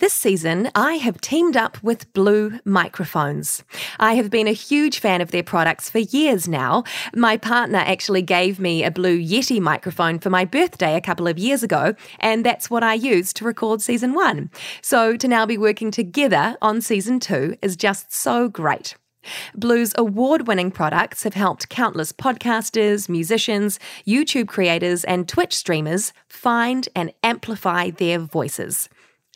This 0.00 0.14
season, 0.14 0.70
I 0.74 0.94
have 0.94 1.20
teamed 1.20 1.58
up 1.58 1.82
with 1.82 2.10
Blue 2.14 2.58
Microphones. 2.64 3.62
I 3.98 4.14
have 4.14 4.30
been 4.30 4.48
a 4.48 4.52
huge 4.52 4.98
fan 4.98 5.20
of 5.20 5.30
their 5.30 5.42
products 5.42 5.90
for 5.90 5.98
years 5.98 6.48
now. 6.48 6.84
My 7.14 7.36
partner 7.36 7.80
actually 7.80 8.22
gave 8.22 8.58
me 8.58 8.82
a 8.82 8.90
Blue 8.90 9.18
Yeti 9.18 9.60
microphone 9.60 10.18
for 10.18 10.30
my 10.30 10.46
birthday 10.46 10.96
a 10.96 11.02
couple 11.02 11.28
of 11.28 11.38
years 11.38 11.62
ago, 11.62 11.94
and 12.18 12.46
that's 12.46 12.70
what 12.70 12.82
I 12.82 12.94
used 12.94 13.36
to 13.36 13.44
record 13.44 13.82
season 13.82 14.14
one. 14.14 14.48
So 14.80 15.18
to 15.18 15.28
now 15.28 15.44
be 15.44 15.58
working 15.58 15.90
together 15.90 16.56
on 16.62 16.80
season 16.80 17.20
two 17.20 17.58
is 17.60 17.76
just 17.76 18.10
so 18.10 18.48
great. 18.48 18.94
Blue's 19.54 19.92
award 19.98 20.46
winning 20.46 20.70
products 20.70 21.24
have 21.24 21.34
helped 21.34 21.68
countless 21.68 22.10
podcasters, 22.10 23.10
musicians, 23.10 23.78
YouTube 24.06 24.48
creators, 24.48 25.04
and 25.04 25.28
Twitch 25.28 25.54
streamers 25.54 26.14
find 26.26 26.88
and 26.96 27.12
amplify 27.22 27.90
their 27.90 28.18
voices. 28.18 28.88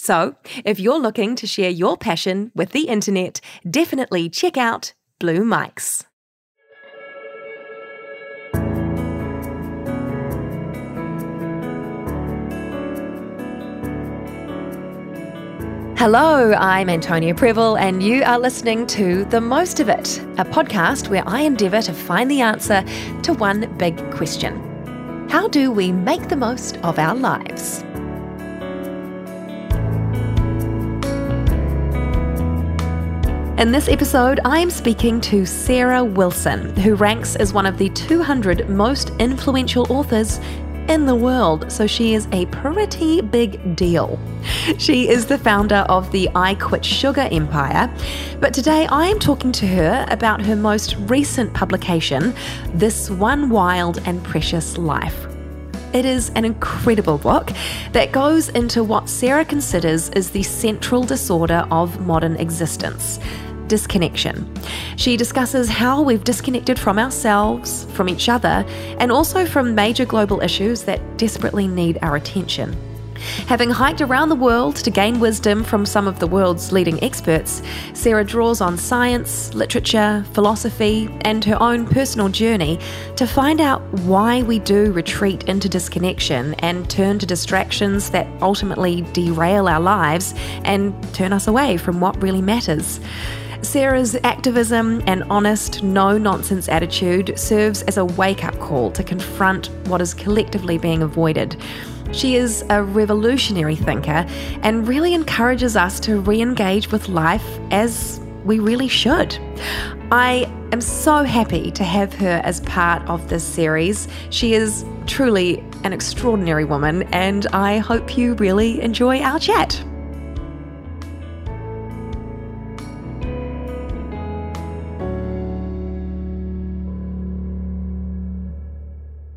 So, 0.05 0.35
if 0.67 0.79
you're 0.79 0.99
looking 0.99 1.35
to 1.37 1.47
share 1.47 1.71
your 1.71 1.97
passion 1.97 2.53
with 2.55 2.73
the 2.73 2.89
internet, 2.89 3.41
definitely 3.71 4.29
check 4.29 4.59
out 4.59 4.93
Blue 5.19 5.39
Mics. 5.39 6.05
Hello, 15.97 16.53
I'm 16.53 16.91
Antonia 16.91 17.35
Prebble, 17.35 17.79
and 17.79 18.03
you 18.03 18.23
are 18.25 18.39
listening 18.39 18.87
to 18.89 19.25
The 19.25 19.41
Most 19.41 19.81
of 19.81 19.89
It, 19.89 20.19
a 20.37 20.45
podcast 20.45 21.09
where 21.09 21.27
I 21.27 21.41
endeavour 21.41 21.81
to 21.81 21.95
find 21.95 22.31
the 22.31 22.43
answer 22.43 22.85
to 23.23 23.33
one 23.33 23.75
big 23.79 23.97
question 24.11 25.29
How 25.31 25.49
do 25.49 25.73
we 25.73 25.93
make 25.93 26.29
the 26.29 26.37
most 26.37 26.77
of 26.83 26.99
our 26.99 27.15
lives? 27.15 27.83
In 33.57 33.71
this 33.71 33.87
episode, 33.87 34.41
I 34.45 34.59
am 34.59 34.69
speaking 34.69 35.21
to 35.23 35.47
Sarah 35.47 36.03
Wilson, 36.03 36.75
who 36.75 36.97
ranks 36.97 37.37
as 37.37 37.53
one 37.53 37.67
of 37.67 37.79
the 37.79 37.89
200 37.91 38.69
most 38.69 39.11
influential 39.21 39.87
authors 39.93 40.41
in 40.89 41.07
the 41.07 41.15
world, 41.15 41.71
so 41.71 41.87
she 41.87 42.15
is 42.15 42.27
a 42.33 42.47
pretty 42.47 43.21
big 43.21 43.77
deal. 43.77 44.19
She 44.79 45.09
is 45.09 45.27
the 45.27 45.39
founder 45.39 45.87
of 45.89 46.11
the 46.11 46.29
I 46.35 46.57
Quit 46.57 46.85
Sugar 46.85 47.29
empire, 47.31 47.89
but 48.41 48.53
today 48.53 48.89
I 48.89 49.07
am 49.07 49.21
talking 49.21 49.53
to 49.53 49.69
her 49.69 50.05
about 50.11 50.43
her 50.43 50.57
most 50.57 50.97
recent 51.03 51.55
publication, 51.55 52.35
This 52.75 53.09
One 53.09 53.51
Wild 53.51 54.03
and 54.05 54.23
Precious 54.25 54.77
Life. 54.77 55.29
It 55.95 56.05
is 56.05 56.31
an 56.31 56.45
incredible 56.45 57.19
book 57.19 57.53
that 57.93 58.11
goes 58.11 58.49
into 58.49 58.83
what 58.83 59.09
Sarah 59.09 59.45
considers 59.45 60.09
is 60.09 60.29
the 60.29 60.43
central 60.43 61.05
disorder 61.05 61.69
of 61.71 62.01
modern 62.01 62.35
existence 62.35 63.21
disconnection. 63.69 64.53
She 64.97 65.17
discusses 65.17 65.69
how 65.69 66.03
we've 66.03 66.25
disconnected 66.25 66.81
from 66.81 66.99
ourselves, 66.99 67.87
from 67.93 68.09
each 68.09 68.29
other, 68.29 68.65
and 68.99 69.13
also 69.13 69.47
from 69.47 69.75
major 69.75 70.05
global 70.05 70.41
issues 70.41 70.83
that 70.83 71.17
desperately 71.17 71.69
need 71.69 71.99
our 72.03 72.17
attention. 72.17 72.77
Having 73.47 73.71
hiked 73.71 74.01
around 74.01 74.29
the 74.29 74.35
world 74.35 74.77
to 74.77 74.91
gain 74.91 75.21
wisdom 75.21 75.65
from 75.65 75.87
some 75.87 76.07
of 76.07 76.19
the 76.19 76.27
world's 76.27 76.73
leading 76.73 77.03
experts, 77.03 77.63
Sarah 77.93 78.25
draws 78.25 78.61
on 78.61 78.77
science, 78.77 79.55
literature, 79.55 80.25
philosophy, 80.33 81.09
and 81.23 81.45
her 81.45 81.61
own 81.63 81.87
personal 81.87 82.29
journey 82.29 82.79
to 83.17 83.27
find 83.27 83.61
out 83.61 83.83
why 84.01 84.43
we 84.43 84.59
do 84.59 84.93
retreat 84.93 85.45
into 85.45 85.69
disconnection 85.69 86.55
and 86.55 86.89
turn 86.91 87.19
to 87.19 87.27
distractions 87.27 88.11
that 88.11 88.27
ultimately 88.43 89.03
derail 89.13 89.69
our 89.69 89.81
lives 89.81 90.35
and 90.65 90.95
turn 91.15 91.33
us 91.33 91.47
away 91.47 91.77
from 91.77 92.01
what 92.01 92.21
really 92.23 92.43
matters. 92.43 93.01
Sarah's 93.63 94.15
activism 94.25 95.03
and 95.07 95.25
honest, 95.25 95.83
no 95.83 96.19
nonsense 96.19 96.69
attitude 96.69 97.39
serves 97.39 97.83
as 97.83 97.97
a 97.97 98.05
wake 98.05 98.45
up 98.45 98.59
call 98.59 98.91
to 98.93 99.03
confront 99.03 99.69
what 99.89 100.03
is 100.03 100.13
collectively 100.13 100.77
being 100.77 101.03
avoided. 101.03 101.57
She 102.15 102.37
is 102.37 102.65
a 102.71 102.81
revolutionary 102.81 103.75
thinker 103.75 104.25
and 104.63 104.87
really 104.87 105.15
encourages 105.15 105.77
us 105.77 105.99
to 106.01 106.21
re 106.21 106.41
engage 106.41 106.93
with 106.93 107.09
life 107.09 107.45
as 107.73 108.21
we 108.45 108.61
really 108.61 108.87
should. 108.87 109.37
I 110.13 110.49
am 110.71 110.81
so 110.81 111.25
happy 111.25 111.73
to 111.73 111.83
have 111.83 112.15
her 112.15 112.41
as 112.45 112.61
part 112.61 113.03
of 113.09 113.29
this 113.29 113.43
series. 113.43 114.07
She 114.31 114.55
is 114.55 114.85
truly 115.07 115.59
an 115.83 115.93
extraordinary 115.93 116.65
woman, 116.65 117.03
and 117.13 117.47
I 117.49 117.79
hope 117.79 118.17
you 118.17 118.35
really 118.35 118.81
enjoy 118.81 119.21
our 119.21 119.41
chat. 119.41 119.83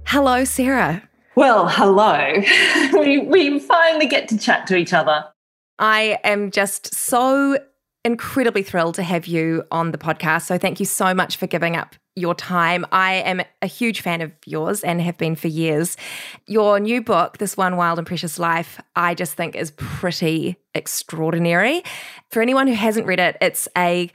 Hello, 0.06 0.46
Sarah. 0.46 1.07
Well, 1.38 1.68
hello. 1.70 2.34
we, 3.00 3.20
we 3.20 3.60
finally 3.60 4.08
get 4.08 4.28
to 4.30 4.40
chat 4.40 4.66
to 4.66 4.76
each 4.76 4.92
other. 4.92 5.24
I 5.78 6.18
am 6.24 6.50
just 6.50 6.96
so 6.96 7.60
incredibly 8.04 8.64
thrilled 8.64 8.96
to 8.96 9.04
have 9.04 9.28
you 9.28 9.64
on 9.70 9.92
the 9.92 10.00
podcast. 10.00 10.48
So, 10.48 10.58
thank 10.58 10.80
you 10.80 10.88
so 10.88 11.14
much 11.14 11.38
for 11.38 11.46
giving 11.46 11.76
up 11.76 11.94
your 12.16 12.34
time. 12.34 12.88
I 12.92 13.18
am 13.18 13.44
a 13.62 13.68
huge 13.68 14.02
fan 14.02 14.22
of 14.22 14.32
yours 14.48 14.84
and 14.84 15.00
have 15.00 15.20
been 15.20 15.36
for 15.36 15.48
years. 15.48 15.96
Your 16.48 16.80
new 16.80 17.04
book, 17.04 17.38
This 17.38 17.56
One 17.56 17.78
Wild 17.78 18.00
and 18.00 18.08
Precious 18.08 18.40
Life, 18.40 18.82
I 18.96 19.14
just 19.14 19.36
think 19.36 19.56
is 19.56 19.70
pretty 19.70 20.58
extraordinary. 20.74 21.84
For 22.32 22.42
anyone 22.42 22.66
who 22.66 22.74
hasn't 22.74 23.06
read 23.06 23.20
it, 23.20 23.38
it's 23.42 23.68
a 23.78 24.10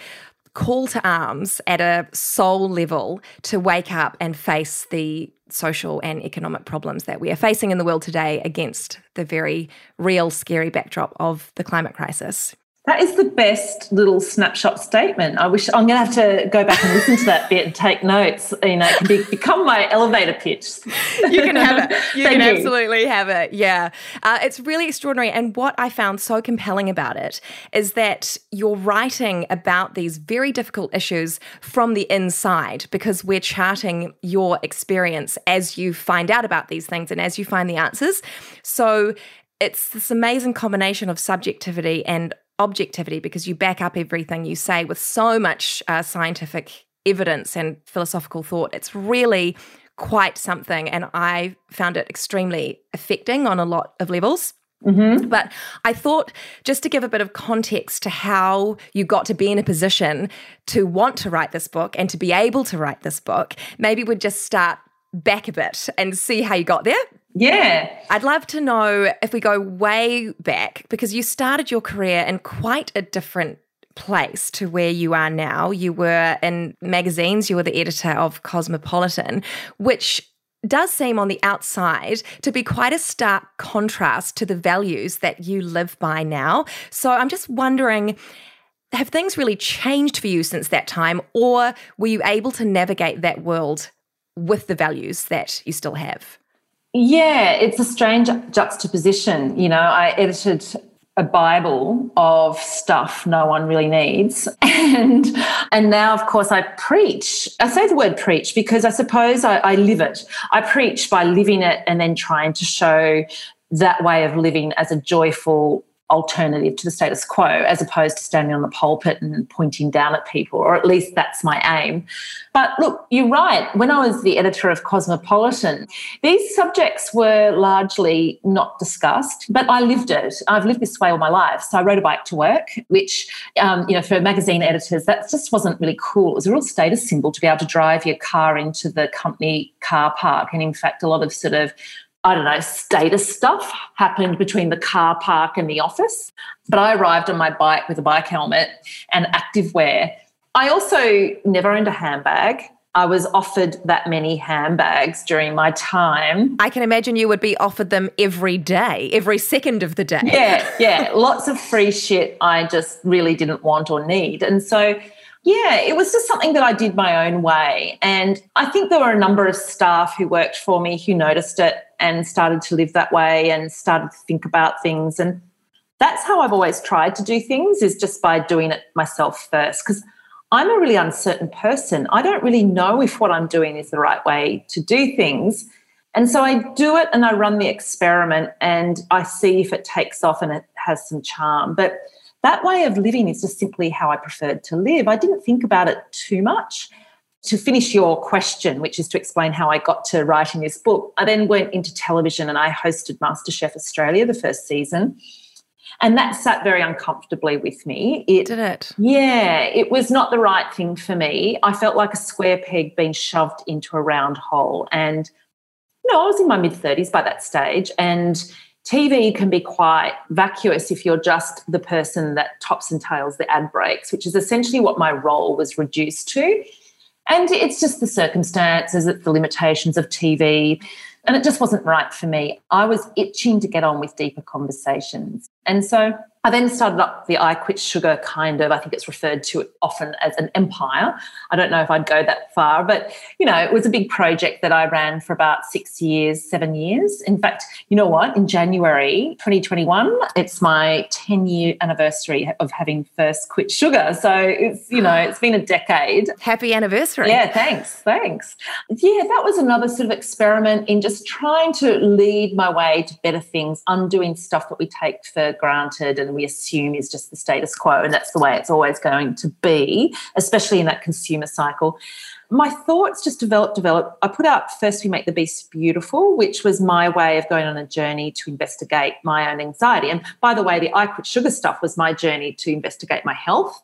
call 0.55 0.87
to 0.89 1.09
arms 1.09 1.61
at 1.67 1.81
a 1.81 2.09
soul 2.13 2.69
level 2.69 3.21
to 3.43 3.61
wake 3.61 3.93
up 3.93 4.17
and 4.21 4.37
face 4.37 4.87
the 4.91 5.33
social 5.55 6.01
and 6.03 6.23
economic 6.23 6.65
problems 6.65 7.05
that 7.05 7.21
we 7.21 7.31
are 7.31 7.37
facing 7.37 7.71
in 7.71 7.79
the 7.79 7.85
world 7.85 8.03
today 8.03 8.41
against 8.45 9.01
the 9.15 9.25
very 9.25 9.69
real, 9.99 10.31
scary 10.31 10.71
backdrop 10.71 11.15
of 11.19 11.53
the 11.57 11.65
climate 11.65 11.95
crisis. 11.95 12.55
That 12.85 13.01
is 13.01 13.15
the 13.15 13.25
best 13.25 13.93
little 13.93 14.21
snapshot 14.21 14.81
statement. 14.81 15.39
I 15.39 15.47
wish 15.47 15.69
I'm 15.69 15.87
going 15.87 16.05
to 16.05 16.05
have 16.05 16.15
to 16.15 16.49
go 16.49 16.65
back 16.65 16.83
and 16.85 16.93
listen 16.95 17.17
to 17.17 17.25
that 17.27 17.49
bit 17.49 17.65
and 17.65 17.73
take 17.73 18.03
notes. 18.03 18.53
You 18.61 18.77
know, 18.77 18.87
it 18.87 18.97
can 18.97 19.07
be, 19.07 19.25
become 19.31 19.65
my 19.65 19.89
elevator 19.89 20.33
pitch. 20.33 20.69
You 21.31 21.43
can 21.43 21.55
have 21.55 21.91
it. 21.91 21.97
You 22.17 22.29
can 22.29 22.41
you. 22.41 22.57
absolutely 22.59 23.07
have 23.07 23.29
it. 23.29 23.53
Yeah. 23.53 23.91
Uh, 24.25 24.41
it's 24.43 24.59
really 24.59 24.89
extraordinary. 24.89 25.31
And 25.31 25.57
what 25.57 25.77
I 25.79 25.91
found 25.91 26.21
so 26.21 26.43
compelling 26.43 26.91
about 26.91 27.17
it 27.17 27.41
is 27.73 27.93
that 27.93 28.37
you're 28.51 28.75
writing 28.75 29.47
about 29.49 29.95
these 29.95 30.19
very 30.19 30.51
difficult 30.51 30.93
issues 30.93 31.39
from 31.61 31.95
the 31.95 32.11
inside 32.11 32.87
because 32.91 33.25
we're 33.25 33.41
charting 33.41 34.13
your 34.23 34.59
experience 34.65 35.39
as 35.47 35.79
you 35.79 35.95
find 35.95 36.33
out 36.33 36.45
about 36.45 36.67
these 36.67 36.87
things 36.87 37.13
and 37.13 37.21
as 37.21 37.39
you 37.39 37.45
find 37.45 37.71
the 37.71 37.77
answers. 37.77 38.23
So 38.65 39.15
it's 39.61 39.91
this 39.91 40.11
amazing 40.11 40.55
combination 40.55 41.09
of 41.09 41.21
subjectivity 41.21 42.05
and 42.05 42.35
objectivity 42.63 43.21
because 43.21 43.47
you 43.47 43.55
back 43.55 43.81
up 43.81 43.97
everything 43.97 44.45
you 44.45 44.57
say 44.57 44.85
with 44.85 44.99
so 44.99 45.39
much 45.39 45.83
uh, 45.89 46.03
scientific 46.03 46.85
evidence 47.05 47.57
and 47.57 47.77
philosophical 47.85 48.43
thought. 48.43 48.73
It's 48.73 48.95
really 48.95 49.57
quite 49.97 50.39
something, 50.39 50.89
and 50.89 51.09
I 51.15 51.57
found 51.71 51.97
it 51.97 52.09
extremely 52.09 52.81
affecting 52.93 53.47
on 53.47 53.61
a 53.61 53.65
lot 53.65 53.95
of 54.01 54.11
levels. 54.11 54.55
Mm-hmm. 54.85 55.29
But 55.29 55.53
I 55.85 55.93
thought 55.93 56.33
just 56.65 56.83
to 56.83 56.89
give 56.89 57.05
a 57.05 57.09
bit 57.09 57.21
of 57.21 57.35
context 57.35 58.03
to 58.03 58.11
how 58.11 58.79
you 58.95 59.05
got 59.05 59.25
to 59.27 59.35
be 59.35 59.53
in 59.53 59.59
a 59.59 59.63
position 59.63 60.29
to 60.67 60.87
want 60.87 61.17
to 61.19 61.31
write 61.31 61.53
this 61.53 61.69
book 61.69 61.95
and 61.97 62.11
to 62.11 62.17
be 62.17 62.33
able 62.33 62.65
to 62.65 62.79
write 62.79 63.03
this 63.03 63.21
book, 63.21 63.55
maybe 63.79 64.03
we'd 64.03 64.21
just 64.21 64.43
start 64.43 64.79
back 65.13 65.49
a 65.49 65.53
bit 65.53 65.89
and 65.99 66.17
see 66.17 66.43
how 66.43 66.55
you 66.55 66.65
got 66.65 66.85
there. 66.85 67.03
Yeah. 67.35 67.91
I'd 68.11 68.25
love 68.25 68.47
to 68.49 68.61
know 68.61 69.13
if 69.23 69.33
we 69.33 69.41
go 69.41 69.59
way 69.59 70.33
back, 70.41 70.85
because 70.89 71.15
you 71.15 71.23
started 71.23 71.71
your 71.71 71.81
career 71.81 72.23
in 72.23 72.39
quite 72.39 72.93
a 72.95 73.03
different 73.03 73.59
place 73.95 74.51
to 74.53 74.69
where 74.69 74.91
you 74.91 75.15
are 75.15 75.31
now. 75.31 75.71
You 75.71 75.93
were 75.93 76.39
in 76.43 76.77
magazines, 76.81 77.51
you 77.51 77.57
were 77.57 77.63
the 77.63 77.79
editor 77.79 78.11
of 78.11 78.43
Cosmopolitan, 78.43 79.43
which 79.79 80.29
does 80.67 80.91
seem 80.91 81.19
on 81.19 81.29
the 81.29 81.41
outside 81.43 82.23
to 82.43 82.53
be 82.53 82.63
quite 82.63 82.93
a 82.93 82.99
stark 82.99 83.45
contrast 83.57 84.37
to 84.37 84.47
the 84.47 84.55
values 84.55 85.19
that 85.19 85.45
you 85.45 85.61
live 85.61 85.99
by 85.99 86.23
now. 86.23 86.65
So 86.91 87.11
I'm 87.11 87.29
just 87.29 87.49
wondering 87.49 88.17
have 88.93 89.09
things 89.09 89.39
really 89.39 89.57
changed 89.57 90.19
for 90.19 90.27
you 90.27 90.43
since 90.43 90.69
that 90.69 90.87
time, 90.87 91.23
or 91.33 91.75
were 91.97 92.07
you 92.07 92.21
able 92.25 92.51
to 92.53 92.65
navigate 92.65 93.23
that 93.23 93.43
world 93.43 93.91
with 94.37 94.67
the 94.67 94.75
values 94.75 95.25
that 95.25 95.63
you 95.65 95.73
still 95.73 95.95
have? 95.95 96.39
Yeah, 96.95 97.53
it's 97.53 97.79
a 97.79 97.85
strange 97.85 98.29
juxtaposition. 98.51 99.59
You 99.59 99.69
know, 99.69 99.81
I 99.81 100.11
edited 100.19 100.65
a 101.19 101.23
bible 101.23 102.11
of 102.17 102.59
stuff 102.59 103.27
no 103.27 103.45
one 103.45 103.67
really 103.67 103.87
needs 103.87 104.49
and 104.63 105.37
and 105.71 105.91
now 105.91 106.15
of 106.15 106.25
course 106.27 106.51
i 106.51 106.63
preach 106.79 107.47
i 107.61 107.69
say 107.69 107.87
the 107.87 107.95
word 107.95 108.17
preach 108.17 108.55
because 108.55 108.83
i 108.87 108.89
suppose 108.89 109.45
I, 109.45 109.59
I, 109.59 109.75
live 109.75 110.01
it 110.01 110.25
i 110.53 110.63
preach 110.63 111.11
by 111.11 111.25
living 111.25 111.61
it 111.61 111.81
and 111.87 112.01
then 112.01 112.15
trying 112.15 112.55
to 112.55 112.65
show 112.65 113.25
that 113.73 114.03
way 114.03 114.25
of 114.25 114.37
living 114.37 114.73
as 114.79 114.91
a 114.91 114.97
joyful 114.97 115.85
alternative 116.13 116.77
to 116.77 116.85
the 116.85 116.91
status 116.91 117.25
quo 117.25 117.47
as 117.47 117.81
opposed 117.81 118.19
to 118.19 118.23
standing 118.23 118.55
on 118.55 118.63
the 118.63 118.69
pulpit 118.69 119.21
and 119.23 119.49
pointing 119.49 119.91
down 119.91 120.15
at 120.15 120.27
people, 120.27 120.59
or 120.61 120.77
at 120.77 120.85
least 120.85 121.15
that's 121.15 121.43
my 121.43 121.61
aim. 121.81 122.05
But 122.53 122.71
look, 122.79 123.07
you're 123.11 123.29
right. 123.29 123.75
When 123.75 123.91
I 123.91 124.07
was 124.07 124.23
the 124.23 124.37
editor 124.37 124.69
of 124.69 124.85
Cosmopolitan, 124.85 125.89
these 126.23 126.55
subjects 126.55 127.15
were 127.15 127.51
largely 127.57 128.39
not 128.45 128.79
discussed, 128.79 129.47
but 129.49 129.69
I 129.71 129.81
lived 129.81 130.11
it. 130.11 130.35
I've 130.49 130.67
lived 130.67 130.81
this 130.81 131.01
way 131.01 131.11
all 131.11 131.19
my 131.19 131.31
life. 131.31 131.63
So 131.63 131.79
I 131.79 131.83
rode 131.83 131.99
a 131.99 132.03
bike 132.03 132.25
to 132.27 132.37
work, 132.37 132.69
which, 132.89 133.27
um, 133.59 133.89
you 133.89 133.95
know, 133.95 134.03
for 134.03 134.21
magazine 134.21 134.63
editors, 134.63 135.07
that 135.07 135.31
just 135.31 135.51
wasn't 135.51 135.81
really 135.81 135.99
cool. 136.01 136.33
It 136.33 136.35
was 136.35 136.47
a 136.47 136.53
real 136.53 136.63
status 136.63 137.09
symbol 137.09 137.33
to 137.33 137.41
be 137.41 137.47
able 137.47 137.59
to 137.59 137.65
drive 137.65 138.05
your 138.05 138.17
car 138.17 138.59
into 138.59 138.91
the 138.91 139.09
company 139.09 139.73
car 139.81 140.15
park. 140.19 140.51
And 140.53 140.63
in 140.63 140.75
fact, 140.75 141.03
a 141.03 141.09
lot 141.09 141.23
of 141.23 141.33
sort 141.33 141.55
of 141.55 141.73
I 142.25 142.35
don't 142.35 142.45
know, 142.45 142.61
status 142.61 143.35
stuff 143.35 143.73
happened 143.95 144.39
between 144.39 144.69
the 144.69 144.77
car 144.77 145.19
park 145.21 145.57
and 145.57 145.69
the 145.69 145.81
office. 145.81 146.33
But 146.69 146.79
I 146.79 146.95
arrived 146.95 147.29
on 147.29 147.37
my 147.37 147.51
bike 147.51 147.89
with 147.89 147.99
a 147.99 148.03
bike 148.03 148.29
helmet 148.29 148.69
and 149.13 149.27
active 149.33 149.75
wear. 149.75 150.17
I 150.55 150.69
also 150.69 151.31
never 151.45 151.73
owned 151.73 151.89
a 151.89 151.93
handbag. 151.93 152.63
I 152.95 153.07
was 153.07 153.27
offered 153.33 153.79
that 153.87 154.07
many 154.07 154.37
handbags 154.37 155.25
during 155.25 155.55
my 155.55 155.71
time. 155.73 156.57
I 156.61 156.69
can 156.69 156.83
imagine 156.83 157.17
you 157.17 157.27
would 157.27 157.41
be 157.41 157.57
offered 157.57 157.89
them 157.89 158.11
every 158.19 158.59
day, 158.59 159.09
every 159.15 159.39
second 159.39 159.83
of 159.83 159.95
the 159.95 160.05
day. 160.05 160.21
Yeah, 160.25 160.71
yeah. 160.79 161.11
Lots 161.15 161.49
of 161.49 161.59
free 161.59 161.91
shit 161.91 162.37
I 162.43 162.67
just 162.67 163.01
really 163.03 163.35
didn't 163.35 163.65
want 163.65 163.91
or 163.91 164.05
need. 164.05 164.43
And 164.43 164.63
so 164.63 165.01
yeah, 165.45 165.81
it 165.81 165.97
was 165.97 166.13
just 166.13 166.29
something 166.29 166.53
that 166.53 166.63
I 166.63 166.73
did 166.73 166.95
my 166.95 167.27
own 167.27 167.43
way. 167.43 167.99
And 168.01 168.41
I 168.55 168.67
think 168.67 168.91
there 168.91 169.01
were 169.01 169.11
a 169.11 169.19
number 169.19 169.47
of 169.47 169.57
staff 169.57 170.15
who 170.17 170.29
worked 170.29 170.57
for 170.57 170.81
me 170.81 170.99
who 170.99 171.15
noticed 171.15 171.59
it 171.59 171.75
and 172.03 172.27
started 172.27 172.61
to 172.63 172.75
live 172.75 172.93
that 172.93 173.13
way 173.13 173.51
and 173.51 173.73
started 173.73 174.11
to 174.11 174.19
think 174.27 174.45
about 174.45 174.83
things. 174.83 175.19
And 175.19 175.41
that's 175.99 176.25
how 176.25 176.41
I've 176.41 176.53
always 176.53 176.81
tried 176.81 177.15
to 177.15 177.23
do 177.23 177.41
things 177.41 177.81
is 177.81 177.97
just 177.97 178.21
by 178.21 178.41
doing 178.41 178.73
it 178.73 178.83
myself 178.95 179.49
first. 179.51 179.85
Because 179.87 180.03
I'm 180.51 180.69
a 180.69 180.79
really 180.79 180.97
uncertain 180.97 181.49
person. 181.49 182.09
I 182.11 182.21
don't 182.21 182.43
really 182.43 182.65
know 182.65 183.01
if 183.01 183.21
what 183.21 183.31
I'm 183.31 183.47
doing 183.47 183.77
is 183.77 183.91
the 183.91 184.01
right 184.01 184.23
way 184.27 184.67
to 184.69 184.83
do 184.83 185.17
things. 185.17 185.65
And 186.15 186.29
so 186.29 186.43
I 186.43 186.63
do 186.75 186.97
it 186.97 187.09
and 187.13 187.25
I 187.25 187.33
run 187.33 187.59
the 187.59 187.69
experiment 187.69 188.51
and 188.61 189.01
I 189.11 189.23
see 189.23 189.61
if 189.61 189.73
it 189.73 189.85
takes 189.85 190.23
off 190.23 190.43
and 190.43 190.53
it 190.53 190.65
has 190.75 191.09
some 191.09 191.23
charm. 191.23 191.75
But 191.75 192.01
that 192.43 192.65
way 192.65 192.83
of 192.85 192.99
living 192.99 193.29
is 193.29 193.41
just 193.41 193.59
simply 193.59 193.89
how 193.89 194.11
I 194.11 194.17
preferred 194.17 194.65
to 194.65 194.77
live. 194.77 195.07
I 195.07 195.17
didn't 195.17 195.43
think 195.43 195.63
about 195.63 195.89
it 195.89 195.99
too 196.11 196.43
much. 196.43 196.91
To 197.45 197.57
finish 197.57 197.93
your 197.93 198.21
question, 198.21 198.81
which 198.81 198.99
is 199.01 199.09
to 199.09 199.19
explain 199.19 199.53
how 199.53 199.69
I 199.69 199.79
got 199.79 200.05
to 200.07 200.25
writing 200.25 200.61
this 200.61 200.79
book, 200.79 201.13
I 201.17 201.25
then 201.25 201.49
went 201.49 201.75
into 201.75 201.93
television 201.93 202.49
and 202.49 202.57
I 202.57 202.71
hosted 202.71 203.19
MasterChef 203.19 203.75
Australia 203.75 204.25
the 204.25 204.35
first 204.35 204.69
season. 204.69 205.19
And 206.01 206.17
that 206.17 206.33
sat 206.33 206.65
very 206.65 206.81
uncomfortably 206.81 207.57
with 207.57 207.85
me. 207.85 208.25
It, 208.27 208.47
Did 208.47 208.59
it? 208.59 208.93
Yeah, 208.97 209.61
it 209.63 209.91
was 209.91 210.11
not 210.11 210.31
the 210.31 210.39
right 210.39 210.73
thing 210.73 210.97
for 210.97 211.15
me. 211.15 211.59
I 211.63 211.73
felt 211.73 211.97
like 211.97 212.13
a 212.13 212.17
square 212.17 212.59
peg 212.59 212.97
being 212.97 213.13
shoved 213.13 213.61
into 213.67 213.97
a 213.97 214.03
round 214.03 214.39
hole. 214.39 214.89
And, 214.91 215.31
you 216.05 216.13
know, 216.13 216.23
I 216.23 216.27
was 216.27 216.41
in 216.41 216.49
my 216.49 216.57
mid 216.57 216.73
30s 216.73 217.11
by 217.11 217.23
that 217.23 217.43
stage. 217.43 217.91
And 217.99 218.37
TV 218.85 219.35
can 219.35 219.49
be 219.49 219.61
quite 219.61 220.15
vacuous 220.31 220.91
if 220.91 221.05
you're 221.05 221.21
just 221.21 221.71
the 221.71 221.79
person 221.79 222.35
that 222.35 222.61
tops 222.61 222.91
and 222.91 223.01
tails 223.01 223.37
the 223.37 223.49
ad 223.49 223.71
breaks, 223.71 224.11
which 224.11 224.27
is 224.27 224.35
essentially 224.35 224.81
what 224.81 224.99
my 224.99 225.13
role 225.13 225.57
was 225.57 225.79
reduced 225.79 226.29
to. 226.31 226.65
And 227.29 227.51
it's 227.51 227.81
just 227.81 228.01
the 228.01 228.07
circumstances, 228.07 229.07
it's 229.07 229.25
the 229.25 229.33
limitations 229.33 229.97
of 229.97 230.09
TV. 230.09 230.83
And 231.25 231.37
it 231.37 231.45
just 231.45 231.61
wasn't 231.61 231.85
right 231.85 232.13
for 232.13 232.27
me. 232.27 232.61
I 232.71 232.85
was 232.85 233.09
itching 233.17 233.61
to 233.61 233.69
get 233.69 233.85
on 233.85 234.01
with 234.01 234.17
deeper 234.17 234.43
conversations. 234.43 235.49
And 235.67 235.85
so 235.85 236.15
I 236.45 236.51
then 236.51 236.69
started 236.69 236.99
up 236.99 237.29
the 237.29 237.39
I 237.39 237.55
Quit 237.55 237.79
Sugar 237.79 238.21
kind 238.25 238.61
of, 238.61 238.73
I 238.73 238.79
think 238.79 238.93
it's 238.93 239.07
referred 239.07 239.45
to 239.45 239.69
often 239.81 240.17
as 240.21 240.35
an 240.39 240.51
empire. 240.57 241.15
I 241.53 241.57
don't 241.57 241.71
know 241.71 241.81
if 241.83 241.89
I'd 241.89 242.05
go 242.05 242.25
that 242.25 242.53
far, 242.53 242.83
but 242.83 243.13
you 243.39 243.47
know, 243.47 243.57
it 243.57 243.73
was 243.73 243.87
a 243.87 243.89
big 243.89 244.09
project 244.09 244.61
that 244.63 244.73
I 244.73 244.89
ran 244.89 245.21
for 245.21 245.35
about 245.35 245.65
six 245.67 246.03
years, 246.03 246.43
seven 246.43 246.75
years. 246.75 247.23
In 247.23 247.39
fact, 247.39 247.63
you 247.91 247.97
know 247.97 248.09
what? 248.09 248.37
In 248.37 248.49
January 248.49 249.37
2021, 249.39 250.19
it's 250.35 250.61
my 250.61 251.07
10 251.13 251.47
year 251.47 251.77
anniversary 251.81 252.53
of 252.59 252.73
having 252.73 253.05
first 253.17 253.49
quit 253.49 253.71
sugar. 253.71 254.17
So 254.21 254.35
it's, 254.35 254.91
you 254.91 255.01
know, 255.01 255.15
it's 255.15 255.39
been 255.39 255.55
a 255.55 255.65
decade. 255.65 256.29
Happy 256.41 256.75
anniversary. 256.75 257.29
Yeah, 257.29 257.53
thanks. 257.53 257.95
Thanks. 257.95 258.57
Yeah, 258.89 259.23
that 259.29 259.43
was 259.45 259.59
another 259.59 259.87
sort 259.87 260.07
of 260.07 260.11
experiment 260.11 260.89
in 260.89 261.03
just 261.03 261.25
trying 261.25 261.73
to 261.75 261.99
lead 261.99 262.57
my 262.57 262.69
way 262.69 263.05
to 263.07 263.15
better 263.23 263.41
things, 263.41 263.85
undoing 263.87 264.35
stuff 264.35 264.69
that 264.69 264.81
we 264.81 264.89
take 264.89 265.25
for 265.25 265.53
granted 265.61 266.19
and 266.19 266.32
we 266.35 266.45
assume 266.45 266.95
is 266.95 267.11
just 267.11 267.31
the 267.31 267.37
status 267.37 267.75
quo. 267.75 268.03
And 268.03 268.13
that's 268.13 268.33
the 268.33 268.39
way 268.39 268.57
it's 268.57 268.71
always 268.71 268.99
going 268.99 269.35
to 269.37 269.49
be, 269.63 270.15
especially 270.37 270.81
in 270.81 270.87
that 270.87 271.03
consumer 271.03 271.47
cycle. 271.47 271.99
My 272.51 272.69
thoughts 272.69 273.25
just 273.25 273.41
developed, 273.41 273.77
developed. 273.77 274.19
I 274.23 274.29
put 274.29 274.45
out 274.45 274.71
First 274.79 275.03
We 275.05 275.11
Make 275.11 275.25
the 275.25 275.33
Beast 275.33 275.71
Beautiful, 275.71 276.37
which 276.37 276.65
was 276.65 276.81
my 276.81 277.09
way 277.09 277.39
of 277.39 277.49
going 277.49 277.65
on 277.65 277.77
a 277.77 277.87
journey 277.87 278.31
to 278.33 278.51
investigate 278.51 279.15
my 279.25 279.51
own 279.51 279.61
anxiety. 279.61 280.11
And 280.11 280.23
by 280.41 280.53
the 280.53 280.63
way, 280.63 280.79
the 280.79 280.95
I 280.95 281.07
Quit 281.07 281.27
Sugar 281.27 281.51
stuff 281.51 281.81
was 281.81 281.97
my 281.97 282.13
journey 282.13 282.53
to 282.55 282.71
investigate 282.71 283.25
my 283.25 283.35
health. 283.35 283.83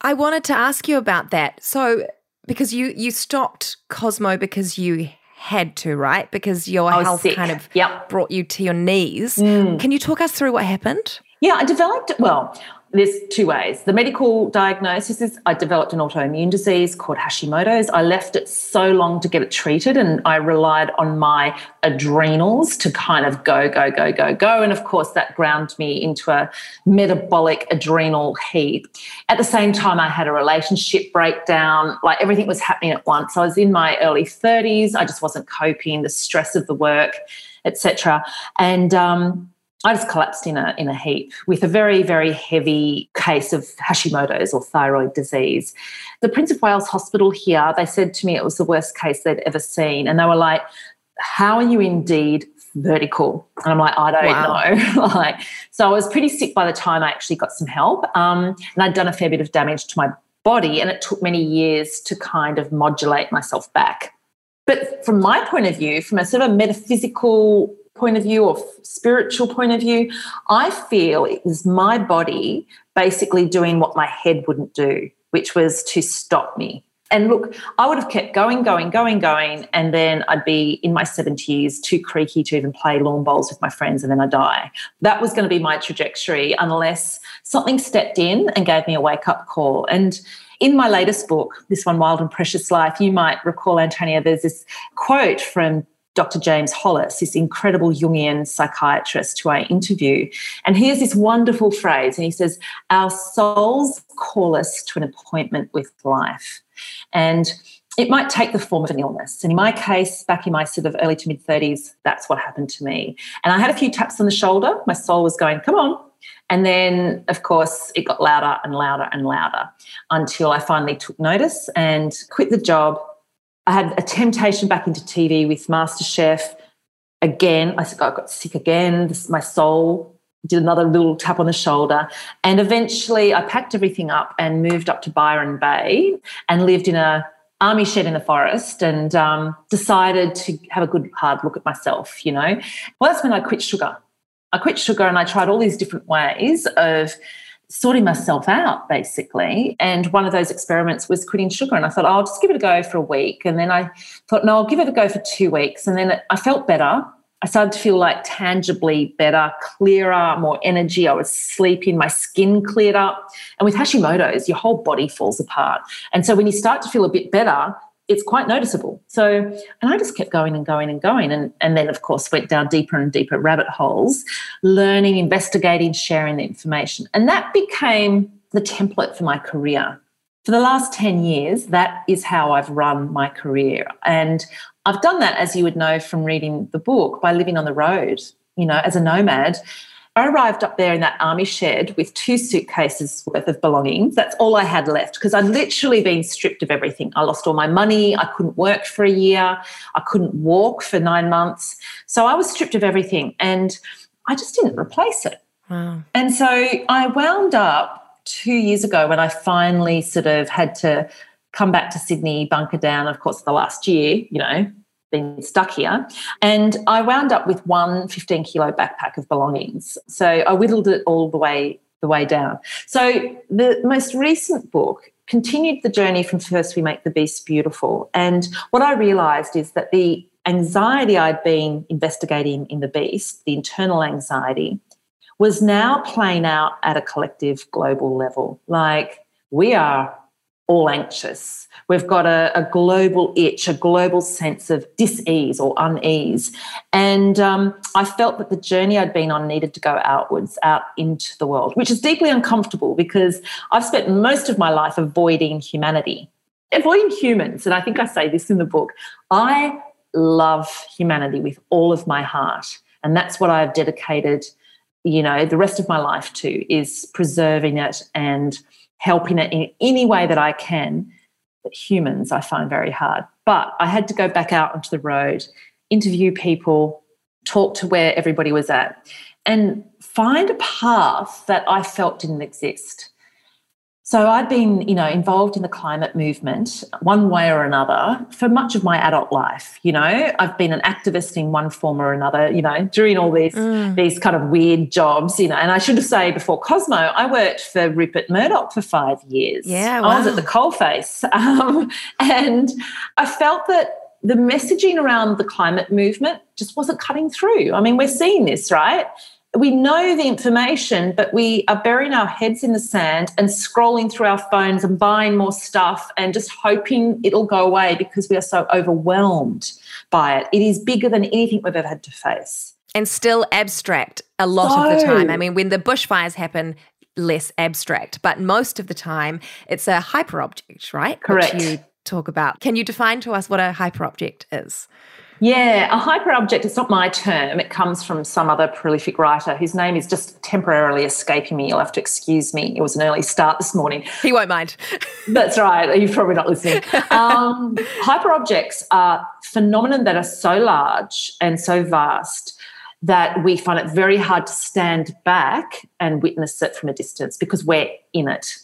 I 0.00 0.14
wanted 0.14 0.44
to 0.44 0.54
ask 0.54 0.88
you 0.88 0.96
about 0.96 1.30
that. 1.30 1.62
So, 1.62 2.06
because 2.46 2.74
you 2.74 2.92
you 2.96 3.10
stopped 3.10 3.76
Cosmo 3.88 4.36
because 4.36 4.78
you 4.78 5.10
had 5.40 5.74
to, 5.74 5.96
right? 5.96 6.30
Because 6.30 6.68
your 6.68 6.92
health 6.92 7.22
sick. 7.22 7.34
kind 7.34 7.50
of 7.50 7.68
yep. 7.72 8.10
brought 8.10 8.30
you 8.30 8.44
to 8.44 8.62
your 8.62 8.74
knees. 8.74 9.36
Mm. 9.36 9.80
Can 9.80 9.90
you 9.90 9.98
talk 9.98 10.20
us 10.20 10.32
through 10.32 10.52
what 10.52 10.66
happened? 10.66 11.20
Yeah, 11.40 11.54
I 11.54 11.64
developed, 11.64 12.12
well, 12.18 12.54
there's 12.92 13.14
two 13.30 13.46
ways. 13.46 13.84
The 13.84 13.92
medical 13.92 14.50
diagnosis 14.50 15.20
is 15.20 15.38
I 15.46 15.54
developed 15.54 15.92
an 15.92 16.00
autoimmune 16.00 16.50
disease 16.50 16.96
called 16.96 17.18
Hashimoto's. 17.18 17.88
I 17.90 18.02
left 18.02 18.34
it 18.34 18.48
so 18.48 18.90
long 18.90 19.20
to 19.20 19.28
get 19.28 19.42
it 19.42 19.52
treated, 19.52 19.96
and 19.96 20.20
I 20.24 20.36
relied 20.36 20.90
on 20.98 21.16
my 21.16 21.56
adrenals 21.84 22.76
to 22.78 22.90
kind 22.90 23.24
of 23.24 23.44
go, 23.44 23.68
go, 23.68 23.92
go, 23.92 24.12
go, 24.12 24.34
go. 24.34 24.62
And 24.62 24.72
of 24.72 24.82
course, 24.82 25.12
that 25.12 25.36
ground 25.36 25.74
me 25.78 26.02
into 26.02 26.32
a 26.32 26.50
metabolic 26.84 27.66
adrenal 27.70 28.36
heap. 28.50 28.88
At 29.28 29.38
the 29.38 29.44
same 29.44 29.72
time, 29.72 30.00
I 30.00 30.08
had 30.08 30.26
a 30.26 30.32
relationship 30.32 31.12
breakdown, 31.12 31.96
like 32.02 32.20
everything 32.20 32.48
was 32.48 32.60
happening 32.60 32.90
at 32.90 33.06
once. 33.06 33.36
I 33.36 33.44
was 33.44 33.56
in 33.56 33.70
my 33.70 33.96
early 33.98 34.24
30s, 34.24 34.96
I 34.96 35.04
just 35.04 35.22
wasn't 35.22 35.48
coping, 35.48 36.02
the 36.02 36.10
stress 36.10 36.56
of 36.56 36.66
the 36.66 36.74
work, 36.74 37.14
etc. 37.64 38.24
And, 38.58 38.92
um, 38.94 39.50
I 39.84 39.94
just 39.94 40.08
collapsed 40.08 40.46
in 40.46 40.58
a 40.58 40.74
in 40.76 40.88
a 40.88 40.94
heap 40.94 41.32
with 41.46 41.64
a 41.64 41.68
very 41.68 42.02
very 42.02 42.32
heavy 42.32 43.10
case 43.14 43.52
of 43.52 43.66
Hashimoto's 43.76 44.52
or 44.52 44.62
thyroid 44.62 45.14
disease. 45.14 45.74
The 46.20 46.28
Prince 46.28 46.50
of 46.50 46.60
Wales 46.60 46.86
Hospital 46.86 47.30
here, 47.30 47.72
they 47.76 47.86
said 47.86 48.12
to 48.14 48.26
me 48.26 48.36
it 48.36 48.44
was 48.44 48.58
the 48.58 48.64
worst 48.64 48.96
case 48.96 49.22
they'd 49.22 49.40
ever 49.46 49.58
seen, 49.58 50.06
and 50.06 50.18
they 50.18 50.26
were 50.26 50.36
like, 50.36 50.60
"How 51.18 51.56
are 51.56 51.62
you 51.62 51.80
indeed 51.80 52.46
vertical?" 52.74 53.48
And 53.64 53.72
I'm 53.72 53.78
like, 53.78 53.94
"I 53.96 54.10
don't 54.10 54.26
wow. 54.26 54.74
know." 54.94 55.02
like, 55.14 55.40
so 55.70 55.88
I 55.88 55.90
was 55.90 56.06
pretty 56.08 56.28
sick 56.28 56.54
by 56.54 56.66
the 56.66 56.74
time 56.74 57.02
I 57.02 57.08
actually 57.08 57.36
got 57.36 57.52
some 57.52 57.66
help, 57.66 58.04
um, 58.14 58.54
and 58.74 58.82
I'd 58.82 58.94
done 58.94 59.08
a 59.08 59.14
fair 59.14 59.30
bit 59.30 59.40
of 59.40 59.50
damage 59.50 59.86
to 59.86 59.94
my 59.96 60.10
body, 60.44 60.82
and 60.82 60.90
it 60.90 61.00
took 61.00 61.22
many 61.22 61.42
years 61.42 62.00
to 62.00 62.16
kind 62.16 62.58
of 62.58 62.70
modulate 62.70 63.32
myself 63.32 63.72
back. 63.72 64.12
But 64.66 65.04
from 65.06 65.20
my 65.20 65.42
point 65.46 65.66
of 65.66 65.78
view, 65.78 66.02
from 66.02 66.18
a 66.18 66.26
sort 66.26 66.42
of 66.42 66.54
metaphysical 66.54 67.74
point 67.94 68.16
of 68.16 68.22
view 68.22 68.44
or 68.44 68.62
spiritual 68.82 69.46
point 69.48 69.72
of 69.72 69.80
view, 69.80 70.10
I 70.48 70.70
feel 70.70 71.24
it 71.24 71.44
was 71.44 71.66
my 71.66 71.98
body 71.98 72.66
basically 72.94 73.46
doing 73.46 73.80
what 73.80 73.96
my 73.96 74.06
head 74.06 74.44
wouldn't 74.46 74.74
do, 74.74 75.10
which 75.30 75.54
was 75.54 75.82
to 75.84 76.02
stop 76.02 76.56
me. 76.56 76.84
And 77.12 77.28
look, 77.28 77.56
I 77.78 77.88
would 77.88 77.98
have 77.98 78.08
kept 78.08 78.34
going, 78.34 78.62
going, 78.62 78.90
going, 78.90 79.18
going, 79.18 79.66
and 79.72 79.92
then 79.92 80.24
I'd 80.28 80.44
be 80.44 80.74
in 80.84 80.92
my 80.92 81.02
70s, 81.02 81.80
too 81.80 82.00
creaky 82.00 82.44
to 82.44 82.56
even 82.56 82.72
play 82.72 83.00
lawn 83.00 83.24
bowls 83.24 83.50
with 83.50 83.60
my 83.60 83.68
friends, 83.68 84.04
and 84.04 84.12
then 84.12 84.20
I 84.20 84.26
die. 84.26 84.70
That 85.00 85.20
was 85.20 85.32
going 85.32 85.42
to 85.42 85.48
be 85.48 85.58
my 85.58 85.76
trajectory 85.78 86.54
unless 86.60 87.18
something 87.42 87.80
stepped 87.80 88.18
in 88.18 88.48
and 88.50 88.64
gave 88.64 88.86
me 88.86 88.94
a 88.94 89.00
wake 89.00 89.26
up 89.26 89.48
call. 89.48 89.86
And 89.86 90.20
in 90.60 90.76
my 90.76 90.88
latest 90.88 91.26
book, 91.26 91.64
this 91.68 91.84
one, 91.84 91.98
Wild 91.98 92.20
and 92.20 92.30
Precious 92.30 92.70
Life, 92.70 93.00
you 93.00 93.10
might 93.10 93.44
recall, 93.44 93.80
Antonia, 93.80 94.22
there's 94.22 94.42
this 94.42 94.64
quote 94.94 95.40
from 95.40 95.84
Dr. 96.14 96.38
James 96.38 96.72
Hollis, 96.72 97.20
this 97.20 97.34
incredible 97.34 97.90
Jungian 97.92 98.46
psychiatrist 98.46 99.40
who 99.40 99.48
I 99.48 99.62
interview. 99.62 100.28
And 100.64 100.76
he 100.76 100.88
has 100.88 100.98
this 100.98 101.14
wonderful 101.14 101.70
phrase, 101.70 102.18
and 102.18 102.24
he 102.24 102.30
says, 102.30 102.58
Our 102.90 103.10
souls 103.10 104.02
call 104.16 104.56
us 104.56 104.82
to 104.84 104.98
an 104.98 105.04
appointment 105.04 105.70
with 105.72 105.92
life. 106.04 106.60
And 107.12 107.52
it 107.98 108.08
might 108.08 108.30
take 108.30 108.52
the 108.52 108.58
form 108.58 108.84
of 108.84 108.90
an 108.90 108.98
illness. 108.98 109.42
And 109.42 109.52
in 109.52 109.56
my 109.56 109.72
case, 109.72 110.24
back 110.24 110.46
in 110.46 110.52
my 110.52 110.64
sort 110.64 110.86
of 110.86 110.96
early 111.02 111.16
to 111.16 111.28
mid 111.28 111.44
30s, 111.44 111.94
that's 112.04 112.28
what 112.28 112.38
happened 112.38 112.70
to 112.70 112.84
me. 112.84 113.16
And 113.44 113.52
I 113.52 113.58
had 113.58 113.70
a 113.70 113.74
few 113.74 113.90
taps 113.90 114.20
on 114.20 114.26
the 114.26 114.32
shoulder. 114.32 114.74
My 114.86 114.94
soul 114.94 115.22
was 115.22 115.36
going, 115.36 115.60
Come 115.60 115.74
on. 115.74 115.98
And 116.50 116.66
then, 116.66 117.24
of 117.28 117.44
course, 117.44 117.92
it 117.94 118.02
got 118.02 118.20
louder 118.20 118.58
and 118.64 118.74
louder 118.74 119.08
and 119.12 119.24
louder 119.24 119.70
until 120.10 120.50
I 120.50 120.58
finally 120.58 120.96
took 120.96 121.18
notice 121.18 121.70
and 121.76 122.12
quit 122.30 122.50
the 122.50 122.58
job 122.58 122.98
I 123.70 123.72
had 123.72 123.94
a 123.96 124.02
temptation 124.02 124.66
back 124.66 124.88
into 124.88 125.00
TV 125.00 125.46
with 125.46 125.68
MasterChef. 125.68 126.40
Again, 127.22 127.76
I 127.78 127.86
got 127.94 128.28
sick 128.28 128.56
again. 128.56 129.06
This, 129.06 129.28
my 129.28 129.38
soul 129.38 130.18
did 130.44 130.60
another 130.60 130.82
little 130.82 131.14
tap 131.14 131.38
on 131.38 131.46
the 131.46 131.52
shoulder. 131.52 132.08
And 132.42 132.58
eventually 132.58 133.32
I 133.32 133.42
packed 133.42 133.76
everything 133.76 134.10
up 134.10 134.34
and 134.40 134.60
moved 134.60 134.90
up 134.90 135.02
to 135.02 135.10
Byron 135.10 135.56
Bay 135.60 136.16
and 136.48 136.66
lived 136.66 136.88
in 136.88 136.96
a 136.96 137.24
army 137.60 137.84
shed 137.84 138.06
in 138.06 138.14
the 138.14 138.20
forest 138.20 138.82
and 138.82 139.14
um, 139.14 139.54
decided 139.68 140.34
to 140.34 140.58
have 140.70 140.82
a 140.82 140.88
good 140.88 141.08
hard 141.14 141.38
look 141.44 141.56
at 141.56 141.64
myself, 141.64 142.26
you 142.26 142.32
know. 142.32 142.60
Well, 143.00 143.12
that's 143.12 143.22
when 143.22 143.32
I 143.32 143.38
quit 143.38 143.62
sugar. 143.62 143.96
I 144.50 144.58
quit 144.58 144.80
sugar 144.80 145.04
and 145.04 145.16
I 145.16 145.22
tried 145.22 145.48
all 145.48 145.58
these 145.58 145.76
different 145.76 146.08
ways 146.08 146.66
of 146.76 147.12
sorting 147.70 148.04
myself 148.04 148.48
out 148.48 148.88
basically. 148.88 149.76
And 149.80 150.12
one 150.12 150.26
of 150.26 150.32
those 150.32 150.50
experiments 150.50 151.08
was 151.08 151.24
quitting 151.24 151.48
sugar. 151.48 151.76
And 151.76 151.86
I 151.86 151.88
thought, 151.88 152.04
oh, 152.04 152.08
I'll 152.08 152.26
just 152.26 152.42
give 152.42 152.50
it 152.50 152.56
a 152.56 152.58
go 152.58 152.82
for 152.82 152.98
a 152.98 153.02
week. 153.02 153.42
And 153.44 153.58
then 153.58 153.70
I 153.70 153.90
thought, 154.28 154.44
no, 154.44 154.56
I'll 154.56 154.66
give 154.66 154.80
it 154.80 154.88
a 154.88 154.92
go 154.92 155.08
for 155.08 155.20
two 155.20 155.50
weeks. 155.50 155.86
And 155.86 155.96
then 155.96 156.20
I 156.28 156.36
felt 156.36 156.66
better. 156.66 157.02
I 157.42 157.46
started 157.46 157.72
to 157.72 157.78
feel 157.78 157.96
like 157.96 158.18
tangibly 158.24 159.14
better, 159.16 159.50
clearer, 159.62 160.36
more 160.38 160.60
energy. 160.62 161.08
I 161.08 161.14
was 161.14 161.32
sleeping, 161.32 161.96
my 161.96 162.08
skin 162.08 162.62
cleared 162.62 162.96
up. 162.96 163.30
And 163.58 163.64
with 163.64 163.74
Hashimoto's, 163.74 164.46
your 164.46 164.58
whole 164.58 164.82
body 164.82 165.08
falls 165.08 165.40
apart. 165.40 165.80
And 166.12 166.26
so 166.26 166.34
when 166.34 166.46
you 166.46 166.52
start 166.52 166.82
to 166.82 166.88
feel 166.90 167.04
a 167.04 167.08
bit 167.08 167.30
better, 167.30 167.74
it's 168.10 168.24
quite 168.24 168.48
noticeable. 168.48 169.00
So, 169.06 169.56
and 169.80 169.94
I 169.94 169.96
just 169.96 170.16
kept 170.16 170.30
going 170.30 170.56
and 170.56 170.66
going 170.66 170.90
and 170.90 171.00
going. 171.00 171.30
And, 171.30 171.52
and 171.60 171.76
then, 171.76 171.88
of 171.88 172.02
course, 172.02 172.30
went 172.32 172.48
down 172.48 172.66
deeper 172.66 173.00
and 173.00 173.12
deeper 173.12 173.38
rabbit 173.38 173.68
holes, 173.68 174.24
learning, 174.62 175.16
investigating, 175.16 175.92
sharing 175.92 176.36
the 176.36 176.42
information. 176.42 177.08
And 177.14 177.28
that 177.28 177.52
became 177.54 178.30
the 178.50 178.60
template 178.60 179.16
for 179.16 179.22
my 179.22 179.38
career. 179.38 180.00
For 180.44 180.50
the 180.50 180.58
last 180.58 180.92
10 180.92 181.22
years, 181.22 181.66
that 181.66 182.02
is 182.08 182.24
how 182.24 182.50
I've 182.50 182.68
run 182.68 183.12
my 183.12 183.28
career. 183.28 183.86
And 184.04 184.44
I've 184.86 185.00
done 185.02 185.20
that, 185.20 185.38
as 185.38 185.54
you 185.54 185.62
would 185.62 185.76
know 185.76 186.00
from 186.00 186.24
reading 186.24 186.68
the 186.72 186.80
book, 186.80 187.22
by 187.22 187.32
living 187.32 187.56
on 187.56 187.64
the 187.64 187.72
road, 187.72 188.20
you 188.56 188.66
know, 188.66 188.80
as 188.84 188.96
a 188.96 189.00
nomad 189.00 189.56
I 190.20 190.28
arrived 190.28 190.62
up 190.62 190.76
there 190.76 190.92
in 190.92 191.00
that 191.00 191.16
army 191.18 191.44
shed 191.44 191.96
with 191.96 192.12
two 192.12 192.36
suitcases 192.36 193.24
worth 193.26 193.48
of 193.48 193.58
belongings. 193.62 194.14
That's 194.14 194.36
all 194.36 194.54
I 194.54 194.64
had 194.64 194.86
left 194.86 195.14
because 195.14 195.32
I'd 195.32 195.46
literally 195.46 196.02
been 196.02 196.22
stripped 196.22 196.62
of 196.62 196.70
everything. 196.70 197.10
I 197.16 197.22
lost 197.22 197.46
all 197.46 197.54
my 197.54 197.66
money. 197.66 198.14
I 198.14 198.26
couldn't 198.36 198.58
work 198.58 198.84
for 198.84 199.02
a 199.02 199.10
year. 199.10 199.58
I 199.94 200.02
couldn't 200.06 200.34
walk 200.34 200.82
for 200.82 201.00
nine 201.00 201.30
months. 201.30 201.76
So 202.04 202.26
I 202.26 202.34
was 202.34 202.50
stripped 202.50 202.74
of 202.74 202.84
everything 202.84 203.34
and 203.40 203.78
I 204.28 204.34
just 204.34 204.54
didn't 204.54 204.78
replace 204.78 205.24
it. 205.24 205.40
Wow. 205.70 206.02
And 206.14 206.34
so 206.34 206.46
I 206.46 207.06
wound 207.06 207.54
up 207.54 208.20
two 208.26 208.52
years 208.52 208.84
ago 208.84 209.08
when 209.08 209.18
I 209.18 209.28
finally 209.28 210.02
sort 210.02 210.26
of 210.26 210.50
had 210.50 210.74
to 210.76 211.08
come 211.52 211.72
back 211.72 211.90
to 211.92 211.98
Sydney, 211.98 212.44
bunker 212.44 212.76
down, 212.76 213.08
of 213.08 213.20
course, 213.20 213.40
the 213.42 213.52
last 213.52 213.88
year, 213.88 214.16
you 214.30 214.38
know, 214.38 214.70
been 215.10 215.42
stuck 215.42 215.70
here. 215.70 216.06
And 216.42 216.76
I 216.86 217.02
wound 217.02 217.32
up 217.32 217.46
with 217.46 217.66
one 217.66 218.08
15 218.08 218.44
kilo 218.44 218.72
backpack 218.72 219.16
of 219.16 219.28
belongings. 219.28 219.98
So 220.08 220.26
I 220.26 220.52
whittled 220.52 220.88
it 220.88 221.02
all 221.06 221.30
the 221.30 221.38
way 221.38 221.80
the 222.00 222.08
way 222.08 222.24
down. 222.24 222.58
So 222.86 223.36
the 223.50 223.80
most 223.84 224.14
recent 224.14 224.70
book 224.70 225.12
continued 225.26 225.82
the 225.82 225.88
journey 225.88 226.22
from 226.22 226.40
first 226.40 226.74
we 226.74 226.82
make 226.82 227.04
the 227.04 227.10
beast 227.10 227.46
beautiful. 227.46 228.10
And 228.14 228.48
what 228.70 228.82
I 228.82 228.94
realized 228.94 229.54
is 229.54 229.72
that 229.72 229.90
the 229.90 230.26
anxiety 230.46 231.18
I'd 231.18 231.42
been 231.44 231.84
investigating 231.88 232.66
in 232.66 232.80
the 232.80 232.88
beast, 232.88 233.44
the 233.44 233.54
internal 233.54 234.02
anxiety, 234.02 234.80
was 235.38 235.62
now 235.62 236.00
playing 236.02 236.44
out 236.44 236.72
at 236.82 236.96
a 236.96 237.02
collective 237.02 237.70
global 237.70 238.16
level. 238.16 238.60
Like 238.66 239.20
we 239.50 239.74
are 239.74 240.14
all 240.70 240.88
anxious. 240.88 241.66
We've 241.88 242.06
got 242.06 242.26
a, 242.26 242.52
a, 242.54 242.62
global 242.70 243.34
itch, 243.36 243.66
a 243.66 243.74
global 243.74 244.20
sense 244.20 244.70
of 244.70 244.86
dis-ease 244.96 245.58
or 245.58 245.74
unease. 245.76 246.56
And 246.92 247.40
um, 247.40 247.74
I 247.96 248.04
felt 248.04 248.38
that 248.38 248.50
the 248.50 248.56
journey 248.56 248.96
I'd 248.96 249.12
been 249.12 249.32
on 249.32 249.48
needed 249.48 249.74
to 249.74 249.80
go 249.80 250.00
outwards, 250.04 250.60
out 250.62 250.82
into 250.96 251.36
the 251.38 251.46
world, 251.48 251.72
which 251.74 251.90
is 251.90 252.00
deeply 252.00 252.30
uncomfortable 252.30 252.94
because 252.94 253.42
I've 253.72 253.84
spent 253.84 254.08
most 254.08 254.48
of 254.48 254.58
my 254.58 254.70
life 254.70 254.96
avoiding 254.96 255.58
humanity, 255.58 256.30
avoiding 256.70 257.10
humans. 257.10 257.66
And 257.66 257.74
I 257.74 257.80
think 257.80 257.98
I 257.98 258.06
say 258.06 258.28
this 258.28 258.48
in 258.48 258.58
the 258.58 258.64
book. 258.64 258.92
I 259.32 259.76
love 260.14 260.68
humanity 260.96 261.40
with 261.40 261.58
all 261.70 261.92
of 261.92 262.06
my 262.06 262.22
heart. 262.22 262.78
And 263.02 263.16
that's 263.16 263.40
what 263.40 263.50
I've 263.50 263.74
dedicated, 263.74 264.44
you 265.02 265.20
know, 265.20 265.44
the 265.44 265.56
rest 265.56 265.80
of 265.80 265.88
my 265.88 265.98
life 265.98 266.32
to 266.34 266.72
is 266.72 267.10
preserving 267.12 267.78
it 267.78 268.04
and 268.14 268.56
helping 269.00 269.38
it 269.38 269.52
in 269.52 269.70
any 269.80 270.06
way 270.06 270.26
that 270.26 270.38
I 270.38 270.52
can. 270.52 271.10
But 271.64 271.74
humans, 271.74 272.32
I 272.32 272.40
find 272.40 272.70
very 272.70 272.90
hard. 272.90 273.24
But 273.44 273.74
I 273.80 273.86
had 273.86 274.06
to 274.08 274.14
go 274.14 274.28
back 274.28 274.52
out 274.52 274.74
onto 274.74 274.90
the 274.90 274.98
road, 274.98 275.44
interview 275.88 276.32
people, 276.32 277.02
talk 277.44 277.74
to 277.74 277.86
where 277.86 278.14
everybody 278.16 278.52
was 278.52 278.70
at, 278.70 279.10
and 279.44 279.84
find 280.00 280.50
a 280.50 280.54
path 280.54 281.44
that 281.46 281.64
I 281.66 281.82
felt 281.82 282.18
didn't 282.18 282.42
exist. 282.42 283.09
So 284.10 284.26
I'd 284.26 284.48
been, 284.48 284.88
you 284.88 284.96
know, 284.96 285.06
involved 285.06 285.54
in 285.54 285.62
the 285.62 285.68
climate 285.68 286.16
movement 286.16 286.82
one 287.00 287.30
way 287.30 287.52
or 287.52 287.62
another 287.62 288.26
for 288.32 288.48
much 288.48 288.74
of 288.74 288.82
my 288.82 288.98
adult 288.98 289.30
life. 289.30 289.78
You 289.84 289.92
know, 289.92 290.32
I've 290.36 290.58
been 290.58 290.72
an 290.72 290.80
activist 290.80 291.36
in 291.36 291.52
one 291.52 291.70
form 291.70 292.02
or 292.02 292.12
another. 292.12 292.50
You 292.50 292.60
know, 292.60 292.88
during 292.90 293.18
all 293.18 293.30
these 293.30 293.54
mm. 293.54 293.94
these 293.94 294.18
kind 294.18 294.34
of 294.34 294.48
weird 294.48 294.90
jobs. 294.90 295.38
You 295.38 295.46
know, 295.46 295.54
and 295.54 295.70
I 295.70 295.78
should 295.78 296.02
say 296.02 296.32
before 296.32 296.58
Cosmo, 296.58 296.96
I 296.96 297.30
worked 297.30 297.60
for 297.60 297.88
Rupert 297.88 298.28
Murdoch 298.28 298.72
for 298.72 298.82
five 298.82 299.22
years. 299.28 299.64
Yeah, 299.64 300.00
wow. 300.00 300.08
I 300.08 300.18
was 300.18 300.26
at 300.26 300.34
the 300.34 300.42
coalface, 300.42 301.22
um, 301.32 301.88
and 302.18 302.68
I 303.16 303.26
felt 303.26 303.68
that 303.68 303.90
the 304.24 304.34
messaging 304.34 304.96
around 304.96 305.38
the 305.38 305.44
climate 305.44 305.92
movement 305.92 306.42
just 306.56 306.76
wasn't 306.76 306.98
cutting 306.98 307.30
through. 307.30 307.74
I 307.74 307.80
mean, 307.80 307.96
we're 307.96 308.08
seeing 308.08 308.44
this, 308.44 308.72
right? 308.72 309.06
We 309.56 309.70
know 309.70 310.16
the 310.16 310.26
information, 310.26 311.12
but 311.16 311.34
we 311.34 311.64
are 311.66 311.80
burying 311.82 312.12
our 312.12 312.26
heads 312.26 312.62
in 312.62 312.72
the 312.72 312.78
sand 312.78 313.32
and 313.36 313.48
scrolling 313.48 314.10
through 314.10 314.26
our 314.26 314.38
phones 314.38 314.84
and 314.84 314.98
buying 314.98 315.36
more 315.36 315.52
stuff 315.52 316.10
and 316.16 316.32
just 316.32 316.50
hoping 316.50 317.20
it'll 317.24 317.46
go 317.46 317.66
away 317.66 317.96
because 317.98 318.28
we 318.28 318.36
are 318.36 318.42
so 318.42 318.66
overwhelmed 318.72 319.72
by 320.10 320.38
it. 320.38 320.46
It 320.52 320.62
is 320.62 320.78
bigger 320.78 321.08
than 321.08 321.24
anything 321.24 321.62
we've 321.64 321.74
ever 321.74 321.88
had 321.88 322.02
to 322.04 322.12
face. 322.12 322.74
And 322.94 323.08
still 323.08 323.44
abstract 323.50 324.22
a 324.38 324.46
lot 324.46 324.70
so, 324.70 324.90
of 324.90 325.00
the 325.00 325.04
time. 325.04 325.30
I 325.30 325.36
mean, 325.36 325.54
when 325.54 325.68
the 325.68 325.78
bushfires 325.78 326.34
happen, 326.34 326.76
less 327.16 327.50
abstract, 327.58 328.22
but 328.22 328.38
most 328.40 328.78
of 328.78 328.86
the 328.86 328.94
time 328.94 329.40
it's 329.66 329.88
a 329.88 330.00
hyper 330.00 330.40
object, 330.42 330.94
right? 330.94 331.20
Correct. 331.20 331.54
Which 331.54 331.62
you 331.64 331.78
talk 332.04 332.28
about. 332.28 332.60
Can 332.60 332.76
you 332.76 332.84
define 332.84 333.20
to 333.22 333.32
us 333.32 333.50
what 333.50 333.58
a 333.58 333.72
hyper 333.72 334.04
object 334.04 334.46
is? 334.52 334.86
Yeah, 335.40 335.88
a 335.96 336.00
hyperobject, 336.00 336.66
it's 336.66 336.76
not 336.76 336.90
my 336.90 337.08
term. 337.08 337.58
It 337.58 337.70
comes 337.70 338.04
from 338.04 338.24
some 338.24 338.50
other 338.50 338.68
prolific 338.68 339.18
writer 339.18 339.56
whose 339.56 339.74
name 339.74 339.96
is 339.96 340.06
just 340.06 340.40
temporarily 340.42 341.04
escaping 341.04 341.56
me. 341.56 341.68
You'll 341.68 341.78
have 341.78 341.92
to 341.92 342.00
excuse 342.00 342.52
me. 342.52 342.76
It 342.76 342.82
was 342.82 342.94
an 342.94 343.02
early 343.02 343.22
start 343.22 343.58
this 343.58 343.74
morning. 343.74 344.04
He 344.22 344.32
won't 344.32 344.50
mind. 344.50 344.76
That's 345.28 345.58
right. 345.58 345.98
You're 345.98 346.12
probably 346.12 346.34
not 346.34 346.48
listening. 346.48 346.82
Um, 347.10 347.74
hyperobjects 348.02 348.84
are 348.90 349.26
phenomena 349.44 350.04
that 350.04 350.16
are 350.16 350.22
so 350.22 350.58
large 350.58 351.32
and 351.40 351.58
so 351.58 351.82
vast 351.82 352.60
that 353.02 353.42
we 353.42 353.56
find 353.56 353.78
it 353.78 353.90
very 353.94 354.18
hard 354.18 354.46
to 354.46 354.52
stand 354.52 355.14
back 355.24 355.88
and 356.00 356.22
witness 356.22 356.60
it 356.60 356.76
from 356.76 356.90
a 356.90 356.92
distance 356.92 357.36
because 357.38 357.64
we're 357.64 357.88
in 358.12 358.28
it. 358.28 358.58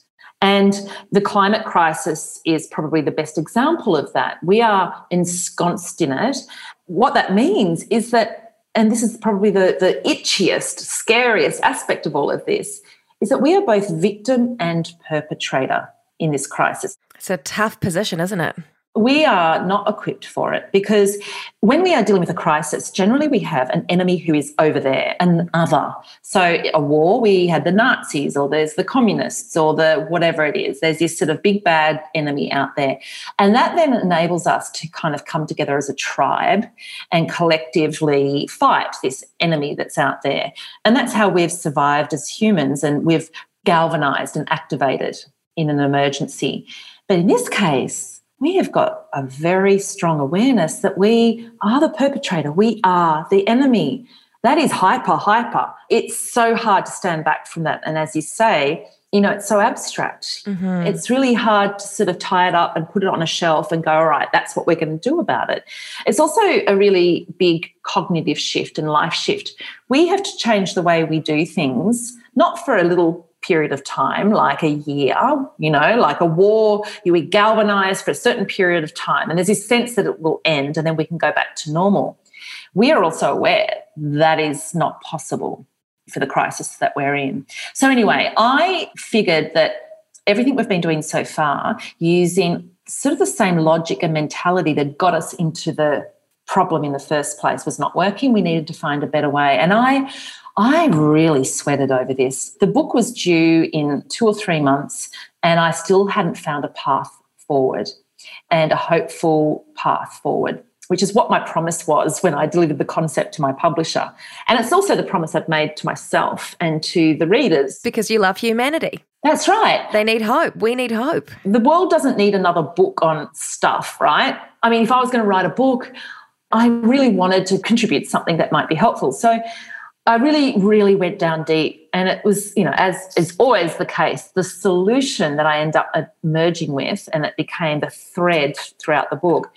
And 0.46 0.88
the 1.10 1.20
climate 1.20 1.64
crisis 1.66 2.40
is 2.46 2.68
probably 2.68 3.00
the 3.00 3.10
best 3.10 3.36
example 3.36 3.96
of 3.96 4.12
that. 4.12 4.38
We 4.44 4.62
are 4.62 4.94
ensconced 5.10 6.00
in 6.00 6.12
it. 6.12 6.36
What 6.84 7.14
that 7.14 7.34
means 7.34 7.82
is 7.88 8.12
that, 8.12 8.54
and 8.72 8.92
this 8.92 9.02
is 9.02 9.16
probably 9.16 9.50
the, 9.50 9.76
the 9.80 10.00
itchiest, 10.04 10.78
scariest 10.78 11.60
aspect 11.64 12.06
of 12.06 12.14
all 12.14 12.30
of 12.30 12.46
this, 12.46 12.80
is 13.20 13.28
that 13.28 13.42
we 13.42 13.56
are 13.56 13.60
both 13.62 13.90
victim 13.90 14.54
and 14.60 14.88
perpetrator 15.08 15.88
in 16.20 16.30
this 16.30 16.46
crisis. 16.46 16.96
It's 17.16 17.28
a 17.28 17.38
tough 17.38 17.80
position, 17.80 18.20
isn't 18.20 18.40
it? 18.40 18.54
We 18.96 19.24
are 19.24 19.64
not 19.66 19.88
equipped 19.88 20.26
for 20.26 20.54
it 20.54 20.70
because 20.72 21.16
when 21.60 21.82
we 21.82 21.94
are 21.94 22.02
dealing 22.02 22.20
with 22.20 22.30
a 22.30 22.34
crisis, 22.34 22.90
generally 22.90 23.28
we 23.28 23.38
have 23.40 23.68
an 23.70 23.84
enemy 23.88 24.16
who 24.16 24.34
is 24.34 24.54
over 24.58 24.80
there, 24.80 25.16
an 25.20 25.50
other. 25.52 25.92
So, 26.22 26.62
a 26.72 26.80
war, 26.80 27.20
we 27.20 27.46
had 27.46 27.64
the 27.64 27.72
Nazis, 27.72 28.36
or 28.36 28.48
there's 28.48 28.74
the 28.74 28.84
communists, 28.84 29.56
or 29.56 29.74
the 29.74 30.06
whatever 30.08 30.44
it 30.44 30.56
is. 30.56 30.80
There's 30.80 30.98
this 30.98 31.18
sort 31.18 31.30
of 31.30 31.42
big 31.42 31.62
bad 31.64 32.02
enemy 32.14 32.50
out 32.52 32.76
there. 32.76 32.98
And 33.38 33.54
that 33.54 33.76
then 33.76 33.92
enables 33.92 34.46
us 34.46 34.70
to 34.72 34.88
kind 34.88 35.14
of 35.14 35.24
come 35.24 35.46
together 35.46 35.76
as 35.76 35.88
a 35.88 35.94
tribe 35.94 36.66
and 37.12 37.30
collectively 37.30 38.46
fight 38.46 38.96
this 39.02 39.24
enemy 39.40 39.74
that's 39.74 39.98
out 39.98 40.22
there. 40.22 40.52
And 40.84 40.96
that's 40.96 41.12
how 41.12 41.28
we've 41.28 41.52
survived 41.52 42.14
as 42.14 42.28
humans 42.28 42.82
and 42.82 43.04
we've 43.04 43.30
galvanized 43.64 44.36
and 44.36 44.50
activated 44.50 45.16
in 45.56 45.68
an 45.68 45.80
emergency. 45.80 46.66
But 47.08 47.18
in 47.18 47.26
this 47.26 47.48
case, 47.48 48.15
we 48.38 48.56
have 48.56 48.72
got 48.72 49.06
a 49.12 49.22
very 49.22 49.78
strong 49.78 50.20
awareness 50.20 50.80
that 50.80 50.98
we 50.98 51.48
are 51.62 51.80
the 51.80 51.88
perpetrator, 51.88 52.52
we 52.52 52.80
are 52.84 53.26
the 53.30 53.46
enemy, 53.48 54.06
that 54.42 54.58
is 54.58 54.70
hyper, 54.70 55.16
hyper. 55.16 55.72
It's 55.90 56.16
so 56.16 56.54
hard 56.54 56.86
to 56.86 56.92
stand 56.92 57.24
back 57.24 57.46
from 57.46 57.64
that. 57.64 57.82
And 57.84 57.98
as 57.98 58.14
you 58.14 58.22
say, 58.22 58.86
you 59.12 59.20
know, 59.20 59.30
it's 59.30 59.48
so 59.48 59.60
abstract. 59.60 60.44
Mm-hmm. 60.44 60.86
It's 60.86 61.08
really 61.08 61.32
hard 61.32 61.78
to 61.78 61.86
sort 61.86 62.08
of 62.08 62.18
tie 62.18 62.48
it 62.48 62.54
up 62.54 62.76
and 62.76 62.88
put 62.88 63.02
it 63.02 63.08
on 63.08 63.22
a 63.22 63.26
shelf 63.26 63.72
and 63.72 63.82
go, 63.82 63.92
all 63.92 64.06
right, 64.06 64.28
that's 64.32 64.54
what 64.54 64.66
we're 64.66 64.76
going 64.76 64.98
to 64.98 65.08
do 65.08 65.18
about 65.18 65.50
it. 65.50 65.64
It's 66.06 66.20
also 66.20 66.40
a 66.42 66.76
really 66.76 67.26
big 67.38 67.72
cognitive 67.82 68.38
shift 68.38 68.78
and 68.78 68.88
life 68.90 69.14
shift. 69.14 69.54
We 69.88 70.06
have 70.08 70.22
to 70.22 70.36
change 70.36 70.74
the 70.74 70.82
way 70.82 71.04
we 71.04 71.18
do 71.18 71.46
things, 71.46 72.16
not 72.34 72.64
for 72.64 72.76
a 72.76 72.84
little 72.84 73.25
period 73.46 73.72
of 73.72 73.84
time, 73.84 74.30
like 74.30 74.62
a 74.62 74.70
year, 74.70 75.16
you 75.58 75.70
know, 75.70 75.96
like 75.96 76.20
a 76.20 76.26
war, 76.26 76.84
you 77.04 77.12
we 77.12 77.22
galvanize 77.22 78.02
for 78.02 78.10
a 78.10 78.14
certain 78.14 78.46
period 78.46 78.82
of 78.84 78.92
time. 78.94 79.30
And 79.30 79.38
there's 79.38 79.46
this 79.46 79.66
sense 79.66 79.94
that 79.94 80.06
it 80.06 80.20
will 80.20 80.40
end 80.44 80.76
and 80.76 80.86
then 80.86 80.96
we 80.96 81.04
can 81.04 81.18
go 81.18 81.32
back 81.32 81.56
to 81.56 81.72
normal. 81.72 82.18
We 82.74 82.92
are 82.92 83.02
also 83.02 83.32
aware 83.32 83.74
that 83.96 84.38
is 84.38 84.74
not 84.74 85.00
possible 85.02 85.66
for 86.10 86.20
the 86.20 86.26
crisis 86.26 86.76
that 86.76 86.92
we're 86.94 87.14
in. 87.14 87.46
So, 87.74 87.90
anyway, 87.90 88.32
I 88.36 88.90
figured 88.96 89.52
that 89.54 89.72
everything 90.26 90.56
we've 90.56 90.68
been 90.68 90.80
doing 90.80 91.02
so 91.02 91.24
far 91.24 91.78
using 91.98 92.70
sort 92.88 93.12
of 93.12 93.18
the 93.18 93.26
same 93.26 93.58
logic 93.58 94.02
and 94.02 94.12
mentality 94.12 94.72
that 94.74 94.98
got 94.98 95.14
us 95.14 95.32
into 95.34 95.72
the 95.72 96.08
problem 96.46 96.84
in 96.84 96.92
the 96.92 96.98
first 96.98 97.40
place 97.40 97.66
was 97.66 97.78
not 97.78 97.96
working. 97.96 98.32
We 98.32 98.42
needed 98.42 98.66
to 98.68 98.72
find 98.72 99.02
a 99.02 99.06
better 99.06 99.28
way. 99.28 99.58
And 99.58 99.72
I 99.72 100.12
I 100.56 100.86
really 100.86 101.44
sweated 101.44 101.90
over 101.90 102.14
this. 102.14 102.50
The 102.60 102.66
book 102.66 102.94
was 102.94 103.12
due 103.12 103.68
in 103.72 104.02
two 104.08 104.26
or 104.26 104.34
three 104.34 104.60
months, 104.60 105.10
and 105.42 105.60
I 105.60 105.70
still 105.70 106.06
hadn't 106.06 106.38
found 106.38 106.64
a 106.64 106.68
path 106.68 107.10
forward 107.46 107.90
and 108.50 108.72
a 108.72 108.76
hopeful 108.76 109.66
path 109.76 110.18
forward, 110.22 110.62
which 110.88 111.02
is 111.02 111.12
what 111.12 111.28
my 111.28 111.40
promise 111.40 111.86
was 111.86 112.20
when 112.20 112.34
I 112.34 112.46
delivered 112.46 112.78
the 112.78 112.86
concept 112.86 113.34
to 113.34 113.42
my 113.42 113.52
publisher. 113.52 114.10
And 114.48 114.58
it's 114.58 114.72
also 114.72 114.96
the 114.96 115.02
promise 115.02 115.34
I've 115.34 115.48
made 115.48 115.76
to 115.76 115.86
myself 115.86 116.56
and 116.58 116.82
to 116.84 117.16
the 117.16 117.26
readers. 117.26 117.80
Because 117.80 118.10
you 118.10 118.18
love 118.18 118.38
humanity. 118.38 119.04
That's 119.24 119.48
right. 119.48 119.86
They 119.92 120.04
need 120.04 120.22
hope. 120.22 120.56
We 120.56 120.74
need 120.74 120.92
hope. 120.92 121.30
The 121.44 121.60
world 121.60 121.90
doesn't 121.90 122.16
need 122.16 122.34
another 122.34 122.62
book 122.62 123.02
on 123.02 123.28
stuff, 123.34 124.00
right? 124.00 124.38
I 124.62 124.70
mean, 124.70 124.82
if 124.82 124.90
I 124.92 125.00
was 125.00 125.10
going 125.10 125.22
to 125.22 125.28
write 125.28 125.44
a 125.44 125.50
book, 125.50 125.92
I 126.52 126.68
really 126.68 127.08
wanted 127.08 127.44
to 127.46 127.58
contribute 127.58 128.06
something 128.06 128.36
that 128.38 128.52
might 128.52 128.68
be 128.68 128.74
helpful. 128.74 129.12
So 129.12 129.40
I 130.06 130.16
really, 130.16 130.56
really 130.58 130.94
went 130.94 131.18
down 131.18 131.44
deep. 131.44 131.88
And 131.92 132.08
it 132.08 132.24
was, 132.24 132.56
you 132.56 132.64
know, 132.64 132.74
as 132.74 132.96
is 133.16 133.34
always 133.38 133.76
the 133.76 133.86
case, 133.86 134.24
the 134.34 134.44
solution 134.44 135.36
that 135.36 135.46
I 135.46 135.58
end 135.58 135.76
up 135.76 135.90
merging 136.22 136.72
with, 136.72 137.08
and 137.12 137.24
it 137.24 137.36
became 137.36 137.80
the 137.80 137.90
thread 137.90 138.56
throughout 138.78 139.10
the 139.10 139.16
book, 139.16 139.50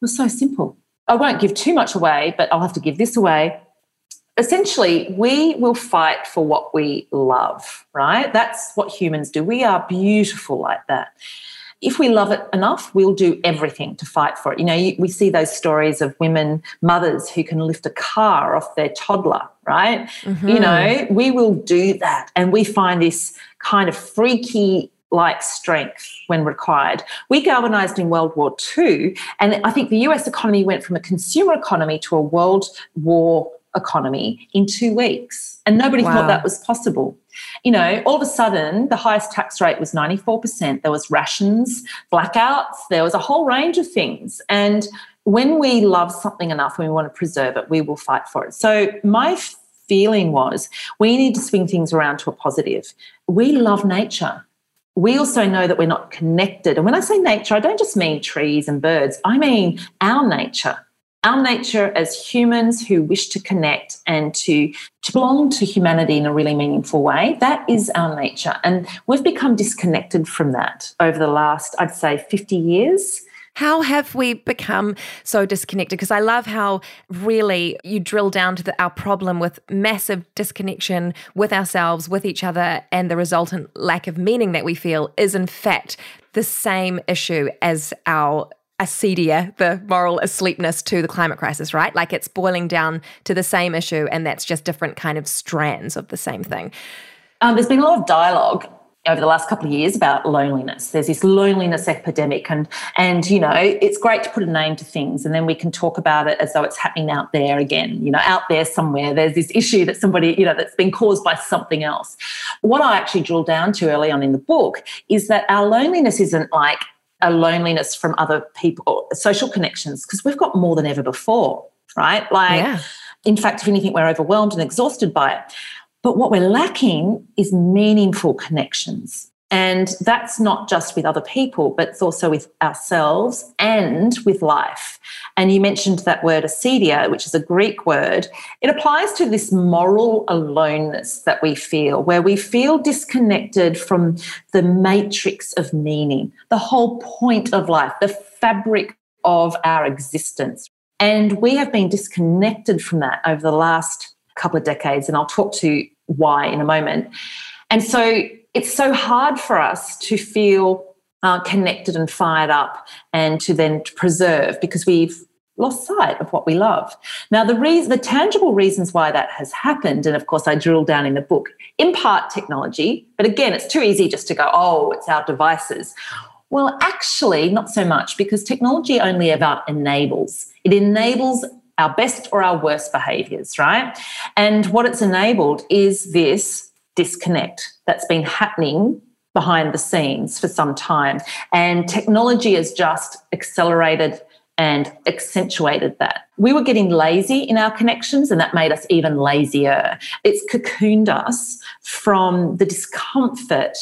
was 0.00 0.16
so 0.16 0.28
simple. 0.28 0.76
I 1.08 1.16
won't 1.16 1.40
give 1.40 1.54
too 1.54 1.74
much 1.74 1.94
away, 1.94 2.34
but 2.36 2.52
I'll 2.52 2.60
have 2.60 2.74
to 2.74 2.80
give 2.80 2.98
this 2.98 3.16
away. 3.16 3.60
Essentially, 4.36 5.14
we 5.16 5.54
will 5.54 5.74
fight 5.74 6.26
for 6.26 6.44
what 6.44 6.74
we 6.74 7.08
love, 7.10 7.86
right? 7.94 8.30
That's 8.32 8.72
what 8.74 8.92
humans 8.92 9.30
do. 9.30 9.42
We 9.42 9.64
are 9.64 9.86
beautiful 9.88 10.60
like 10.60 10.86
that 10.88 11.12
if 11.82 11.98
we 11.98 12.08
love 12.08 12.32
it 12.32 12.40
enough, 12.52 12.94
we'll 12.94 13.14
do 13.14 13.40
everything 13.44 13.96
to 13.96 14.06
fight 14.06 14.38
for 14.38 14.52
it. 14.52 14.58
You 14.58 14.64
know, 14.64 14.92
we 14.98 15.08
see 15.08 15.30
those 15.30 15.54
stories 15.54 16.00
of 16.00 16.14
women, 16.18 16.62
mothers 16.80 17.28
who 17.28 17.44
can 17.44 17.58
lift 17.58 17.84
a 17.84 17.90
car 17.90 18.56
off 18.56 18.74
their 18.76 18.88
toddler, 18.90 19.46
right? 19.66 20.08
Mm-hmm. 20.22 20.48
You 20.48 20.60
know, 20.60 21.06
we 21.10 21.30
will 21.30 21.54
do 21.54 21.94
that. 21.98 22.30
And 22.34 22.52
we 22.52 22.64
find 22.64 23.02
this 23.02 23.36
kind 23.58 23.88
of 23.88 23.96
freaky 23.96 24.90
like 25.10 25.42
strength 25.42 26.10
when 26.26 26.44
required. 26.44 27.02
We 27.28 27.40
galvanized 27.40 27.98
in 27.98 28.08
World 28.08 28.34
War 28.36 28.56
II, 28.76 29.16
and 29.38 29.60
I 29.64 29.70
think 29.70 29.90
the 29.90 29.98
US 29.98 30.26
economy 30.26 30.64
went 30.64 30.82
from 30.82 30.96
a 30.96 31.00
consumer 31.00 31.52
economy 31.54 31.98
to 32.00 32.16
a 32.16 32.20
world 32.20 32.66
war 33.00 33.50
economy 33.76 34.48
in 34.52 34.66
two 34.66 34.94
weeks. 34.94 35.60
And 35.66 35.78
nobody 35.78 36.02
wow. 36.02 36.14
thought 36.14 36.26
that 36.28 36.42
was 36.42 36.58
possible. 36.58 37.16
You 37.64 37.72
know, 37.72 38.02
all 38.06 38.16
of 38.16 38.22
a 38.22 38.26
sudden, 38.26 38.88
the 38.88 38.96
highest 38.96 39.32
tax 39.32 39.60
rate 39.60 39.80
was 39.80 39.92
94%. 39.92 40.82
There 40.82 40.90
was 40.90 41.10
rations, 41.10 41.82
blackouts, 42.12 42.76
there 42.90 43.02
was 43.02 43.14
a 43.14 43.18
whole 43.18 43.44
range 43.44 43.78
of 43.78 43.90
things. 43.90 44.40
And 44.48 44.86
when 45.24 45.58
we 45.58 45.80
love 45.80 46.12
something 46.12 46.50
enough 46.50 46.78
and 46.78 46.86
we 46.86 46.92
want 46.92 47.06
to 47.06 47.16
preserve 47.16 47.56
it, 47.56 47.68
we 47.68 47.80
will 47.80 47.96
fight 47.96 48.28
for 48.28 48.44
it. 48.44 48.54
So 48.54 48.92
my 49.02 49.36
feeling 49.88 50.32
was 50.32 50.68
we 50.98 51.16
need 51.16 51.34
to 51.34 51.40
swing 51.40 51.66
things 51.66 51.92
around 51.92 52.18
to 52.18 52.30
a 52.30 52.32
positive. 52.32 52.92
We 53.26 53.52
love 53.52 53.84
nature. 53.84 54.46
We 54.94 55.18
also 55.18 55.46
know 55.46 55.66
that 55.66 55.78
we're 55.78 55.86
not 55.86 56.10
connected. 56.10 56.76
And 56.76 56.84
when 56.84 56.94
I 56.94 57.00
say 57.00 57.18
nature, 57.18 57.54
I 57.54 57.60
don't 57.60 57.78
just 57.78 57.96
mean 57.96 58.22
trees 58.22 58.66
and 58.68 58.80
birds, 58.80 59.18
I 59.24 59.36
mean 59.36 59.80
our 60.00 60.26
nature 60.26 60.85
our 61.26 61.42
nature 61.42 61.92
as 61.96 62.16
humans 62.16 62.86
who 62.86 63.02
wish 63.02 63.28
to 63.30 63.40
connect 63.40 63.98
and 64.06 64.32
to, 64.32 64.72
to 65.02 65.12
belong 65.12 65.50
to 65.50 65.64
humanity 65.64 66.16
in 66.16 66.24
a 66.24 66.32
really 66.32 66.54
meaningful 66.54 67.02
way, 67.02 67.36
that 67.40 67.68
is 67.68 67.90
our 67.96 68.14
nature. 68.14 68.54
And 68.62 68.86
we've 69.08 69.24
become 69.24 69.56
disconnected 69.56 70.28
from 70.28 70.52
that 70.52 70.94
over 71.00 71.18
the 71.18 71.26
last, 71.26 71.74
I'd 71.80 71.92
say, 71.92 72.24
50 72.30 72.54
years. 72.54 73.22
How 73.54 73.80
have 73.82 74.14
we 74.14 74.34
become 74.34 74.94
so 75.24 75.46
disconnected? 75.46 75.98
Because 75.98 76.12
I 76.12 76.20
love 76.20 76.46
how 76.46 76.82
really 77.10 77.76
you 77.82 77.98
drill 77.98 78.30
down 78.30 78.54
to 78.56 78.62
the, 78.62 78.80
our 78.80 78.90
problem 78.90 79.40
with 79.40 79.58
massive 79.68 80.32
disconnection 80.36 81.12
with 81.34 81.52
ourselves, 81.52 82.08
with 82.08 82.24
each 82.24 82.44
other, 82.44 82.84
and 82.92 83.10
the 83.10 83.16
resultant 83.16 83.74
lack 83.74 84.06
of 84.06 84.16
meaning 84.16 84.52
that 84.52 84.64
we 84.64 84.74
feel 84.74 85.12
is, 85.16 85.34
in 85.34 85.46
fact, 85.48 85.96
the 86.34 86.44
same 86.44 87.00
issue 87.08 87.48
as 87.62 87.94
our 88.06 88.50
acedia, 88.78 89.56
the 89.56 89.80
moral 89.88 90.20
asleepness 90.22 90.82
to 90.84 91.02
the 91.02 91.08
climate 91.08 91.38
crisis, 91.38 91.72
right? 91.72 91.94
Like 91.94 92.12
it's 92.12 92.28
boiling 92.28 92.68
down 92.68 93.02
to 93.24 93.34
the 93.34 93.42
same 93.42 93.74
issue, 93.74 94.06
and 94.10 94.26
that's 94.26 94.44
just 94.44 94.64
different 94.64 94.96
kind 94.96 95.18
of 95.18 95.26
strands 95.26 95.96
of 95.96 96.08
the 96.08 96.16
same 96.16 96.44
thing. 96.44 96.72
Um, 97.40 97.54
there's 97.54 97.68
been 97.68 97.80
a 97.80 97.84
lot 97.84 97.98
of 97.98 98.06
dialogue 98.06 98.66
over 99.06 99.20
the 99.20 99.26
last 99.26 99.48
couple 99.48 99.66
of 99.66 99.72
years 99.72 99.94
about 99.94 100.26
loneliness. 100.26 100.90
There's 100.90 101.06
this 101.06 101.22
loneliness 101.22 101.88
epidemic, 101.88 102.50
and 102.50 102.68
and 102.96 103.28
you 103.30 103.40
know 103.40 103.52
it's 103.54 103.98
great 103.98 104.22
to 104.24 104.30
put 104.30 104.42
a 104.42 104.46
name 104.46 104.76
to 104.76 104.84
things, 104.84 105.24
and 105.24 105.34
then 105.34 105.46
we 105.46 105.54
can 105.54 105.70
talk 105.70 105.96
about 105.96 106.26
it 106.26 106.38
as 106.38 106.52
though 106.52 106.62
it's 106.62 106.76
happening 106.76 107.10
out 107.10 107.32
there 107.32 107.58
again. 107.58 108.04
You 108.04 108.10
know, 108.10 108.20
out 108.22 108.42
there 108.48 108.64
somewhere, 108.64 109.14
there's 109.14 109.34
this 109.34 109.50
issue 109.54 109.84
that 109.86 109.96
somebody 109.96 110.34
you 110.36 110.44
know 110.44 110.54
that's 110.54 110.74
been 110.74 110.90
caused 110.90 111.24
by 111.24 111.34
something 111.34 111.84
else. 111.84 112.16
What 112.60 112.82
I 112.82 112.96
actually 112.96 113.22
drill 113.22 113.44
down 113.44 113.72
to 113.74 113.90
early 113.90 114.10
on 114.10 114.22
in 114.22 114.32
the 114.32 114.38
book 114.38 114.82
is 115.08 115.28
that 115.28 115.44
our 115.48 115.66
loneliness 115.66 116.20
isn't 116.20 116.52
like 116.52 116.80
a 117.26 117.30
loneliness 117.30 117.94
from 117.94 118.14
other 118.18 118.44
people, 118.54 119.08
social 119.12 119.48
connections, 119.48 120.04
because 120.04 120.24
we've 120.24 120.36
got 120.36 120.54
more 120.54 120.76
than 120.76 120.86
ever 120.86 121.02
before, 121.02 121.66
right? 121.96 122.30
Like, 122.30 122.62
yeah. 122.62 122.80
in 123.24 123.36
fact, 123.36 123.62
if 123.62 123.68
anything, 123.68 123.92
we're 123.92 124.08
overwhelmed 124.08 124.52
and 124.52 124.62
exhausted 124.62 125.12
by 125.12 125.34
it. 125.34 125.40
But 126.02 126.16
what 126.16 126.30
we're 126.30 126.48
lacking 126.48 127.26
is 127.36 127.52
meaningful 127.52 128.34
connections. 128.34 129.30
And 129.50 129.94
that's 130.00 130.40
not 130.40 130.68
just 130.68 130.96
with 130.96 131.04
other 131.04 131.20
people, 131.20 131.70
but 131.70 131.88
it's 131.88 132.02
also 132.02 132.28
with 132.28 132.50
ourselves 132.62 133.52
and 133.60 134.16
with 134.26 134.42
life. 134.42 134.98
And 135.36 135.52
you 135.52 135.60
mentioned 135.60 136.00
that 136.00 136.24
word 136.24 136.42
acedia, 136.42 137.08
which 137.08 137.26
is 137.26 137.34
a 137.34 137.40
Greek 137.40 137.86
word. 137.86 138.26
It 138.60 138.70
applies 138.70 139.12
to 139.14 139.30
this 139.30 139.52
moral 139.52 140.24
aloneness 140.26 141.20
that 141.22 141.40
we 141.42 141.54
feel, 141.54 142.02
where 142.02 142.22
we 142.22 142.34
feel 142.34 142.76
disconnected 142.78 143.78
from 143.78 144.16
the 144.52 144.62
matrix 144.62 145.52
of 145.52 145.72
meaning, 145.72 146.32
the 146.48 146.58
whole 146.58 146.98
point 146.98 147.54
of 147.54 147.68
life, 147.68 147.92
the 148.00 148.08
fabric 148.08 148.96
of 149.22 149.56
our 149.62 149.86
existence. 149.86 150.68
And 150.98 151.40
we 151.40 151.54
have 151.54 151.70
been 151.70 151.88
disconnected 151.88 152.82
from 152.82 152.98
that 153.00 153.20
over 153.24 153.42
the 153.42 153.52
last 153.52 154.14
couple 154.34 154.56
of 154.56 154.64
decades. 154.64 155.06
And 155.06 155.16
I'll 155.16 155.26
talk 155.26 155.52
to 155.56 155.86
why 156.06 156.46
in 156.46 156.60
a 156.60 156.64
moment. 156.64 157.10
And 157.70 157.82
so 157.82 158.28
it's 158.56 158.72
so 158.72 158.90
hard 158.90 159.38
for 159.38 159.60
us 159.60 159.98
to 159.98 160.16
feel 160.16 160.82
uh, 161.22 161.40
connected 161.40 161.94
and 161.94 162.10
fired 162.10 162.48
up 162.48 162.86
and 163.12 163.38
to 163.38 163.52
then 163.52 163.82
preserve 163.96 164.58
because 164.62 164.86
we've 164.86 165.22
lost 165.58 165.86
sight 165.86 166.18
of 166.22 166.32
what 166.32 166.46
we 166.46 166.54
love. 166.54 166.96
Now, 167.30 167.44
the 167.44 167.54
reason, 167.54 167.90
the 167.90 167.98
tangible 167.98 168.54
reasons 168.54 168.94
why 168.94 169.12
that 169.12 169.28
has 169.30 169.52
happened, 169.52 170.06
and 170.06 170.16
of 170.16 170.26
course, 170.26 170.48
I 170.48 170.54
drill 170.54 170.84
down 170.84 171.04
in 171.04 171.12
the 171.12 171.20
book, 171.20 171.50
in 171.76 171.92
part 171.92 172.30
technology, 172.30 173.06
but 173.18 173.26
again, 173.26 173.52
it's 173.52 173.66
too 173.66 173.82
easy 173.82 174.08
just 174.08 174.26
to 174.28 174.34
go, 174.34 174.48
oh, 174.54 174.90
it's 174.92 175.08
our 175.08 175.22
devices. 175.26 175.94
Well, 176.48 176.78
actually, 176.80 177.50
not 177.50 177.68
so 177.68 177.84
much 177.84 178.16
because 178.16 178.42
technology 178.42 179.00
only 179.00 179.30
about 179.30 179.68
enables. 179.68 180.46
It 180.64 180.72
enables 180.72 181.44
our 181.76 181.92
best 181.94 182.28
or 182.32 182.42
our 182.42 182.56
worst 182.56 182.90
behaviors, 182.90 183.58
right? 183.58 183.98
And 184.34 184.64
what 184.66 184.86
it's 184.86 185.02
enabled 185.02 185.62
is 185.68 186.12
this 186.12 186.70
disconnect 186.94 187.75
that's 187.86 188.06
been 188.06 188.22
happening 188.22 189.00
behind 189.34 189.74
the 189.74 189.78
scenes 189.78 190.40
for 190.40 190.48
some 190.48 190.74
time. 190.74 191.20
And 191.52 191.88
technology 191.88 192.54
has 192.54 192.72
just 192.72 193.18
accelerated 193.32 194.20
and 194.58 194.90
accentuated 195.06 195.98
that. 195.98 196.22
We 196.38 196.54
were 196.54 196.62
getting 196.62 196.88
lazy 196.88 197.40
in 197.40 197.58
our 197.58 197.70
connections, 197.70 198.30
and 198.30 198.40
that 198.40 198.54
made 198.54 198.72
us 198.72 198.86
even 198.88 199.18
lazier. 199.18 199.98
It's 200.24 200.42
cocooned 200.50 201.10
us 201.10 201.58
from 201.82 202.56
the 202.56 202.64
discomfort, 202.64 203.76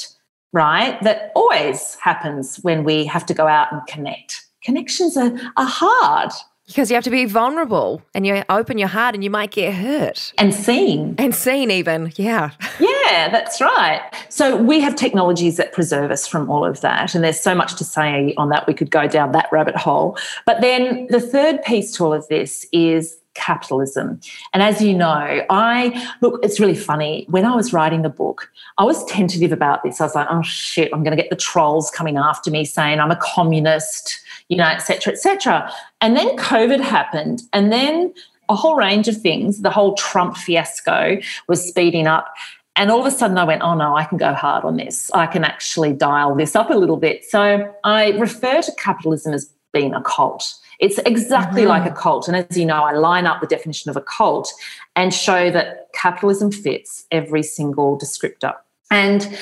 right, 0.53 1.01
that 1.03 1.31
always 1.37 1.95
happens 1.97 2.57
when 2.63 2.83
we 2.83 3.07
have 3.07 3.25
to 3.27 3.35
go 3.35 3.47
out 3.47 3.73
and 3.73 3.81
connect. 3.87 4.45
Connections 4.65 5.17
are, 5.17 5.33
are 5.57 5.67
hard. 5.67 6.33
Because 6.67 6.91
you 6.91 6.95
have 6.95 7.05
to 7.05 7.11
be 7.11 7.27
vulnerable 7.27 8.03
and 8.15 8.27
you 8.27 8.43
open 8.49 8.79
your 8.79 8.89
heart 8.89 9.15
and 9.15 9.23
you 9.23 9.31
might 9.31 9.51
get 9.51 9.75
hurt. 9.75 10.33
And 10.39 10.55
seen. 10.55 11.15
And 11.19 11.35
seen, 11.35 11.71
even. 11.71 12.13
Yeah. 12.17 12.51
Yeah, 13.05 13.31
that's 13.31 13.61
right. 13.61 14.01
So 14.29 14.57
we 14.57 14.81
have 14.81 14.97
technologies 14.97 15.57
that 15.59 15.73
preserve 15.73 16.11
us 16.11 16.27
from 16.27 16.51
all 16.51 16.65
of 16.65 16.81
that. 16.81 17.15
And 17.15 17.23
there's 17.23 17.39
so 17.39 17.55
much 17.55 17.77
to 17.77 17.85
say 17.85 18.35
on 18.37 18.49
that. 18.49 18.67
We 18.67 18.75
could 18.75 18.91
go 18.91 19.07
down 19.07 19.33
that 19.33 19.47
rabbit 19.53 19.77
hole. 19.77 20.19
But 20.47 20.63
then 20.63 21.07
the 21.11 21.21
third 21.21 21.63
piece 21.63 21.93
to 21.93 22.05
all 22.07 22.13
of 22.13 22.27
this 22.29 22.67
is 22.73 23.19
capitalism. 23.35 24.21
And 24.53 24.63
as 24.63 24.81
you 24.81 24.95
know, 24.95 25.45
I 25.51 26.15
look, 26.21 26.41
it's 26.43 26.59
really 26.59 26.75
funny. 26.75 27.27
When 27.29 27.45
I 27.45 27.55
was 27.55 27.73
writing 27.73 28.03
the 28.03 28.09
book, 28.09 28.51
I 28.79 28.85
was 28.85 29.05
tentative 29.07 29.53
about 29.53 29.83
this. 29.83 30.01
I 30.01 30.05
was 30.05 30.15
like, 30.15 30.29
oh 30.31 30.43
shit, 30.43 30.91
I'm 30.93 31.03
going 31.03 31.17
to 31.17 31.21
get 31.21 31.31
the 31.31 31.37
trolls 31.37 31.91
coming 31.91 32.17
after 32.17 32.51
me 32.51 32.65
saying 32.65 33.01
I'm 33.01 33.11
a 33.11 33.19
communist, 33.21 34.21
you 34.49 34.57
know, 34.57 34.67
et 34.67 34.79
cetera, 34.79 35.13
et 35.13 35.19
cetera. 35.19 35.73
And 36.01 36.17
then 36.17 36.37
COVID 36.37 36.81
happened. 36.81 37.43
And 37.53 37.73
then 37.73 38.13
a 38.49 38.55
whole 38.55 38.77
range 38.77 39.09
of 39.09 39.21
things, 39.21 39.63
the 39.63 39.71
whole 39.71 39.95
Trump 39.95 40.37
fiasco 40.37 41.19
was 41.49 41.67
speeding 41.67 42.07
up. 42.07 42.33
And 42.77 42.91
all 42.91 43.01
of 43.01 43.07
a 43.07 43.11
sudden, 43.11 43.39
I 43.39 43.45
went, 43.45 43.63
oh 43.63 43.75
no, 43.75 43.97
I 43.97 44.05
can 44.05 44.19
go 44.19 44.35
hard 44.35 44.65
on 44.65 44.77
this. 44.77 45.11
I 45.13 45.27
can 45.27 45.45
actually 45.45 45.93
dial 45.93 46.35
this 46.35 46.57
up 46.57 46.71
a 46.71 46.75
little 46.75 46.97
bit. 46.97 47.25
So 47.25 47.73
I 47.85 48.11
refer 48.11 48.61
to 48.63 48.73
capitalism 48.77 49.33
as 49.33 49.51
being 49.73 49.95
a 49.95 50.03
cult. 50.03 50.55
It's 50.81 50.99
exactly 51.07 51.63
mm-hmm. 51.63 51.71
like 51.71 51.91
a 51.91 51.95
cult. 51.95 52.29
And 52.29 52.37
as 52.37 52.59
you 52.59 52.67
know, 52.67 52.83
I 52.83 52.93
line 52.93 53.27
up 53.27 53.41
the 53.41 53.47
definition 53.47 53.91
of 53.91 53.97
a 53.97 54.01
cult 54.03 54.53
and 54.97 55.15
show 55.15 55.51
that 55.53 55.87
capitalism 55.95 56.51
fits 56.51 57.07
every 57.13 57.45
single 57.45 57.99
descriptor. 57.99 58.55
And 58.91 59.39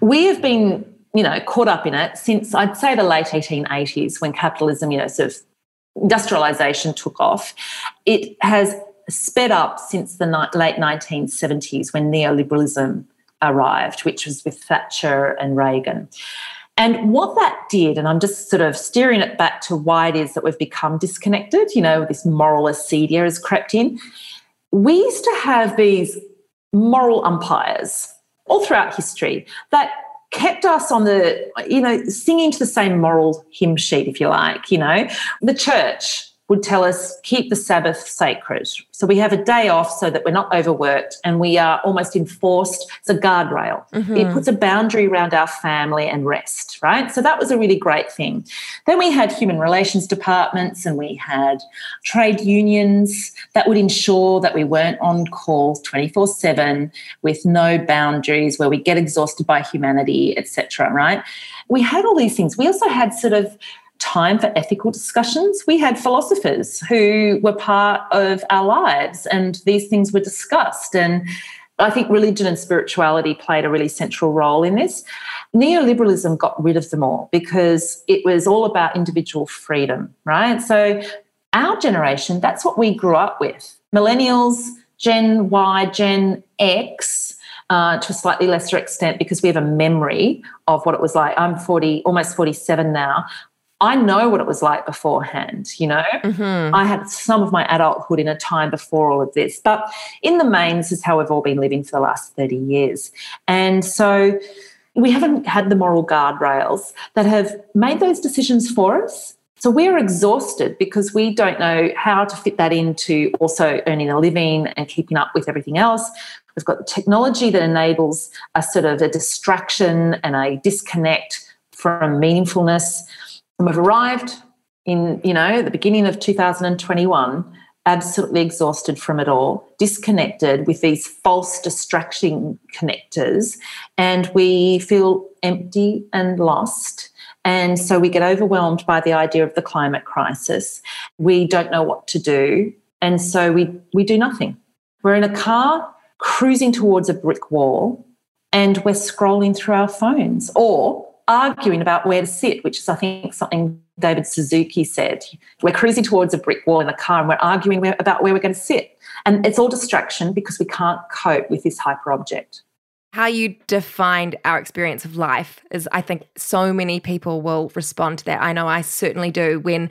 we 0.00 0.24
have 0.24 0.40
been, 0.40 0.84
you 1.16 1.22
know, 1.22 1.40
caught 1.40 1.66
up 1.66 1.86
in 1.86 1.94
it 1.94 2.18
since 2.18 2.54
I'd 2.54 2.76
say 2.76 2.94
the 2.94 3.02
late 3.02 3.28
1880s 3.28 4.20
when 4.20 4.34
capitalism, 4.34 4.90
you 4.90 4.98
know, 4.98 5.06
sort 5.06 5.30
of 5.30 5.36
industrialization 6.02 6.92
took 6.92 7.18
off. 7.18 7.54
It 8.04 8.36
has 8.42 8.74
sped 9.08 9.50
up 9.50 9.80
since 9.80 10.18
the 10.18 10.26
late 10.26 10.76
1970s 10.76 11.94
when 11.94 12.12
neoliberalism 12.12 13.06
arrived, 13.40 14.04
which 14.04 14.26
was 14.26 14.44
with 14.44 14.62
Thatcher 14.62 15.32
and 15.40 15.56
Reagan. 15.56 16.08
And 16.76 17.14
what 17.14 17.34
that 17.36 17.58
did, 17.70 17.96
and 17.96 18.06
I'm 18.06 18.20
just 18.20 18.50
sort 18.50 18.60
of 18.60 18.76
steering 18.76 19.22
it 19.22 19.38
back 19.38 19.62
to 19.62 19.76
why 19.76 20.08
it 20.08 20.16
is 20.16 20.34
that 20.34 20.44
we've 20.44 20.58
become 20.58 20.98
disconnected, 20.98 21.70
you 21.74 21.80
know, 21.80 22.04
this 22.04 22.26
moral 22.26 22.64
acedia 22.64 23.24
has 23.24 23.38
crept 23.38 23.72
in. 23.72 23.98
We 24.70 24.96
used 24.96 25.24
to 25.24 25.40
have 25.44 25.78
these 25.78 26.18
moral 26.74 27.24
umpires 27.24 28.12
all 28.44 28.62
throughout 28.62 28.94
history 28.94 29.46
that 29.70 29.90
kept 30.36 30.64
us 30.64 30.92
on 30.92 31.04
the, 31.04 31.50
you 31.66 31.80
know, 31.80 32.04
singing 32.04 32.52
to 32.52 32.58
the 32.58 32.66
same 32.66 33.00
moral 33.00 33.44
hymn 33.50 33.76
sheet, 33.76 34.06
if 34.06 34.20
you 34.20 34.28
like, 34.28 34.70
you 34.70 34.78
know. 34.78 35.08
The 35.42 35.54
church, 35.54 36.30
would 36.48 36.62
tell 36.62 36.84
us 36.84 37.18
keep 37.22 37.50
the 37.50 37.56
Sabbath 37.56 37.98
sacred. 37.98 38.68
So 38.92 39.06
we 39.06 39.16
have 39.18 39.32
a 39.32 39.42
day 39.42 39.68
off 39.68 39.90
so 39.90 40.10
that 40.10 40.24
we're 40.24 40.30
not 40.30 40.54
overworked 40.54 41.16
and 41.24 41.40
we 41.40 41.58
are 41.58 41.80
almost 41.80 42.14
enforced. 42.14 42.90
It's 43.00 43.10
a 43.10 43.16
guardrail. 43.16 43.88
Mm-hmm. 43.90 44.16
It 44.16 44.32
puts 44.32 44.46
a 44.46 44.52
boundary 44.52 45.06
around 45.08 45.34
our 45.34 45.48
family 45.48 46.06
and 46.06 46.24
rest, 46.24 46.78
right? 46.82 47.10
So 47.10 47.20
that 47.20 47.38
was 47.38 47.50
a 47.50 47.58
really 47.58 47.76
great 47.76 48.12
thing. 48.12 48.44
Then 48.86 48.98
we 48.98 49.10
had 49.10 49.32
human 49.32 49.58
relations 49.58 50.06
departments 50.06 50.86
and 50.86 50.96
we 50.96 51.16
had 51.16 51.58
trade 52.04 52.40
unions 52.40 53.32
that 53.54 53.66
would 53.66 53.76
ensure 53.76 54.40
that 54.40 54.54
we 54.54 54.62
weren't 54.62 55.00
on 55.00 55.26
call 55.26 55.76
24 55.76 56.28
7 56.28 56.92
with 57.22 57.44
no 57.44 57.78
boundaries 57.78 58.58
where 58.58 58.68
we 58.68 58.80
get 58.80 58.96
exhausted 58.96 59.46
by 59.46 59.62
humanity, 59.62 60.36
etc. 60.38 60.92
right? 60.92 61.22
We 61.68 61.82
had 61.82 62.04
all 62.04 62.16
these 62.16 62.36
things. 62.36 62.56
We 62.56 62.68
also 62.68 62.88
had 62.88 63.12
sort 63.12 63.32
of 63.32 63.58
time 63.98 64.38
for 64.38 64.52
ethical 64.56 64.90
discussions. 64.90 65.64
We 65.66 65.78
had 65.78 65.98
philosophers 65.98 66.80
who 66.80 67.40
were 67.42 67.54
part 67.54 68.02
of 68.12 68.44
our 68.50 68.64
lives, 68.64 69.26
and 69.26 69.56
these 69.66 69.88
things 69.88 70.12
were 70.12 70.20
discussed. 70.20 70.94
And 70.94 71.26
I 71.78 71.90
think 71.90 72.08
religion 72.08 72.46
and 72.46 72.58
spirituality 72.58 73.34
played 73.34 73.64
a 73.64 73.70
really 73.70 73.88
central 73.88 74.32
role 74.32 74.62
in 74.62 74.74
this. 74.74 75.04
Neoliberalism 75.54 76.38
got 76.38 76.62
rid 76.62 76.76
of 76.76 76.88
them 76.90 77.02
all 77.02 77.28
because 77.32 78.02
it 78.08 78.24
was 78.24 78.46
all 78.46 78.64
about 78.64 78.96
individual 78.96 79.46
freedom, 79.46 80.14
right? 80.24 80.60
So, 80.60 81.02
our 81.52 81.78
generation, 81.78 82.40
that's 82.40 82.64
what 82.64 82.78
we 82.78 82.94
grew 82.94 83.16
up 83.16 83.40
with. 83.40 83.78
Millennials, 83.94 84.68
Gen 84.98 85.48
Y, 85.48 85.86
Gen 85.86 86.42
X, 86.58 87.36
uh, 87.70 87.98
to 87.98 88.10
a 88.10 88.14
slightly 88.14 88.46
lesser 88.46 88.76
extent 88.76 89.18
because 89.18 89.42
we 89.42 89.48
have 89.48 89.56
a 89.56 89.60
memory 89.62 90.42
of 90.68 90.84
what 90.86 90.94
it 90.94 91.00
was 91.00 91.14
like. 91.14 91.34
I'm 91.38 91.56
40, 91.56 92.02
almost 92.04 92.36
47 92.36 92.92
now. 92.92 93.24
I 93.80 93.94
know 93.94 94.28
what 94.28 94.40
it 94.40 94.46
was 94.46 94.62
like 94.62 94.86
beforehand, 94.86 95.78
you 95.78 95.86
know. 95.86 96.04
Mm-hmm. 96.24 96.74
I 96.74 96.84
had 96.84 97.08
some 97.08 97.42
of 97.42 97.52
my 97.52 97.66
adulthood 97.66 98.18
in 98.18 98.26
a 98.26 98.36
time 98.36 98.70
before 98.70 99.10
all 99.10 99.20
of 99.20 99.32
this. 99.34 99.60
But 99.62 99.92
in 100.22 100.38
the 100.38 100.44
main, 100.44 100.78
this 100.78 100.92
is 100.92 101.04
how 101.04 101.18
we've 101.18 101.30
all 101.30 101.42
been 101.42 101.58
living 101.58 101.84
for 101.84 101.92
the 101.92 102.00
last 102.00 102.34
30 102.36 102.56
years. 102.56 103.12
And 103.46 103.84
so 103.84 104.38
we 104.94 105.10
haven't 105.10 105.46
had 105.46 105.68
the 105.68 105.76
moral 105.76 106.04
guardrails 106.04 106.94
that 107.14 107.26
have 107.26 107.54
made 107.74 108.00
those 108.00 108.18
decisions 108.18 108.70
for 108.70 109.04
us. 109.04 109.36
So 109.58 109.70
we're 109.70 109.98
exhausted 109.98 110.78
because 110.78 111.12
we 111.12 111.34
don't 111.34 111.58
know 111.58 111.90
how 111.96 112.24
to 112.24 112.36
fit 112.36 112.56
that 112.56 112.72
into 112.72 113.30
also 113.40 113.80
earning 113.86 114.10
a 114.10 114.18
living 114.18 114.68
and 114.68 114.88
keeping 114.88 115.16
up 115.18 115.32
with 115.34 115.48
everything 115.48 115.76
else. 115.76 116.08
We've 116.54 116.64
got 116.64 116.78
the 116.78 116.84
technology 116.84 117.50
that 117.50 117.62
enables 117.62 118.30
a 118.54 118.62
sort 118.62 118.86
of 118.86 119.02
a 119.02 119.08
distraction 119.08 120.14
and 120.24 120.34
a 120.34 120.56
disconnect 120.56 121.54
from 121.72 122.20
meaningfulness. 122.20 123.02
And 123.58 123.66
we've 123.66 123.78
arrived 123.78 124.34
in, 124.84 125.20
you 125.24 125.34
know, 125.34 125.62
the 125.62 125.70
beginning 125.70 126.06
of 126.06 126.20
2021, 126.20 127.44
absolutely 127.86 128.40
exhausted 128.40 128.98
from 128.98 129.20
it 129.20 129.28
all, 129.28 129.68
disconnected 129.78 130.66
with 130.66 130.80
these 130.80 131.06
false 131.06 131.60
distracting 131.60 132.58
connectors, 132.74 133.56
and 133.96 134.30
we 134.34 134.78
feel 134.80 135.26
empty 135.42 136.04
and 136.12 136.38
lost. 136.38 137.10
And 137.44 137.78
so 137.78 137.98
we 137.98 138.08
get 138.08 138.22
overwhelmed 138.22 138.84
by 138.86 139.00
the 139.00 139.12
idea 139.12 139.44
of 139.44 139.54
the 139.54 139.62
climate 139.62 140.04
crisis. 140.04 140.82
We 141.18 141.46
don't 141.46 141.70
know 141.70 141.82
what 141.82 142.08
to 142.08 142.18
do. 142.18 142.72
And 143.00 143.22
so 143.22 143.52
we, 143.52 143.70
we 143.94 144.02
do 144.02 144.18
nothing. 144.18 144.56
We're 145.02 145.14
in 145.14 145.22
a 145.22 145.34
car 145.34 145.94
cruising 146.18 146.72
towards 146.72 147.08
a 147.08 147.14
brick 147.14 147.50
wall 147.52 148.04
and 148.52 148.78
we're 148.78 148.92
scrolling 148.92 149.54
through 149.54 149.74
our 149.74 149.88
phones 149.88 150.50
or 150.56 151.05
arguing 151.28 151.80
about 151.80 152.06
where 152.06 152.20
to 152.20 152.26
sit, 152.26 152.62
which 152.64 152.78
is, 152.78 152.88
I 152.88 152.94
think, 152.94 153.34
something 153.34 153.80
David 153.98 154.26
Suzuki 154.26 154.84
said. 154.84 155.24
We're 155.62 155.72
cruising 155.72 156.04
towards 156.04 156.34
a 156.34 156.38
brick 156.38 156.66
wall 156.66 156.80
in 156.80 156.86
the 156.86 156.92
car 156.92 157.20
and 157.20 157.28
we're 157.28 157.36
arguing 157.36 157.86
about 157.98 158.22
where 158.22 158.32
we're 158.32 158.40
going 158.40 158.54
to 158.54 158.60
sit. 158.60 158.98
And 159.24 159.44
it's 159.44 159.58
all 159.58 159.68
distraction 159.68 160.32
because 160.32 160.58
we 160.58 160.66
can't 160.66 161.00
cope 161.10 161.50
with 161.50 161.62
this 161.62 161.78
hyper 161.78 162.12
object. 162.12 162.62
How 163.12 163.26
you 163.26 163.56
defined 163.66 164.36
our 164.44 164.58
experience 164.58 165.04
of 165.04 165.16
life 165.16 165.60
is, 165.70 165.88
I 165.90 166.02
think, 166.02 166.24
so 166.36 166.72
many 166.72 167.00
people 167.00 167.40
will 167.40 167.72
respond 167.74 168.18
to 168.18 168.24
that. 168.26 168.42
I 168.42 168.52
know 168.52 168.68
I 168.68 168.82
certainly 168.82 169.30
do 169.30 169.58
when 169.58 169.90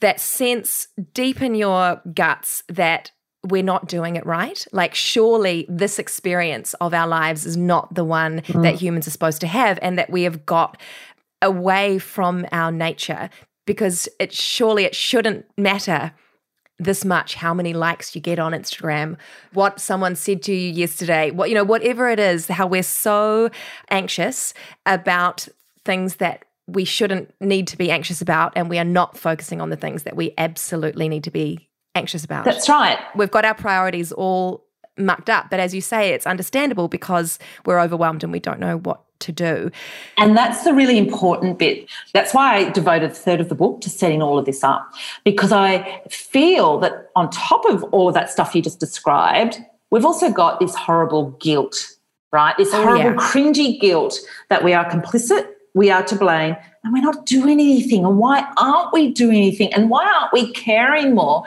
that 0.00 0.20
sense 0.20 0.88
deep 1.12 1.42
in 1.42 1.54
your 1.54 2.00
guts 2.14 2.62
that 2.68 3.10
we're 3.44 3.62
not 3.62 3.88
doing 3.88 4.16
it 4.16 4.24
right. 4.24 4.64
Like, 4.72 4.94
surely 4.94 5.66
this 5.68 5.98
experience 5.98 6.74
of 6.74 6.94
our 6.94 7.08
lives 7.08 7.44
is 7.44 7.56
not 7.56 7.94
the 7.94 8.04
one 8.04 8.40
mm. 8.42 8.62
that 8.62 8.76
humans 8.76 9.06
are 9.08 9.10
supposed 9.10 9.40
to 9.40 9.46
have, 9.46 9.78
and 9.82 9.98
that 9.98 10.10
we 10.10 10.22
have 10.22 10.46
got 10.46 10.80
away 11.40 11.98
from 11.98 12.46
our 12.52 12.70
nature 12.70 13.28
because 13.66 14.08
it 14.18 14.32
surely 14.32 14.84
it 14.84 14.94
shouldn't 14.94 15.44
matter 15.56 16.12
this 16.78 17.04
much 17.04 17.34
how 17.34 17.54
many 17.54 17.72
likes 17.74 18.14
you 18.14 18.20
get 18.20 18.38
on 18.38 18.52
Instagram, 18.52 19.16
what 19.52 19.80
someone 19.80 20.16
said 20.16 20.42
to 20.42 20.52
you 20.52 20.72
yesterday, 20.72 21.30
what 21.30 21.48
you 21.48 21.54
know, 21.54 21.64
whatever 21.64 22.08
it 22.08 22.18
is, 22.18 22.48
how 22.48 22.66
we're 22.66 22.82
so 22.82 23.50
anxious 23.90 24.54
about 24.86 25.46
things 25.84 26.16
that 26.16 26.44
we 26.66 26.84
shouldn't 26.84 27.32
need 27.40 27.66
to 27.68 27.76
be 27.76 27.90
anxious 27.90 28.20
about 28.20 28.52
and 28.56 28.70
we 28.70 28.78
are 28.78 28.84
not 28.84 29.18
focusing 29.18 29.60
on 29.60 29.70
the 29.70 29.76
things 29.76 30.04
that 30.04 30.16
we 30.16 30.32
absolutely 30.38 31.08
need 31.08 31.24
to 31.24 31.30
be 31.30 31.68
anxious 31.94 32.24
about. 32.24 32.44
That's 32.44 32.68
right. 32.68 32.98
We've 33.14 33.30
got 33.30 33.44
our 33.44 33.54
priorities 33.54 34.12
all 34.12 34.64
mucked 34.98 35.30
up. 35.30 35.50
But 35.50 35.60
as 35.60 35.74
you 35.74 35.80
say, 35.80 36.10
it's 36.10 36.26
understandable 36.26 36.88
because 36.88 37.38
we're 37.64 37.80
overwhelmed 37.80 38.22
and 38.22 38.32
we 38.32 38.40
don't 38.40 38.60
know 38.60 38.78
what 38.78 39.02
to 39.20 39.32
do. 39.32 39.70
And 40.18 40.36
that's 40.36 40.64
the 40.64 40.74
really 40.74 40.98
important 40.98 41.58
bit. 41.58 41.88
That's 42.12 42.34
why 42.34 42.56
I 42.56 42.70
devoted 42.70 43.10
a 43.10 43.14
third 43.14 43.40
of 43.40 43.48
the 43.48 43.54
book 43.54 43.80
to 43.82 43.90
setting 43.90 44.20
all 44.20 44.38
of 44.38 44.46
this 44.46 44.64
up, 44.64 44.92
because 45.24 45.52
I 45.52 46.02
feel 46.10 46.78
that 46.80 47.10
on 47.14 47.30
top 47.30 47.64
of 47.66 47.84
all 47.84 48.08
of 48.08 48.14
that 48.14 48.30
stuff 48.30 48.54
you 48.54 48.62
just 48.62 48.80
described, 48.80 49.58
we've 49.90 50.04
also 50.04 50.30
got 50.30 50.58
this 50.58 50.74
horrible 50.74 51.30
guilt, 51.40 51.76
right? 52.32 52.56
This 52.56 52.74
oh, 52.74 52.82
horrible, 52.82 53.12
yeah. 53.12 53.30
cringy 53.30 53.80
guilt 53.80 54.18
that 54.50 54.64
we 54.64 54.74
are 54.74 54.88
complicit, 54.90 55.46
we 55.74 55.90
are 55.90 56.02
to 56.04 56.16
blame, 56.16 56.56
and 56.84 56.92
we're 56.92 57.02
not 57.02 57.24
doing 57.26 57.60
anything. 57.60 58.04
And 58.04 58.18
why 58.18 58.46
aren't 58.56 58.92
we 58.92 59.10
doing 59.12 59.36
anything? 59.36 59.72
And 59.72 59.88
why 59.88 60.04
aren't 60.04 60.32
we 60.32 60.52
caring 60.52 61.14
more? 61.14 61.44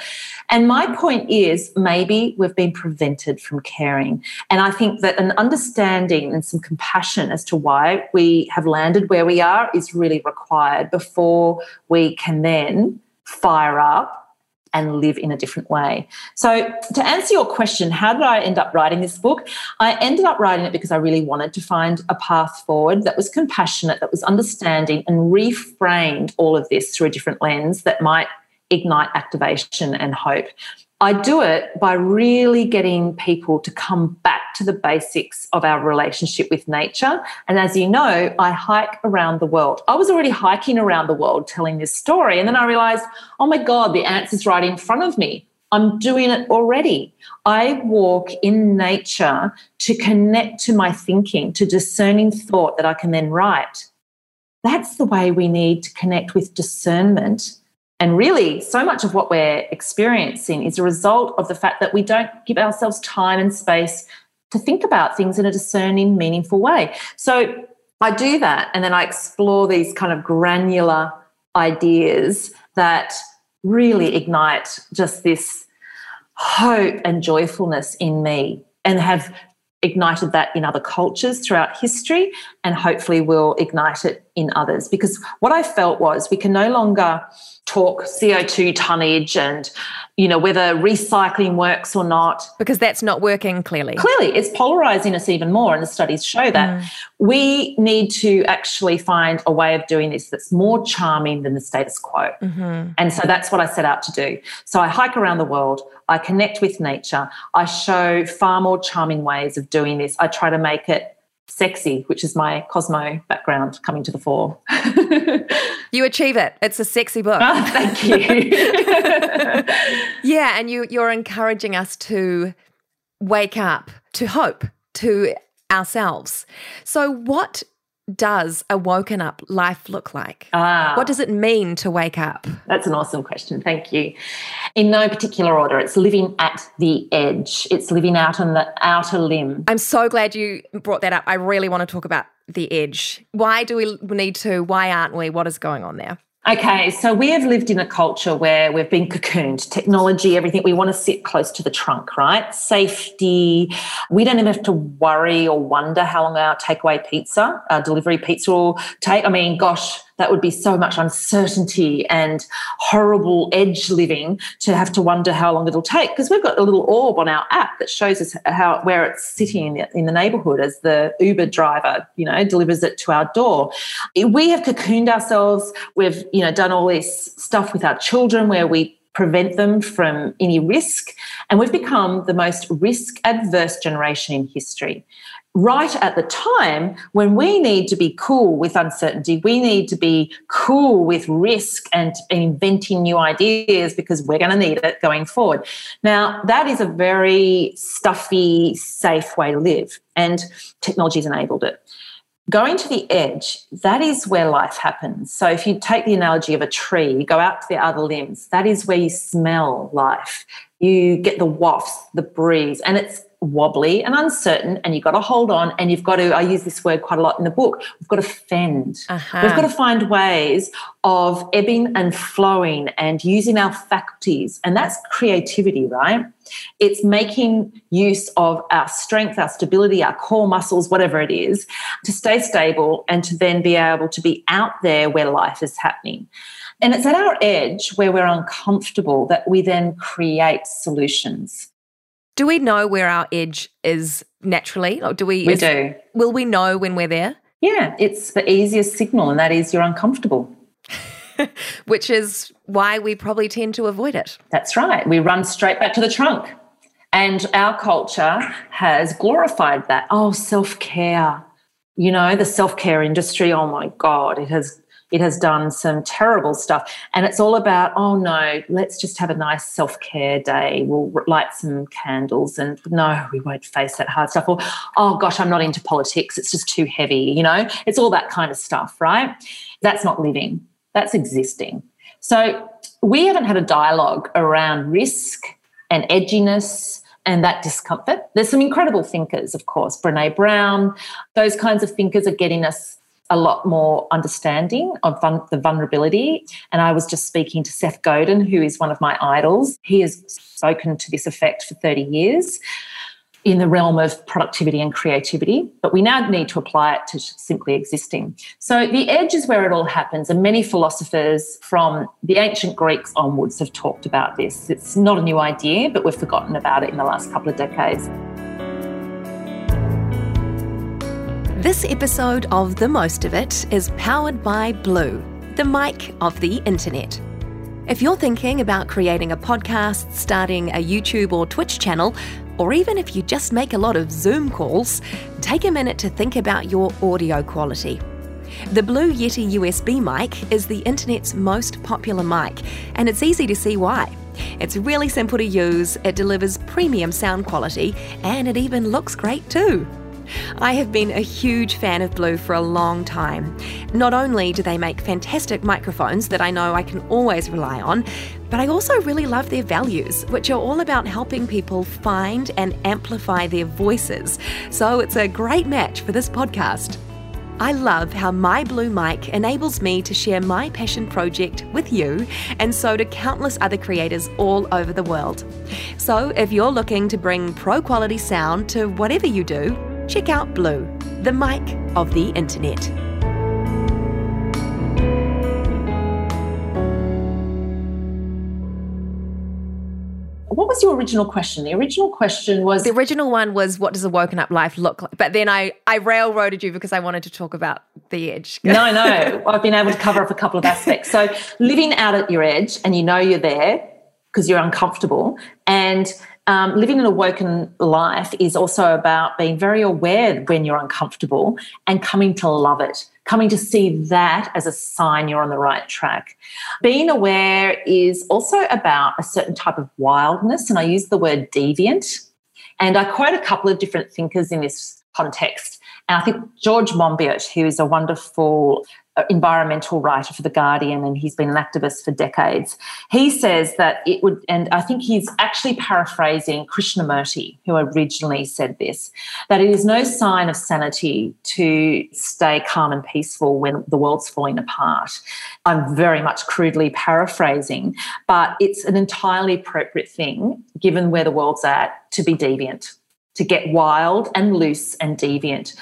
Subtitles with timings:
[0.49, 4.23] And my point is maybe we've been prevented from caring.
[4.49, 9.09] And I think that an understanding and some compassion as to why we have landed
[9.09, 14.24] where we are is really required before we can then fire up
[14.75, 16.07] and live in a different way.
[16.35, 19.47] So, to answer your question, how did I end up writing this book?
[19.79, 23.17] I ended up writing it because I really wanted to find a path forward that
[23.17, 28.01] was compassionate, that was understanding, and reframed all of this through a different lens that
[28.01, 28.27] might
[28.69, 30.47] ignite activation and hope.
[31.05, 35.79] I do it by really getting people to come back to the basics of our
[35.79, 37.23] relationship with nature.
[37.47, 39.81] And as you know, I hike around the world.
[39.87, 42.39] I was already hiking around the world telling this story.
[42.39, 43.03] And then I realized,
[43.39, 45.47] oh my God, the answer's right in front of me.
[45.71, 47.13] I'm doing it already.
[47.45, 53.11] I walk in nature to connect to my thinking, to discerning thought that I can
[53.11, 53.91] then write.
[54.63, 57.59] That's the way we need to connect with discernment
[57.99, 61.93] and really, so much of what we're experiencing is a result of the fact that
[61.93, 64.05] we don't give ourselves time and space
[64.51, 66.93] to think about things in a discerning, meaningful way.
[67.15, 67.65] So
[68.01, 71.11] I do that, and then I explore these kind of granular
[71.55, 73.13] ideas that
[73.63, 75.65] really ignite just this
[76.33, 79.33] hope and joyfulness in me and have
[79.81, 82.31] ignited that in other cultures throughout history
[82.63, 84.87] and hopefully will ignite it in others.
[84.87, 87.21] Because what I felt was we can no longer
[87.65, 89.71] talk CO2 tonnage and
[90.17, 95.15] you know whether recycling works or not because that's not working clearly clearly it's polarizing
[95.15, 96.85] us even more and the studies show that mm.
[97.17, 101.59] we need to actually find a way of doing this that's more charming than the
[101.59, 102.91] status quo mm-hmm.
[102.97, 105.81] and so that's what i set out to do so i hike around the world
[106.07, 110.49] i connect with nature i show far more charming ways of doing this i try
[110.49, 111.14] to make it
[111.55, 114.57] sexy, which is my Cosmo background coming to the fore.
[115.93, 116.53] you achieve it.
[116.61, 117.39] It's a sexy book.
[117.41, 118.49] Oh, thank you.
[120.23, 122.53] yeah, and you you're encouraging us to
[123.21, 124.65] wake up to hope,
[124.95, 125.33] to
[125.71, 126.45] ourselves.
[126.83, 127.63] So what
[128.13, 130.47] does a woken up life look like?
[130.53, 132.47] Ah, what does it mean to wake up?
[132.67, 133.61] That's an awesome question.
[133.61, 134.13] Thank you.
[134.75, 139.19] In no particular order, it's living at the edge, it's living out on the outer
[139.19, 139.63] limb.
[139.67, 141.23] I'm so glad you brought that up.
[141.25, 143.25] I really want to talk about the edge.
[143.31, 144.61] Why do we need to?
[144.61, 145.29] Why aren't we?
[145.29, 146.17] What is going on there?
[146.47, 150.61] Okay, so we have lived in a culture where we've been cocooned, technology, everything.
[150.63, 152.53] We want to sit close to the trunk, right?
[152.53, 153.73] Safety.
[154.11, 158.19] We don't even have to worry or wonder how long our takeaway pizza, our delivery
[158.19, 159.25] pizza will take.
[159.25, 162.45] I mean, gosh, that would be so much uncertainty and
[162.79, 166.63] horrible edge living to have to wonder how long it'll take because we've got a
[166.63, 170.05] little orb on our app that shows us how where it's sitting in the, in
[170.05, 173.71] the neighborhood as the Uber driver, you know, delivers it to our door.
[174.15, 175.71] We have cocooned ourselves.
[175.95, 180.35] We've, you know, done all this stuff with our children where we prevent them from
[180.39, 181.11] any risk.
[181.49, 185.05] And we've become the most risk adverse generation in history
[185.55, 189.95] right at the time when we need to be cool with uncertainty, we need to
[189.95, 195.25] be cool with risk and inventing new ideas because we're going to need it going
[195.25, 195.65] forward.
[196.03, 200.43] Now, that is a very stuffy, safe way to live, and
[200.81, 201.81] technology's enabled it.
[202.47, 205.33] Going to the edge, that is where life happens.
[205.33, 208.01] So, if you take the analogy of a tree, you go out to the other
[208.01, 210.45] limbs, that is where you smell life.
[210.79, 215.19] You get the wafts, the breeze, and it's wobbly and uncertain and you've got to
[215.19, 217.51] hold on and you've got to i use this word quite a lot in the
[217.51, 219.05] book we've got to fend.
[219.09, 219.39] Uh-huh.
[219.43, 220.71] we've got to find ways
[221.03, 226.25] of ebbing and flowing and using our faculties and that's creativity right?
[226.79, 231.67] It's making use of our strength our stability our core muscles whatever it is
[232.05, 235.77] to stay stable and to then be able to be out there where life is
[235.77, 236.27] happening.
[236.81, 241.71] And it's at our edge where we're uncomfortable that we then create solutions
[242.35, 245.01] do we know where our edge is naturally?
[245.01, 245.45] Or do we?
[245.45, 245.95] We is, do.
[246.13, 247.35] Will we know when we're there?
[247.61, 250.53] Yeah, it's the easiest signal, and that is you're uncomfortable.
[251.85, 254.37] Which is why we probably tend to avoid it.
[254.51, 255.07] That's right.
[255.07, 256.47] We run straight back to the trunk.
[257.11, 258.39] And our culture
[258.71, 260.07] has glorified that.
[260.11, 261.43] Oh, self care.
[261.95, 266.03] You know, the self care industry, oh my God, it has it has done some
[266.03, 266.91] terrible stuff.
[267.13, 270.83] And it's all about, oh no, let's just have a nice self care day.
[270.85, 274.47] We'll light some candles and no, we won't face that hard stuff.
[274.47, 274.57] Or,
[274.97, 276.37] oh gosh, I'm not into politics.
[276.37, 277.33] It's just too heavy.
[277.35, 279.35] You know, it's all that kind of stuff, right?
[279.81, 281.83] That's not living, that's existing.
[282.19, 282.69] So
[283.01, 285.43] we haven't had a dialogue around risk
[285.91, 288.19] and edginess and that discomfort.
[288.33, 290.95] There's some incredible thinkers, of course, Brene Brown,
[291.35, 292.97] those kinds of thinkers are getting us
[293.29, 296.45] a lot more understanding of the vulnerability.
[296.71, 299.79] And I was just speaking to Seth Godin, who is one of my idols.
[299.81, 302.59] He has spoken to this effect for 30 years.
[303.45, 307.19] in the realm of productivity and creativity, but we now need to apply it to
[307.19, 308.35] simply existing.
[308.57, 313.13] So the edge is where it all happens, and many philosophers from the ancient Greeks
[313.15, 314.71] onwards have talked about this.
[314.71, 317.55] It's not a new idea, but we've forgotten about it in the last couple of
[317.55, 318.09] decades.
[321.65, 325.23] This episode of The Most of It is powered by Blue,
[325.55, 327.19] the mic of the internet.
[327.87, 332.13] If you're thinking about creating a podcast, starting a YouTube or Twitch channel,
[332.59, 335.01] or even if you just make a lot of Zoom calls,
[335.41, 337.99] take a minute to think about your audio quality.
[338.73, 342.61] The Blue Yeti USB mic is the internet's most popular mic,
[342.93, 344.15] and it's easy to see why.
[344.59, 349.49] It's really simple to use, it delivers premium sound quality, and it even looks great
[349.49, 349.87] too.
[350.57, 353.55] I have been a huge fan of Blue for a long time.
[353.93, 358.05] Not only do they make fantastic microphones that I know I can always rely on,
[358.49, 362.77] but I also really love their values, which are all about helping people find and
[362.85, 364.39] amplify their voices.
[364.69, 366.97] So it's a great match for this podcast.
[367.59, 372.27] I love how my Blue Mic enables me to share my passion project with you,
[372.59, 375.45] and so do countless other creators all over the world.
[375.97, 379.73] So, if you're looking to bring pro quality sound to whatever you do,
[380.07, 380.87] check out Blue,
[381.23, 381.61] the mic
[381.95, 382.91] of the internet.
[390.47, 391.65] What was your original question?
[391.65, 395.01] The original question was The original one was what does a woken up life look
[395.01, 395.17] like?
[395.17, 398.61] But then I, I railroaded you because I wanted to talk about the edge.
[398.63, 399.43] no, no.
[399.47, 401.11] I've been able to cover up a couple of aspects.
[401.11, 401.27] So
[401.59, 403.85] living out at your edge and you know you're there
[404.31, 405.37] because you're uncomfortable
[405.67, 406.07] and
[406.47, 412.03] um, living an awoken life is also about being very aware when you're uncomfortable and
[412.03, 415.87] coming to love it, coming to see that as a sign you're on the right
[415.89, 416.37] track.
[416.83, 421.51] Being aware is also about a certain type of wildness, and I use the word
[421.51, 422.29] deviant.
[422.79, 425.79] And I quote a couple of different thinkers in this context.
[426.07, 428.85] And I think George Monbiot, who is a wonderful
[429.29, 432.77] environmental writer for The Guardian, and he's been an activist for decades.
[433.11, 438.77] He says that it would, and I think he's actually paraphrasing Krishnamurti, who originally said
[438.79, 439.11] this,
[439.49, 444.29] that it is no sign of sanity to stay calm and peaceful when the world's
[444.29, 445.21] falling apart.
[445.65, 447.95] I'm very much crudely paraphrasing,
[448.27, 452.95] but it's an entirely appropriate thing, given where the world's at, to be deviant
[453.35, 455.75] to get wild and loose and deviant.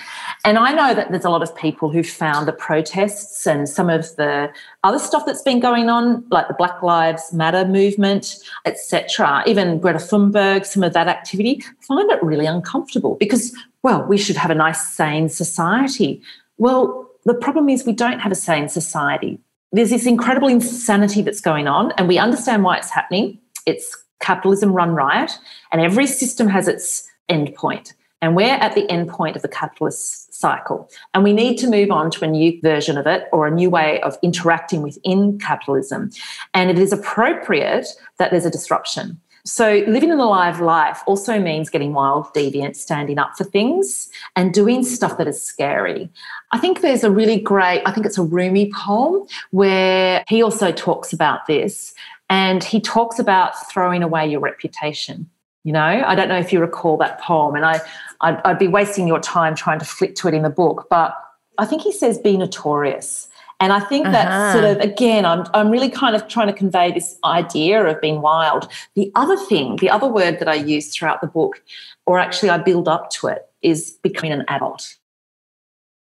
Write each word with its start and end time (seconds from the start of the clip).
And 0.43 0.57
I 0.57 0.73
know 0.73 0.93
that 0.93 1.11
there's 1.11 1.23
a 1.23 1.29
lot 1.29 1.43
of 1.43 1.55
people 1.55 1.89
who've 1.89 2.07
found 2.07 2.47
the 2.47 2.53
protests 2.53 3.47
and 3.47 3.69
some 3.69 3.89
of 3.89 4.15
the 4.15 4.51
other 4.83 4.99
stuff 4.99 5.25
that's 5.25 5.41
been 5.41 5.59
going 5.59 5.89
on, 5.89 6.25
like 6.29 6.47
the 6.47 6.55
Black 6.55 6.81
Lives 6.83 7.31
Matter 7.31 7.65
movement, 7.65 8.37
etc., 8.65 9.43
even 9.47 9.79
Greta 9.79 9.99
Thunberg, 9.99 10.65
some 10.65 10.83
of 10.83 10.93
that 10.93 11.07
activity, 11.07 11.63
find 11.81 12.11
it 12.11 12.21
really 12.23 12.45
uncomfortable 12.45 13.15
because, 13.19 13.55
well, 13.83 14.03
we 14.03 14.17
should 14.17 14.35
have 14.35 14.51
a 14.51 14.55
nice, 14.55 14.85
sane 14.87 15.29
society. 15.29 16.21
Well, 16.57 17.07
the 17.25 17.35
problem 17.35 17.69
is 17.69 17.85
we 17.85 17.93
don't 17.93 18.19
have 18.19 18.31
a 18.31 18.35
sane 18.35 18.67
society. 18.67 19.39
There's 19.71 19.91
this 19.91 20.05
incredible 20.05 20.47
insanity 20.47 21.21
that's 21.21 21.41
going 21.41 21.67
on, 21.67 21.91
and 21.93 22.07
we 22.07 22.17
understand 22.17 22.63
why 22.63 22.77
it's 22.77 22.89
happening. 22.89 23.39
It's 23.65 23.95
capitalism 24.21 24.73
run 24.73 24.91
riot, 24.91 25.31
and 25.71 25.81
every 25.81 26.07
system 26.07 26.47
has 26.47 26.67
its 26.67 27.09
end 27.29 27.53
point. 27.55 27.93
And 28.23 28.37
we're 28.37 28.45
at 28.45 28.73
the 28.73 28.89
end 28.89 29.09
point 29.09 29.35
of 29.35 29.41
the 29.41 29.49
capitalist 29.49 30.33
cycle. 30.33 30.89
And 31.13 31.25
we 31.25 31.33
need 31.33 31.57
to 31.57 31.67
move 31.67 31.91
on 31.91 32.09
to 32.11 32.23
a 32.23 32.27
new 32.27 32.57
version 32.61 32.97
of 32.97 33.05
it 33.05 33.27
or 33.33 33.47
a 33.47 33.51
new 33.51 33.69
way 33.69 33.99
of 33.99 34.17
interacting 34.21 34.81
within 34.81 35.37
capitalism. 35.39 36.09
And 36.53 36.69
it 36.69 36.79
is 36.79 36.93
appropriate 36.93 37.85
that 38.19 38.31
there's 38.31 38.45
a 38.45 38.49
disruption. 38.49 39.19
So, 39.45 39.83
living 39.87 40.09
an 40.09 40.21
alive 40.21 40.61
life 40.61 41.01
also 41.05 41.37
means 41.37 41.69
getting 41.69 41.91
wild, 41.91 42.27
deviant, 42.33 42.77
standing 42.77 43.19
up 43.19 43.31
for 43.37 43.43
things, 43.43 44.09
and 44.37 44.53
doing 44.53 44.85
stuff 44.85 45.17
that 45.17 45.27
is 45.27 45.43
scary. 45.43 46.09
I 46.53 46.59
think 46.59 46.79
there's 46.79 47.03
a 47.03 47.11
really 47.11 47.41
great, 47.41 47.81
I 47.85 47.91
think 47.91 48.05
it's 48.05 48.17
a 48.17 48.23
Rumi 48.23 48.71
poem 48.71 49.27
where 49.51 50.23
he 50.29 50.41
also 50.41 50.71
talks 50.71 51.11
about 51.11 51.45
this. 51.45 51.93
And 52.29 52.63
he 52.63 52.79
talks 52.79 53.19
about 53.19 53.69
throwing 53.69 54.01
away 54.01 54.27
your 54.27 54.39
reputation. 54.39 55.29
You 55.63 55.71
know, 55.71 55.81
I 55.81 56.13
don't 56.15 56.27
know 56.27 56.37
if 56.37 56.51
you 56.51 56.59
recall 56.59 56.97
that 56.97 57.21
poem, 57.21 57.55
and 57.55 57.65
I, 57.65 57.79
I'd, 58.21 58.41
I'd 58.43 58.59
be 58.59 58.67
wasting 58.67 59.07
your 59.07 59.19
time 59.19 59.55
trying 59.55 59.79
to 59.79 59.85
flick 59.85 60.15
to 60.15 60.27
it 60.27 60.33
in 60.33 60.43
the 60.43 60.49
book, 60.49 60.87
but 60.89 61.15
I 61.57 61.65
think 61.65 61.81
he 61.81 61.91
says 61.91 62.17
be 62.17 62.35
notorious. 62.37 63.29
And 63.59 63.71
I 63.71 63.79
think 63.79 64.05
that 64.05 64.27
uh-huh. 64.27 64.53
sort 64.53 64.65
of, 64.65 64.77
again, 64.79 65.25
I'm, 65.25 65.45
I'm 65.53 65.69
really 65.69 65.89
kind 65.89 66.17
of 66.17 66.27
trying 66.27 66.47
to 66.47 66.53
convey 66.53 66.91
this 66.91 67.17
idea 67.23 67.85
of 67.85 68.01
being 68.01 68.21
wild. 68.21 68.67
The 68.95 69.09
other 69.15 69.37
thing, 69.37 69.77
the 69.77 69.89
other 69.89 70.07
word 70.07 70.39
that 70.39 70.49
I 70.49 70.55
use 70.55 70.93
throughout 70.93 71.21
the 71.21 71.27
book, 71.27 71.61
or 72.05 72.19
actually 72.19 72.49
I 72.49 72.57
build 72.57 72.89
up 72.89 73.09
to 73.11 73.27
it, 73.27 73.47
is 73.61 73.91
becoming 74.03 74.33
an 74.33 74.43
adult. 74.49 74.97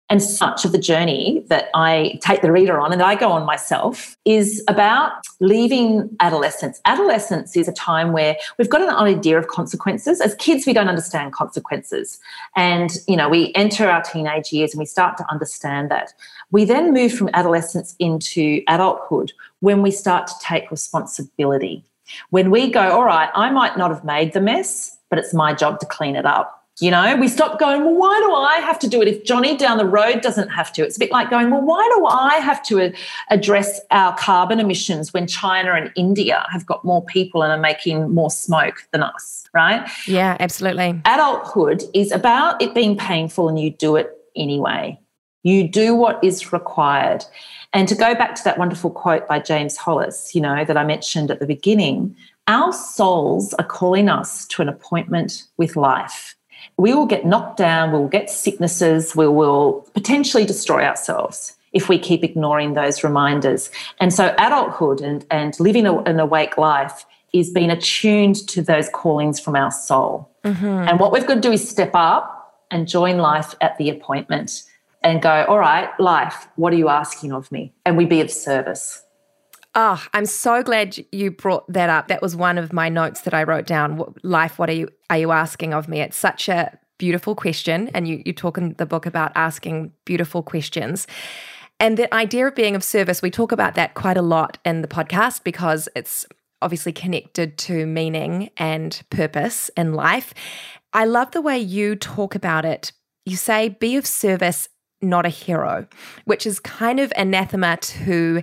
And 0.09 0.23
such 0.23 0.65
of 0.65 0.71
the 0.71 0.79
journey 0.79 1.45
that 1.49 1.69
I 1.75 2.21
take 2.23 2.41
the 2.41 2.53
reader 2.53 2.79
on 2.79 2.93
and 2.93 3.01
that 3.01 3.09
I 3.09 3.17
go 3.17 3.33
on 3.33 3.45
myself 3.45 4.17
is 4.25 4.63
about 4.69 5.13
leaving 5.41 6.09
adolescence. 6.21 6.81
Adolescence 6.85 7.57
is 7.57 7.67
a 7.67 7.73
time 7.73 8.13
where 8.13 8.37
we've 8.57 8.71
got 8.71 8.83
an 8.83 8.91
idea 8.91 9.37
of 9.37 9.49
consequences. 9.49 10.21
As 10.21 10.37
kids, 10.37 10.65
we 10.65 10.73
don't 10.73 10.89
understand 10.89 11.33
consequences. 11.33 12.21
And, 12.55 12.91
you 13.09 13.17
know, 13.17 13.29
we 13.29 13.53
enter 13.57 13.91
our 13.91 14.01
teenage 14.01 14.53
years 14.53 14.73
and 14.73 14.79
we 14.79 14.87
start 14.87 15.17
to 15.17 15.25
understand 15.29 15.91
that. 15.91 16.13
We 16.53 16.65
then 16.65 16.93
move 16.93 17.13
from 17.13 17.29
adolescence 17.35 17.97
into 17.99 18.63
adulthood 18.69 19.33
when 19.59 19.83
we 19.83 19.91
start 19.91 20.29
to 20.29 20.35
take 20.41 20.71
responsibility. 20.71 21.85
When 22.31 22.53
we 22.53 22.71
go, 22.71 22.93
all 22.93 23.05
right, 23.05 23.31
I 23.35 23.51
might 23.51 23.77
not 23.77 23.91
have 23.91 24.05
made 24.05 24.33
the 24.33 24.41
mess, 24.41 24.97
but 25.11 25.19
it's 25.19 25.35
my 25.35 25.53
job 25.53 25.81
to 25.81 25.87
clean 25.87 26.15
it 26.15 26.25
up. 26.25 26.56
You 26.79 26.91
know, 26.91 27.17
we 27.17 27.29
stop 27.29 27.59
going, 27.59 27.85
well, 27.85 27.95
why 27.95 28.21
do 28.21 28.35
I 28.35 28.57
have 28.57 28.79
to 28.81 28.89
do 28.89 29.01
it 29.01 29.09
if 29.09 29.25
Johnny 29.25 29.57
down 29.57 29.79
the 29.79 29.87
road 29.87 30.21
doesn't 30.21 30.51
have 30.51 30.71
to? 30.75 30.85
It's 30.85 30.97
a 30.97 30.99
bit 30.99 31.11
like 31.11 31.31
going, 31.31 31.51
well, 31.51 31.63
why 31.63 31.91
do 31.97 32.05
I 32.05 32.35
have 32.35 32.63
to 32.67 32.83
uh, 32.83 32.91
address 33.31 33.81
our 33.91 34.15
carbon 34.19 34.61
emissions 34.61 35.15
when 35.15 35.27
China 35.27 35.73
and 35.73 35.91
India 35.97 36.45
have 36.53 36.67
got 36.67 36.85
more 36.85 37.03
people 37.03 37.43
and 37.43 37.51
are 37.51 37.59
making 37.59 38.13
more 38.13 38.31
smoke 38.31 38.87
than 38.93 39.03
us, 39.03 39.49
right? 39.55 39.89
Yeah, 40.07 40.37
absolutely. 40.39 41.01
Adulthood 41.07 41.83
is 41.95 42.13
about 42.13 42.61
it 42.61 42.75
being 42.75 42.95
painful 42.99 43.49
and 43.49 43.59
you 43.59 43.71
do 43.71 43.97
it 43.97 44.11
anyway. 44.37 45.01
You 45.45 45.67
do 45.67 45.95
what 45.95 46.23
is 46.23 46.53
required. 46.53 47.25
And 47.73 47.89
to 47.89 47.95
go 47.95 48.15
back 48.15 48.35
to 48.35 48.45
that 48.45 48.59
wonderful 48.59 48.91
quote 48.91 49.27
by 49.27 49.39
James 49.39 49.79
Hollis, 49.79 50.35
you 50.35 50.43
know, 50.43 50.63
that 50.63 50.77
I 50.77 50.85
mentioned 50.85 51.31
at 51.31 51.41
the 51.41 51.47
beginning, 51.47 52.15
our 52.49 52.71
souls 52.75 53.55
are 53.55 53.65
calling 53.65 54.11
us 54.11 54.45
to 54.49 54.61
an 54.61 54.69
appointment 54.69 55.45
with 55.57 55.75
life 55.75 56.36
we 56.79 56.95
will 56.95 57.07
get 57.07 57.25
knocked 57.25 57.57
down, 57.57 57.93
we'll 57.93 58.09
get 58.09 58.31
sicknesses, 58.31 59.17
we 59.17 59.27
will 59.29 59.89
potentially 59.95 60.45
destroy 60.45 60.85
ourselves 60.85 61.57
if 61.73 61.89
we 61.89 61.99
keep 61.99 62.23
ignoring 62.23 62.75
those 62.75 63.03
reminders. 63.05 63.71
And 64.01 64.13
so, 64.13 64.35
adulthood 64.39 65.01
and, 65.01 65.25
and 65.31 65.59
living 65.61 65.87
an 65.87 66.21
awake 66.21 66.59
life 66.59 67.07
is 67.33 67.51
being 67.51 67.71
attuned 67.71 68.37
to 68.49 68.63
those 68.63 68.89
callings 68.89 69.41
from 69.41 69.57
our 69.57 69.71
soul. 69.71 70.31
Mm-hmm. 70.45 70.67
And 70.67 71.01
what 71.01 71.13
we've 71.13 71.27
got 71.27 71.35
to 71.35 71.41
do 71.41 71.53
is 71.53 71.69
step 71.69 71.91
up 71.95 72.65
and 72.71 72.89
join 72.89 73.19
life 73.19 73.55
at 73.61 73.77
the 73.79 73.91
appointment 73.91 74.63
and 75.03 75.23
go, 75.23 75.45
all 75.49 75.59
right, 75.59 75.89
life, 76.01 76.49
what 76.57 76.73
are 76.73 76.77
you 76.77 76.89
asking 76.89 77.33
of 77.33 77.51
me? 77.53 77.73
And 77.85 77.97
we 77.97 78.07
be 78.07 78.21
of 78.21 78.31
service. 78.31 79.03
Oh, 79.75 80.03
I'm 80.15 80.25
so 80.25 80.63
glad 80.63 80.97
you 81.13 81.31
brought 81.31 81.71
that 81.71 81.91
up. 81.91 82.09
That 82.09 82.23
was 82.23 82.35
one 82.35 82.57
of 82.57 82.73
my 82.73 82.89
notes 82.89 83.21
that 83.23 83.35
I 83.35 83.43
wrote 83.43 83.67
down. 83.67 84.15
Life, 84.23 84.59
what 84.59 84.71
are 84.71 84.73
you 84.75 84.89
are 85.11 85.19
you 85.19 85.31
asking 85.31 85.75
of 85.75 85.89
me? 85.89 86.01
It's 86.01 86.17
such 86.17 86.49
a 86.49 86.79
beautiful 86.99 87.35
question, 87.35 87.91
and 87.95 88.09
you 88.09 88.23
you 88.25 88.33
talk 88.33 88.59
in 88.59 88.75
the 88.75 88.87
book 88.87 89.07
about 89.07 89.33
asking 89.35 89.93
beautiful 90.05 90.43
questions. 90.43 91.07
And 91.79 91.99
the 91.99 92.13
idea 92.15 92.47
of 92.47 92.55
being 92.55 92.75
of 92.75 92.83
service, 92.83 93.21
we 93.21 93.31
talk 93.31 93.53
about 93.53 93.75
that 93.75 93.95
quite 93.95 94.17
a 94.17 94.23
lot 94.23 94.59
in 94.65 94.81
the 94.81 94.89
podcast 94.89 95.45
because 95.45 95.89
it's 95.95 96.25
obviously 96.63 96.93
connected 96.93 97.59
to 97.59 97.87
meaning 97.87 98.51
and 98.57 99.03
purpose 99.11 99.71
in 99.77 99.93
life. 99.93 100.33
I 100.93 101.05
love 101.05 101.33
the 101.33 101.43
way 101.43 101.59
you 101.59 101.95
talk 101.95 102.35
about 102.35 102.65
it. 102.65 102.93
You 103.27 103.37
say, 103.37 103.69
be 103.69 103.97
of 103.97 104.07
service, 104.07 104.71
not 105.03 105.27
a 105.27 105.31
hero, 105.31 105.87
which 106.25 106.47
is 106.47 106.59
kind 106.61 106.99
of 106.99 107.13
anathema 107.17 107.77
to 107.77 108.43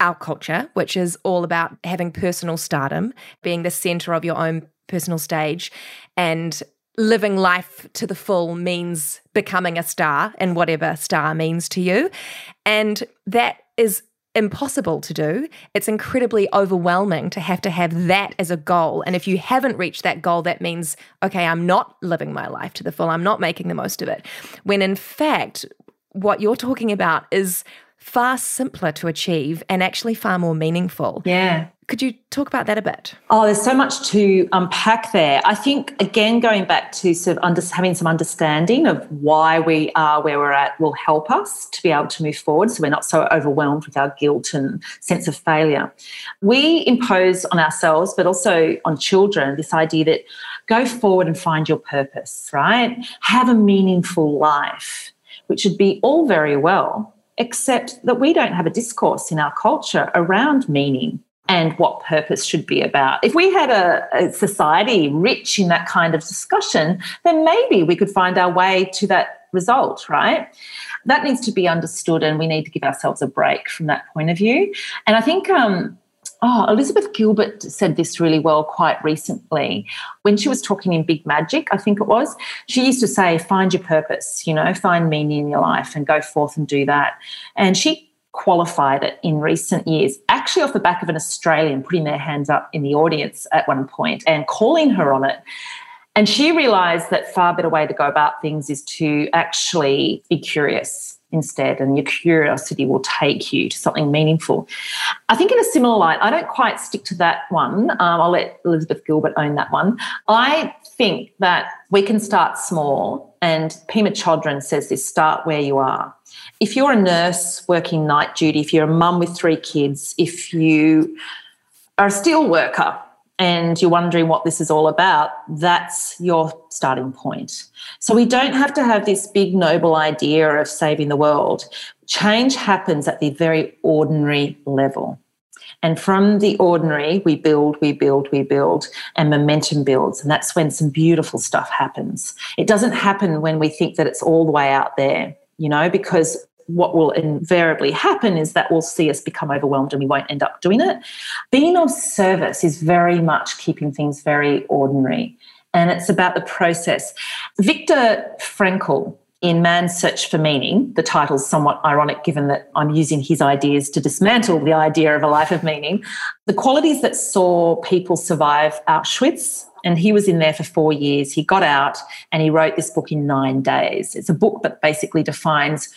our 0.00 0.14
culture, 0.14 0.68
which 0.74 0.96
is 0.96 1.16
all 1.22 1.44
about 1.44 1.76
having 1.84 2.10
personal 2.10 2.56
stardom, 2.56 3.12
being 3.42 3.62
the 3.62 3.70
center 3.70 4.14
of 4.14 4.24
your 4.24 4.36
own 4.36 4.66
personal 4.88 5.18
stage, 5.18 5.70
and 6.16 6.62
living 6.96 7.36
life 7.36 7.86
to 7.92 8.06
the 8.06 8.14
full 8.14 8.56
means 8.56 9.20
becoming 9.32 9.78
a 9.78 9.82
star 9.84 10.34
and 10.38 10.56
whatever 10.56 10.96
star 10.96 11.32
means 11.34 11.68
to 11.68 11.80
you. 11.80 12.10
And 12.66 13.04
that 13.26 13.58
is 13.76 14.02
impossible 14.34 15.00
to 15.00 15.14
do. 15.14 15.48
It's 15.74 15.88
incredibly 15.88 16.48
overwhelming 16.52 17.30
to 17.30 17.40
have 17.40 17.60
to 17.62 17.70
have 17.70 18.06
that 18.06 18.34
as 18.38 18.50
a 18.50 18.56
goal. 18.56 19.02
And 19.06 19.14
if 19.16 19.26
you 19.26 19.38
haven't 19.38 19.78
reached 19.78 20.02
that 20.02 20.22
goal, 20.22 20.42
that 20.42 20.60
means, 20.60 20.96
okay, 21.22 21.46
I'm 21.46 21.66
not 21.66 21.96
living 22.02 22.32
my 22.32 22.48
life 22.48 22.74
to 22.74 22.84
the 22.84 22.92
full, 22.92 23.08
I'm 23.08 23.22
not 23.22 23.40
making 23.40 23.68
the 23.68 23.74
most 23.74 24.02
of 24.02 24.08
it. 24.08 24.26
When 24.64 24.82
in 24.82 24.96
fact, 24.96 25.66
what 26.12 26.40
you're 26.40 26.56
talking 26.56 26.90
about 26.90 27.26
is 27.30 27.64
far 27.98 28.38
simpler 28.38 28.92
to 28.92 29.06
achieve 29.06 29.62
and 29.68 29.82
actually 29.82 30.14
far 30.14 30.38
more 30.38 30.54
meaningful. 30.54 31.22
Yeah. 31.26 31.68
Could 31.88 32.02
you 32.02 32.12
talk 32.30 32.48
about 32.48 32.66
that 32.66 32.76
a 32.76 32.82
bit? 32.82 33.14
Oh, 33.30 33.44
there's 33.44 33.62
so 33.62 33.72
much 33.72 34.06
to 34.10 34.46
unpack 34.52 35.12
there. 35.12 35.40
I 35.46 35.54
think, 35.54 35.94
again, 36.00 36.38
going 36.38 36.66
back 36.66 36.92
to 36.92 37.14
sort 37.14 37.38
of 37.38 37.42
under, 37.42 37.62
having 37.72 37.94
some 37.94 38.06
understanding 38.06 38.86
of 38.86 39.10
why 39.10 39.58
we 39.58 39.90
are 39.94 40.22
where 40.22 40.38
we're 40.38 40.52
at 40.52 40.78
will 40.78 40.92
help 40.92 41.30
us 41.30 41.66
to 41.70 41.82
be 41.82 41.90
able 41.90 42.06
to 42.08 42.22
move 42.22 42.36
forward 42.36 42.70
so 42.70 42.82
we're 42.82 42.90
not 42.90 43.06
so 43.06 43.26
overwhelmed 43.32 43.86
with 43.86 43.96
our 43.96 44.14
guilt 44.18 44.52
and 44.52 44.82
sense 45.00 45.26
of 45.28 45.34
failure. 45.34 45.92
We 46.42 46.86
impose 46.86 47.46
on 47.46 47.58
ourselves, 47.58 48.12
but 48.14 48.26
also 48.26 48.76
on 48.84 48.98
children, 48.98 49.56
this 49.56 49.72
idea 49.72 50.04
that 50.04 50.20
go 50.66 50.84
forward 50.84 51.26
and 51.26 51.38
find 51.38 51.66
your 51.66 51.78
purpose, 51.78 52.50
right? 52.52 52.98
Have 53.22 53.48
a 53.48 53.54
meaningful 53.54 54.38
life, 54.38 55.10
which 55.46 55.64
would 55.64 55.78
be 55.78 56.00
all 56.02 56.28
very 56.28 56.56
well 56.56 57.14
except 57.38 58.04
that 58.04 58.20
we 58.20 58.32
don't 58.32 58.52
have 58.52 58.66
a 58.66 58.70
discourse 58.70 59.30
in 59.30 59.38
our 59.38 59.52
culture 59.54 60.10
around 60.14 60.68
meaning 60.68 61.22
and 61.48 61.72
what 61.78 62.02
purpose 62.04 62.44
should 62.44 62.66
be 62.66 62.82
about. 62.82 63.24
If 63.24 63.34
we 63.34 63.50
had 63.52 63.70
a, 63.70 64.06
a, 64.12 64.32
society 64.32 65.08
rich 65.08 65.58
in 65.58 65.68
that 65.68 65.88
kind 65.88 66.14
of 66.14 66.20
discussion, 66.20 67.02
then 67.24 67.44
maybe 67.44 67.82
we 67.82 67.96
could 67.96 68.10
find 68.10 68.36
our 68.36 68.52
way 68.52 68.90
to 68.94 69.06
that 69.06 69.46
result, 69.52 70.08
right? 70.10 70.46
That 71.06 71.24
needs 71.24 71.40
to 71.46 71.52
be 71.52 71.66
understood, 71.66 72.22
and 72.22 72.38
we 72.38 72.46
need 72.46 72.64
to 72.64 72.70
give 72.70 72.82
ourselves 72.82 73.22
a 73.22 73.26
break 73.26 73.70
from 73.70 73.86
that 73.86 74.04
point 74.12 74.28
of 74.28 74.36
view. 74.36 74.74
And 75.06 75.16
I 75.16 75.22
think 75.22 75.48
um, 75.48 75.98
Oh, 76.42 76.66
Elizabeth 76.68 77.12
Gilbert 77.12 77.62
said 77.62 77.96
this 77.96 78.20
really 78.20 78.38
well 78.38 78.64
quite 78.64 79.02
recently. 79.02 79.86
When 80.22 80.36
she 80.36 80.48
was 80.48 80.62
talking 80.62 80.92
in 80.92 81.02
Big 81.02 81.26
Magic, 81.26 81.68
I 81.72 81.76
think 81.76 82.00
it 82.00 82.06
was, 82.06 82.36
she 82.66 82.86
used 82.86 83.00
to 83.00 83.08
say, 83.08 83.38
find 83.38 83.72
your 83.72 83.82
purpose, 83.82 84.46
you 84.46 84.54
know, 84.54 84.72
find 84.74 85.10
meaning 85.10 85.38
in 85.40 85.48
your 85.48 85.60
life 85.60 85.96
and 85.96 86.06
go 86.06 86.20
forth 86.20 86.56
and 86.56 86.66
do 86.66 86.86
that. 86.86 87.14
And 87.56 87.76
she 87.76 88.08
qualified 88.32 89.02
it 89.02 89.18
in 89.22 89.38
recent 89.38 89.86
years, 89.88 90.18
actually 90.28 90.62
off 90.62 90.72
the 90.72 90.80
back 90.80 91.02
of 91.02 91.08
an 91.08 91.16
Australian 91.16 91.82
putting 91.82 92.04
their 92.04 92.18
hands 92.18 92.48
up 92.48 92.68
in 92.72 92.82
the 92.82 92.94
audience 92.94 93.46
at 93.52 93.66
one 93.66 93.86
point 93.88 94.22
and 94.26 94.46
calling 94.46 94.90
her 94.90 95.12
on 95.12 95.24
it. 95.24 95.40
And 96.14 96.28
she 96.28 96.52
realized 96.52 97.10
that 97.10 97.32
far 97.34 97.54
better 97.54 97.68
way 97.68 97.86
to 97.86 97.94
go 97.94 98.06
about 98.06 98.40
things 98.40 98.70
is 98.70 98.82
to 98.84 99.28
actually 99.32 100.22
be 100.28 100.38
curious 100.38 101.17
instead, 101.32 101.80
and 101.80 101.96
your 101.96 102.04
curiosity 102.04 102.86
will 102.86 103.00
take 103.00 103.52
you 103.52 103.68
to 103.68 103.78
something 103.78 104.10
meaningful. 104.10 104.68
I 105.28 105.36
think, 105.36 105.52
in 105.52 105.58
a 105.58 105.64
similar 105.64 105.96
light, 105.96 106.18
I 106.20 106.30
don't 106.30 106.48
quite 106.48 106.80
stick 106.80 107.04
to 107.04 107.14
that 107.16 107.42
one. 107.50 107.90
Um, 107.90 107.98
I'll 108.00 108.30
let 108.30 108.60
Elizabeth 108.64 109.04
Gilbert 109.04 109.34
own 109.36 109.54
that 109.56 109.70
one. 109.70 109.98
I 110.28 110.74
think 110.96 111.32
that 111.38 111.70
we 111.90 112.02
can 112.02 112.20
start 112.20 112.58
small, 112.58 113.36
and 113.42 113.76
Pema 113.88 114.10
Chodron 114.10 114.62
says 114.62 114.88
this 114.88 115.06
start 115.06 115.46
where 115.46 115.60
you 115.60 115.78
are. 115.78 116.14
If 116.60 116.76
you're 116.76 116.92
a 116.92 117.00
nurse 117.00 117.66
working 117.68 118.06
night 118.06 118.34
duty, 118.34 118.60
if 118.60 118.72
you're 118.72 118.84
a 118.84 118.94
mum 118.94 119.18
with 119.18 119.36
three 119.36 119.56
kids, 119.56 120.14
if 120.18 120.52
you 120.52 121.16
are 121.98 122.06
a 122.06 122.10
steel 122.10 122.48
worker 122.48 122.98
and 123.38 123.80
you're 123.80 123.90
wondering 123.90 124.28
what 124.28 124.44
this 124.44 124.60
is 124.60 124.70
all 124.70 124.88
about, 124.88 125.30
that's 125.48 126.16
your 126.20 126.52
starting 126.70 127.12
point. 127.12 127.64
So 128.00 128.14
we 128.14 128.24
don't 128.24 128.52
have 128.52 128.74
to 128.74 128.84
have 128.84 129.06
this 129.06 129.26
big, 129.28 129.54
noble 129.54 129.94
idea 129.94 130.60
of 130.60 130.66
saving 130.66 131.08
the 131.08 131.16
world. 131.16 131.64
Change 132.06 132.56
happens 132.56 133.06
at 133.06 133.20
the 133.20 133.30
very 133.30 133.76
ordinary 133.82 134.58
level. 134.66 135.18
And 135.82 136.00
from 136.00 136.40
the 136.40 136.56
ordinary, 136.56 137.20
we 137.24 137.36
build, 137.36 137.76
we 137.80 137.92
build, 137.92 138.28
we 138.32 138.42
build, 138.42 138.88
and 139.14 139.30
momentum 139.30 139.84
builds. 139.84 140.20
And 140.20 140.30
that's 140.30 140.56
when 140.56 140.72
some 140.72 140.90
beautiful 140.90 141.38
stuff 141.38 141.70
happens. 141.70 142.34
It 142.56 142.66
doesn't 142.66 142.92
happen 142.92 143.40
when 143.40 143.60
we 143.60 143.68
think 143.68 143.94
that 143.94 144.08
it's 144.08 144.22
all 144.22 144.44
the 144.44 144.50
way 144.50 144.72
out 144.72 144.96
there, 144.96 145.36
you 145.58 145.68
know, 145.68 145.88
because 145.88 146.44
what 146.68 146.94
will 146.94 147.10
invariably 147.10 147.90
happen 147.90 148.36
is 148.36 148.52
that 148.52 148.70
we'll 148.70 148.82
see 148.82 149.10
us 149.10 149.20
become 149.20 149.50
overwhelmed 149.50 149.92
and 149.92 150.00
we 150.00 150.06
won't 150.06 150.30
end 150.30 150.42
up 150.42 150.60
doing 150.60 150.80
it. 150.80 150.98
Being 151.50 151.76
of 151.76 151.90
service 151.90 152.62
is 152.62 152.82
very 152.82 153.20
much 153.20 153.58
keeping 153.58 153.90
things 153.90 154.22
very 154.22 154.64
ordinary. 154.66 155.36
And 155.74 155.90
it's 155.90 156.08
about 156.08 156.34
the 156.34 156.40
process. 156.42 157.12
Viktor 157.58 158.24
Frankl, 158.40 159.16
in 159.40 159.62
Man's 159.62 159.94
Search 159.94 160.28
for 160.28 160.36
Meaning, 160.36 160.92
the 160.94 161.02
title's 161.02 161.48
somewhat 161.48 161.80
ironic 161.84 162.24
given 162.24 162.48
that 162.48 162.68
I'm 162.74 162.90
using 162.90 163.20
his 163.20 163.40
ideas 163.40 163.88
to 163.90 164.00
dismantle 164.00 164.64
the 164.64 164.72
idea 164.72 165.14
of 165.14 165.22
a 165.22 165.28
life 165.28 165.52
of 165.52 165.62
meaning. 165.62 166.02
The 166.46 166.54
qualities 166.54 167.02
that 167.02 167.14
saw 167.14 167.76
people 167.76 168.16
survive 168.16 168.80
Auschwitz, 168.88 169.64
and 169.84 169.96
he 169.96 170.12
was 170.12 170.26
in 170.26 170.40
there 170.40 170.52
for 170.52 170.64
four 170.64 170.92
years. 170.92 171.32
He 171.32 171.44
got 171.44 171.62
out 171.62 171.98
and 172.32 172.42
he 172.42 172.50
wrote 172.50 172.74
this 172.74 172.90
book 172.90 173.12
in 173.12 173.26
nine 173.26 173.62
days. 173.62 174.16
It's 174.16 174.28
a 174.28 174.34
book 174.34 174.62
that 174.64 174.82
basically 174.82 175.22
defines 175.22 175.88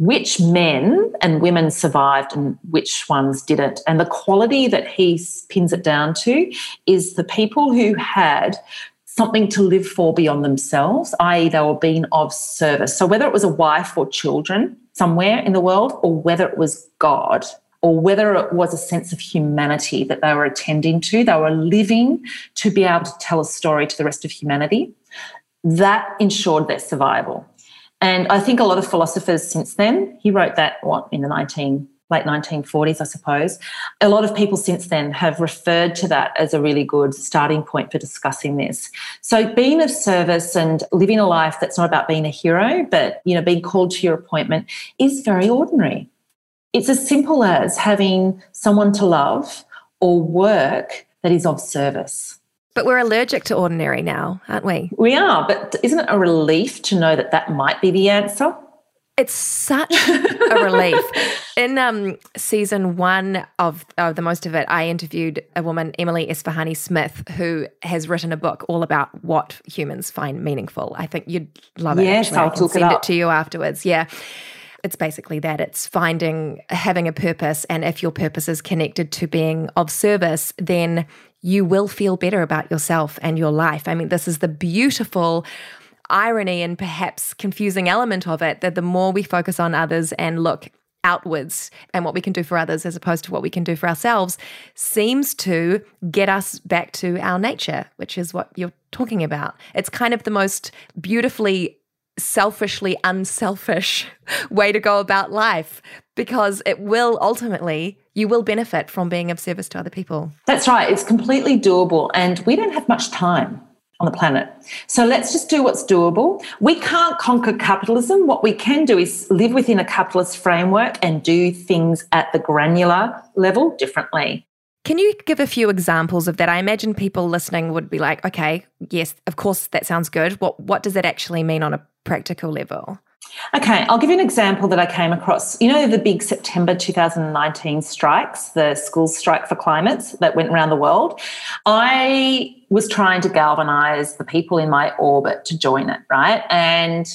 which 0.00 0.40
men 0.40 1.12
and 1.20 1.42
women 1.42 1.70
survived 1.70 2.34
and 2.34 2.58
which 2.70 3.04
ones 3.06 3.42
didn't. 3.42 3.80
And 3.86 4.00
the 4.00 4.06
quality 4.06 4.66
that 4.66 4.88
he 4.88 5.20
pins 5.50 5.74
it 5.74 5.84
down 5.84 6.14
to 6.14 6.50
is 6.86 7.14
the 7.14 7.24
people 7.24 7.74
who 7.74 7.94
had 7.96 8.56
something 9.04 9.46
to 9.48 9.60
live 9.60 9.86
for 9.86 10.14
beyond 10.14 10.42
themselves, 10.42 11.14
i.e., 11.20 11.50
they 11.50 11.60
were 11.60 11.74
being 11.74 12.06
of 12.12 12.32
service. 12.32 12.96
So 12.96 13.06
whether 13.06 13.26
it 13.26 13.32
was 13.34 13.44
a 13.44 13.48
wife 13.48 13.98
or 13.98 14.08
children 14.08 14.74
somewhere 14.94 15.40
in 15.40 15.52
the 15.52 15.60
world, 15.60 15.92
or 16.02 16.14
whether 16.14 16.48
it 16.48 16.56
was 16.56 16.88
God, 16.98 17.44
or 17.82 18.00
whether 18.00 18.34
it 18.36 18.54
was 18.54 18.72
a 18.72 18.78
sense 18.78 19.12
of 19.12 19.20
humanity 19.20 20.04
that 20.04 20.22
they 20.22 20.32
were 20.32 20.46
attending 20.46 21.02
to, 21.02 21.24
they 21.24 21.36
were 21.36 21.50
living 21.50 22.24
to 22.54 22.70
be 22.70 22.84
able 22.84 23.04
to 23.04 23.12
tell 23.20 23.40
a 23.40 23.44
story 23.44 23.86
to 23.86 23.98
the 23.98 24.04
rest 24.04 24.24
of 24.24 24.30
humanity, 24.30 24.94
that 25.62 26.08
ensured 26.20 26.68
their 26.68 26.78
survival. 26.78 27.46
And 28.00 28.26
I 28.28 28.40
think 28.40 28.60
a 28.60 28.64
lot 28.64 28.78
of 28.78 28.86
philosophers 28.86 29.46
since 29.46 29.74
then, 29.74 30.18
he 30.22 30.30
wrote 30.30 30.56
that 30.56 30.76
what 30.82 31.08
in 31.12 31.20
the 31.20 31.28
19 31.28 31.88
late 32.10 32.24
1940s, 32.24 33.00
I 33.00 33.04
suppose. 33.04 33.58
A 34.00 34.08
lot 34.08 34.24
of 34.24 34.34
people 34.34 34.56
since 34.56 34.88
then 34.88 35.12
have 35.12 35.40
referred 35.40 35.94
to 35.96 36.08
that 36.08 36.32
as 36.36 36.52
a 36.52 36.60
really 36.60 36.84
good 36.84 37.14
starting 37.14 37.62
point 37.62 37.92
for 37.92 37.98
discussing 37.98 38.56
this. 38.56 38.90
So 39.20 39.52
being 39.54 39.80
of 39.80 39.90
service 39.90 40.56
and 40.56 40.82
living 40.92 41.18
a 41.18 41.26
life 41.26 41.56
that's 41.60 41.78
not 41.78 41.86
about 41.86 42.08
being 42.08 42.26
a 42.26 42.30
hero, 42.30 42.84
but 42.90 43.22
you 43.24 43.34
know, 43.34 43.42
being 43.42 43.62
called 43.62 43.92
to 43.92 44.02
your 44.06 44.14
appointment 44.14 44.66
is 44.98 45.20
very 45.20 45.48
ordinary. 45.48 46.08
It's 46.72 46.88
as 46.88 47.06
simple 47.06 47.44
as 47.44 47.76
having 47.76 48.42
someone 48.52 48.92
to 48.94 49.06
love 49.06 49.64
or 50.00 50.20
work 50.20 51.06
that 51.22 51.32
is 51.32 51.46
of 51.46 51.60
service. 51.60 52.39
But 52.74 52.86
we're 52.86 52.98
allergic 52.98 53.44
to 53.44 53.56
ordinary 53.56 54.02
now, 54.02 54.40
aren't 54.48 54.64
we? 54.64 54.90
We 54.96 55.16
are, 55.16 55.46
but 55.46 55.76
isn't 55.82 55.98
it 55.98 56.06
a 56.08 56.18
relief 56.18 56.82
to 56.82 56.98
know 56.98 57.16
that 57.16 57.32
that 57.32 57.50
might 57.50 57.80
be 57.80 57.90
the 57.90 58.08
answer? 58.08 58.54
It's 59.16 59.34
such 59.34 59.92
a 60.08 60.64
relief. 60.64 60.98
In 61.56 61.76
um, 61.76 62.16
season 62.38 62.96
one 62.96 63.46
of, 63.58 63.84
of 63.98 64.14
The 64.14 64.22
Most 64.22 64.46
of 64.46 64.54
It, 64.54 64.64
I 64.68 64.88
interviewed 64.88 65.44
a 65.54 65.62
woman, 65.62 65.92
Emily 65.98 66.26
Esfahani 66.26 66.74
Smith, 66.74 67.22
who 67.36 67.66
has 67.82 68.08
written 68.08 68.32
a 68.32 68.36
book 68.38 68.64
all 68.66 68.82
about 68.82 69.22
what 69.22 69.60
humans 69.66 70.10
find 70.10 70.42
meaningful. 70.42 70.94
I 70.96 71.06
think 71.06 71.24
you'd 71.26 71.48
love 71.76 71.98
it. 71.98 72.04
Yes, 72.04 72.32
I'll 72.32 72.50
I 72.50 72.54
can 72.54 72.68
send 72.68 72.92
it, 72.92 72.94
it 72.94 73.02
to 73.04 73.14
you 73.14 73.28
afterwards. 73.28 73.84
Yeah 73.84 74.06
it's 74.82 74.96
basically 74.96 75.38
that 75.40 75.60
it's 75.60 75.86
finding 75.86 76.60
having 76.70 77.06
a 77.06 77.12
purpose 77.12 77.64
and 77.64 77.84
if 77.84 78.02
your 78.02 78.10
purpose 78.10 78.48
is 78.48 78.62
connected 78.62 79.12
to 79.12 79.26
being 79.26 79.68
of 79.76 79.90
service 79.90 80.52
then 80.56 81.06
you 81.42 81.64
will 81.64 81.88
feel 81.88 82.16
better 82.16 82.42
about 82.42 82.70
yourself 82.70 83.18
and 83.22 83.38
your 83.38 83.50
life. 83.50 83.88
I 83.88 83.94
mean, 83.94 84.08
this 84.08 84.28
is 84.28 84.38
the 84.38 84.48
beautiful 84.48 85.44
irony 86.10 86.62
and 86.62 86.76
perhaps 86.76 87.32
confusing 87.34 87.88
element 87.88 88.26
of 88.26 88.42
it 88.42 88.60
that 88.60 88.74
the 88.74 88.82
more 88.82 89.12
we 89.12 89.22
focus 89.22 89.60
on 89.60 89.74
others 89.74 90.12
and 90.12 90.42
look 90.42 90.68
outwards 91.02 91.70
and 91.94 92.04
what 92.04 92.14
we 92.14 92.20
can 92.20 92.32
do 92.32 92.42
for 92.42 92.58
others 92.58 92.84
as 92.84 92.94
opposed 92.94 93.24
to 93.24 93.32
what 93.32 93.42
we 93.42 93.48
can 93.48 93.64
do 93.64 93.74
for 93.74 93.88
ourselves 93.88 94.36
seems 94.74 95.34
to 95.34 95.82
get 96.10 96.28
us 96.28 96.58
back 96.58 96.92
to 96.92 97.18
our 97.20 97.38
nature, 97.38 97.86
which 97.96 98.18
is 98.18 98.34
what 98.34 98.50
you're 98.56 98.72
talking 98.92 99.22
about. 99.22 99.54
It's 99.74 99.88
kind 99.88 100.12
of 100.12 100.24
the 100.24 100.30
most 100.30 100.72
beautifully 101.00 101.78
selfishly 102.22 102.96
unselfish 103.04 104.06
way 104.50 104.72
to 104.72 104.80
go 104.80 105.00
about 105.00 105.32
life 105.32 105.82
because 106.14 106.62
it 106.66 106.80
will 106.80 107.18
ultimately 107.20 107.98
you 108.14 108.28
will 108.28 108.42
benefit 108.42 108.90
from 108.90 109.08
being 109.08 109.30
of 109.30 109.38
service 109.38 109.68
to 109.70 109.78
other 109.78 109.90
people. 109.90 110.32
That's 110.46 110.66
right. 110.66 110.90
It's 110.90 111.04
completely 111.04 111.58
doable 111.58 112.10
and 112.14 112.40
we 112.40 112.56
don't 112.56 112.74
have 112.74 112.88
much 112.88 113.10
time 113.10 113.60
on 114.00 114.06
the 114.10 114.16
planet. 114.16 114.48
So 114.86 115.04
let's 115.04 115.32
just 115.32 115.48
do 115.48 115.62
what's 115.62 115.84
doable. 115.84 116.42
We 116.58 116.74
can't 116.80 117.18
conquer 117.18 117.52
capitalism. 117.52 118.26
What 118.26 118.42
we 118.42 118.52
can 118.52 118.84
do 118.84 118.98
is 118.98 119.28
live 119.30 119.52
within 119.52 119.78
a 119.78 119.84
capitalist 119.84 120.38
framework 120.38 120.96
and 121.02 121.22
do 121.22 121.52
things 121.52 122.06
at 122.12 122.32
the 122.32 122.38
granular 122.38 123.22
level 123.36 123.76
differently. 123.76 124.46
Can 124.84 124.98
you 124.98 125.12
give 125.26 125.38
a 125.38 125.46
few 125.46 125.68
examples 125.68 126.26
of 126.26 126.38
that? 126.38 126.48
I 126.48 126.56
imagine 126.56 126.94
people 126.94 127.28
listening 127.28 127.74
would 127.74 127.90
be 127.90 127.98
like, 127.98 128.24
okay, 128.24 128.64
yes, 128.88 129.14
of 129.26 129.36
course, 129.36 129.66
that 129.68 129.84
sounds 129.84 130.08
good. 130.08 130.40
What, 130.40 130.58
what 130.58 130.82
does 130.82 130.94
that 130.94 131.04
actually 131.04 131.42
mean 131.42 131.62
on 131.62 131.74
a 131.74 131.86
practical 132.04 132.50
level? 132.50 132.98
Okay, 133.54 133.84
I'll 133.88 133.98
give 133.98 134.10
you 134.10 134.18
an 134.18 134.24
example 134.24 134.68
that 134.68 134.78
I 134.78 134.86
came 134.86 135.12
across. 135.12 135.60
You 135.60 135.70
know, 135.72 135.86
the 135.86 135.98
big 135.98 136.22
September 136.22 136.74
2019 136.74 137.82
strikes, 137.82 138.50
the 138.50 138.74
school 138.74 139.08
strike 139.08 139.46
for 139.46 139.54
climates 139.54 140.12
that 140.12 140.34
went 140.34 140.50
around 140.50 140.70
the 140.70 140.76
world. 140.76 141.20
I 141.66 142.56
was 142.70 142.88
trying 142.88 143.20
to 143.22 143.28
galvanize 143.28 144.16
the 144.16 144.24
people 144.24 144.58
in 144.58 144.70
my 144.70 144.94
orbit 144.96 145.44
to 145.46 145.58
join 145.58 145.90
it, 145.90 146.00
right? 146.10 146.44
And 146.50 147.06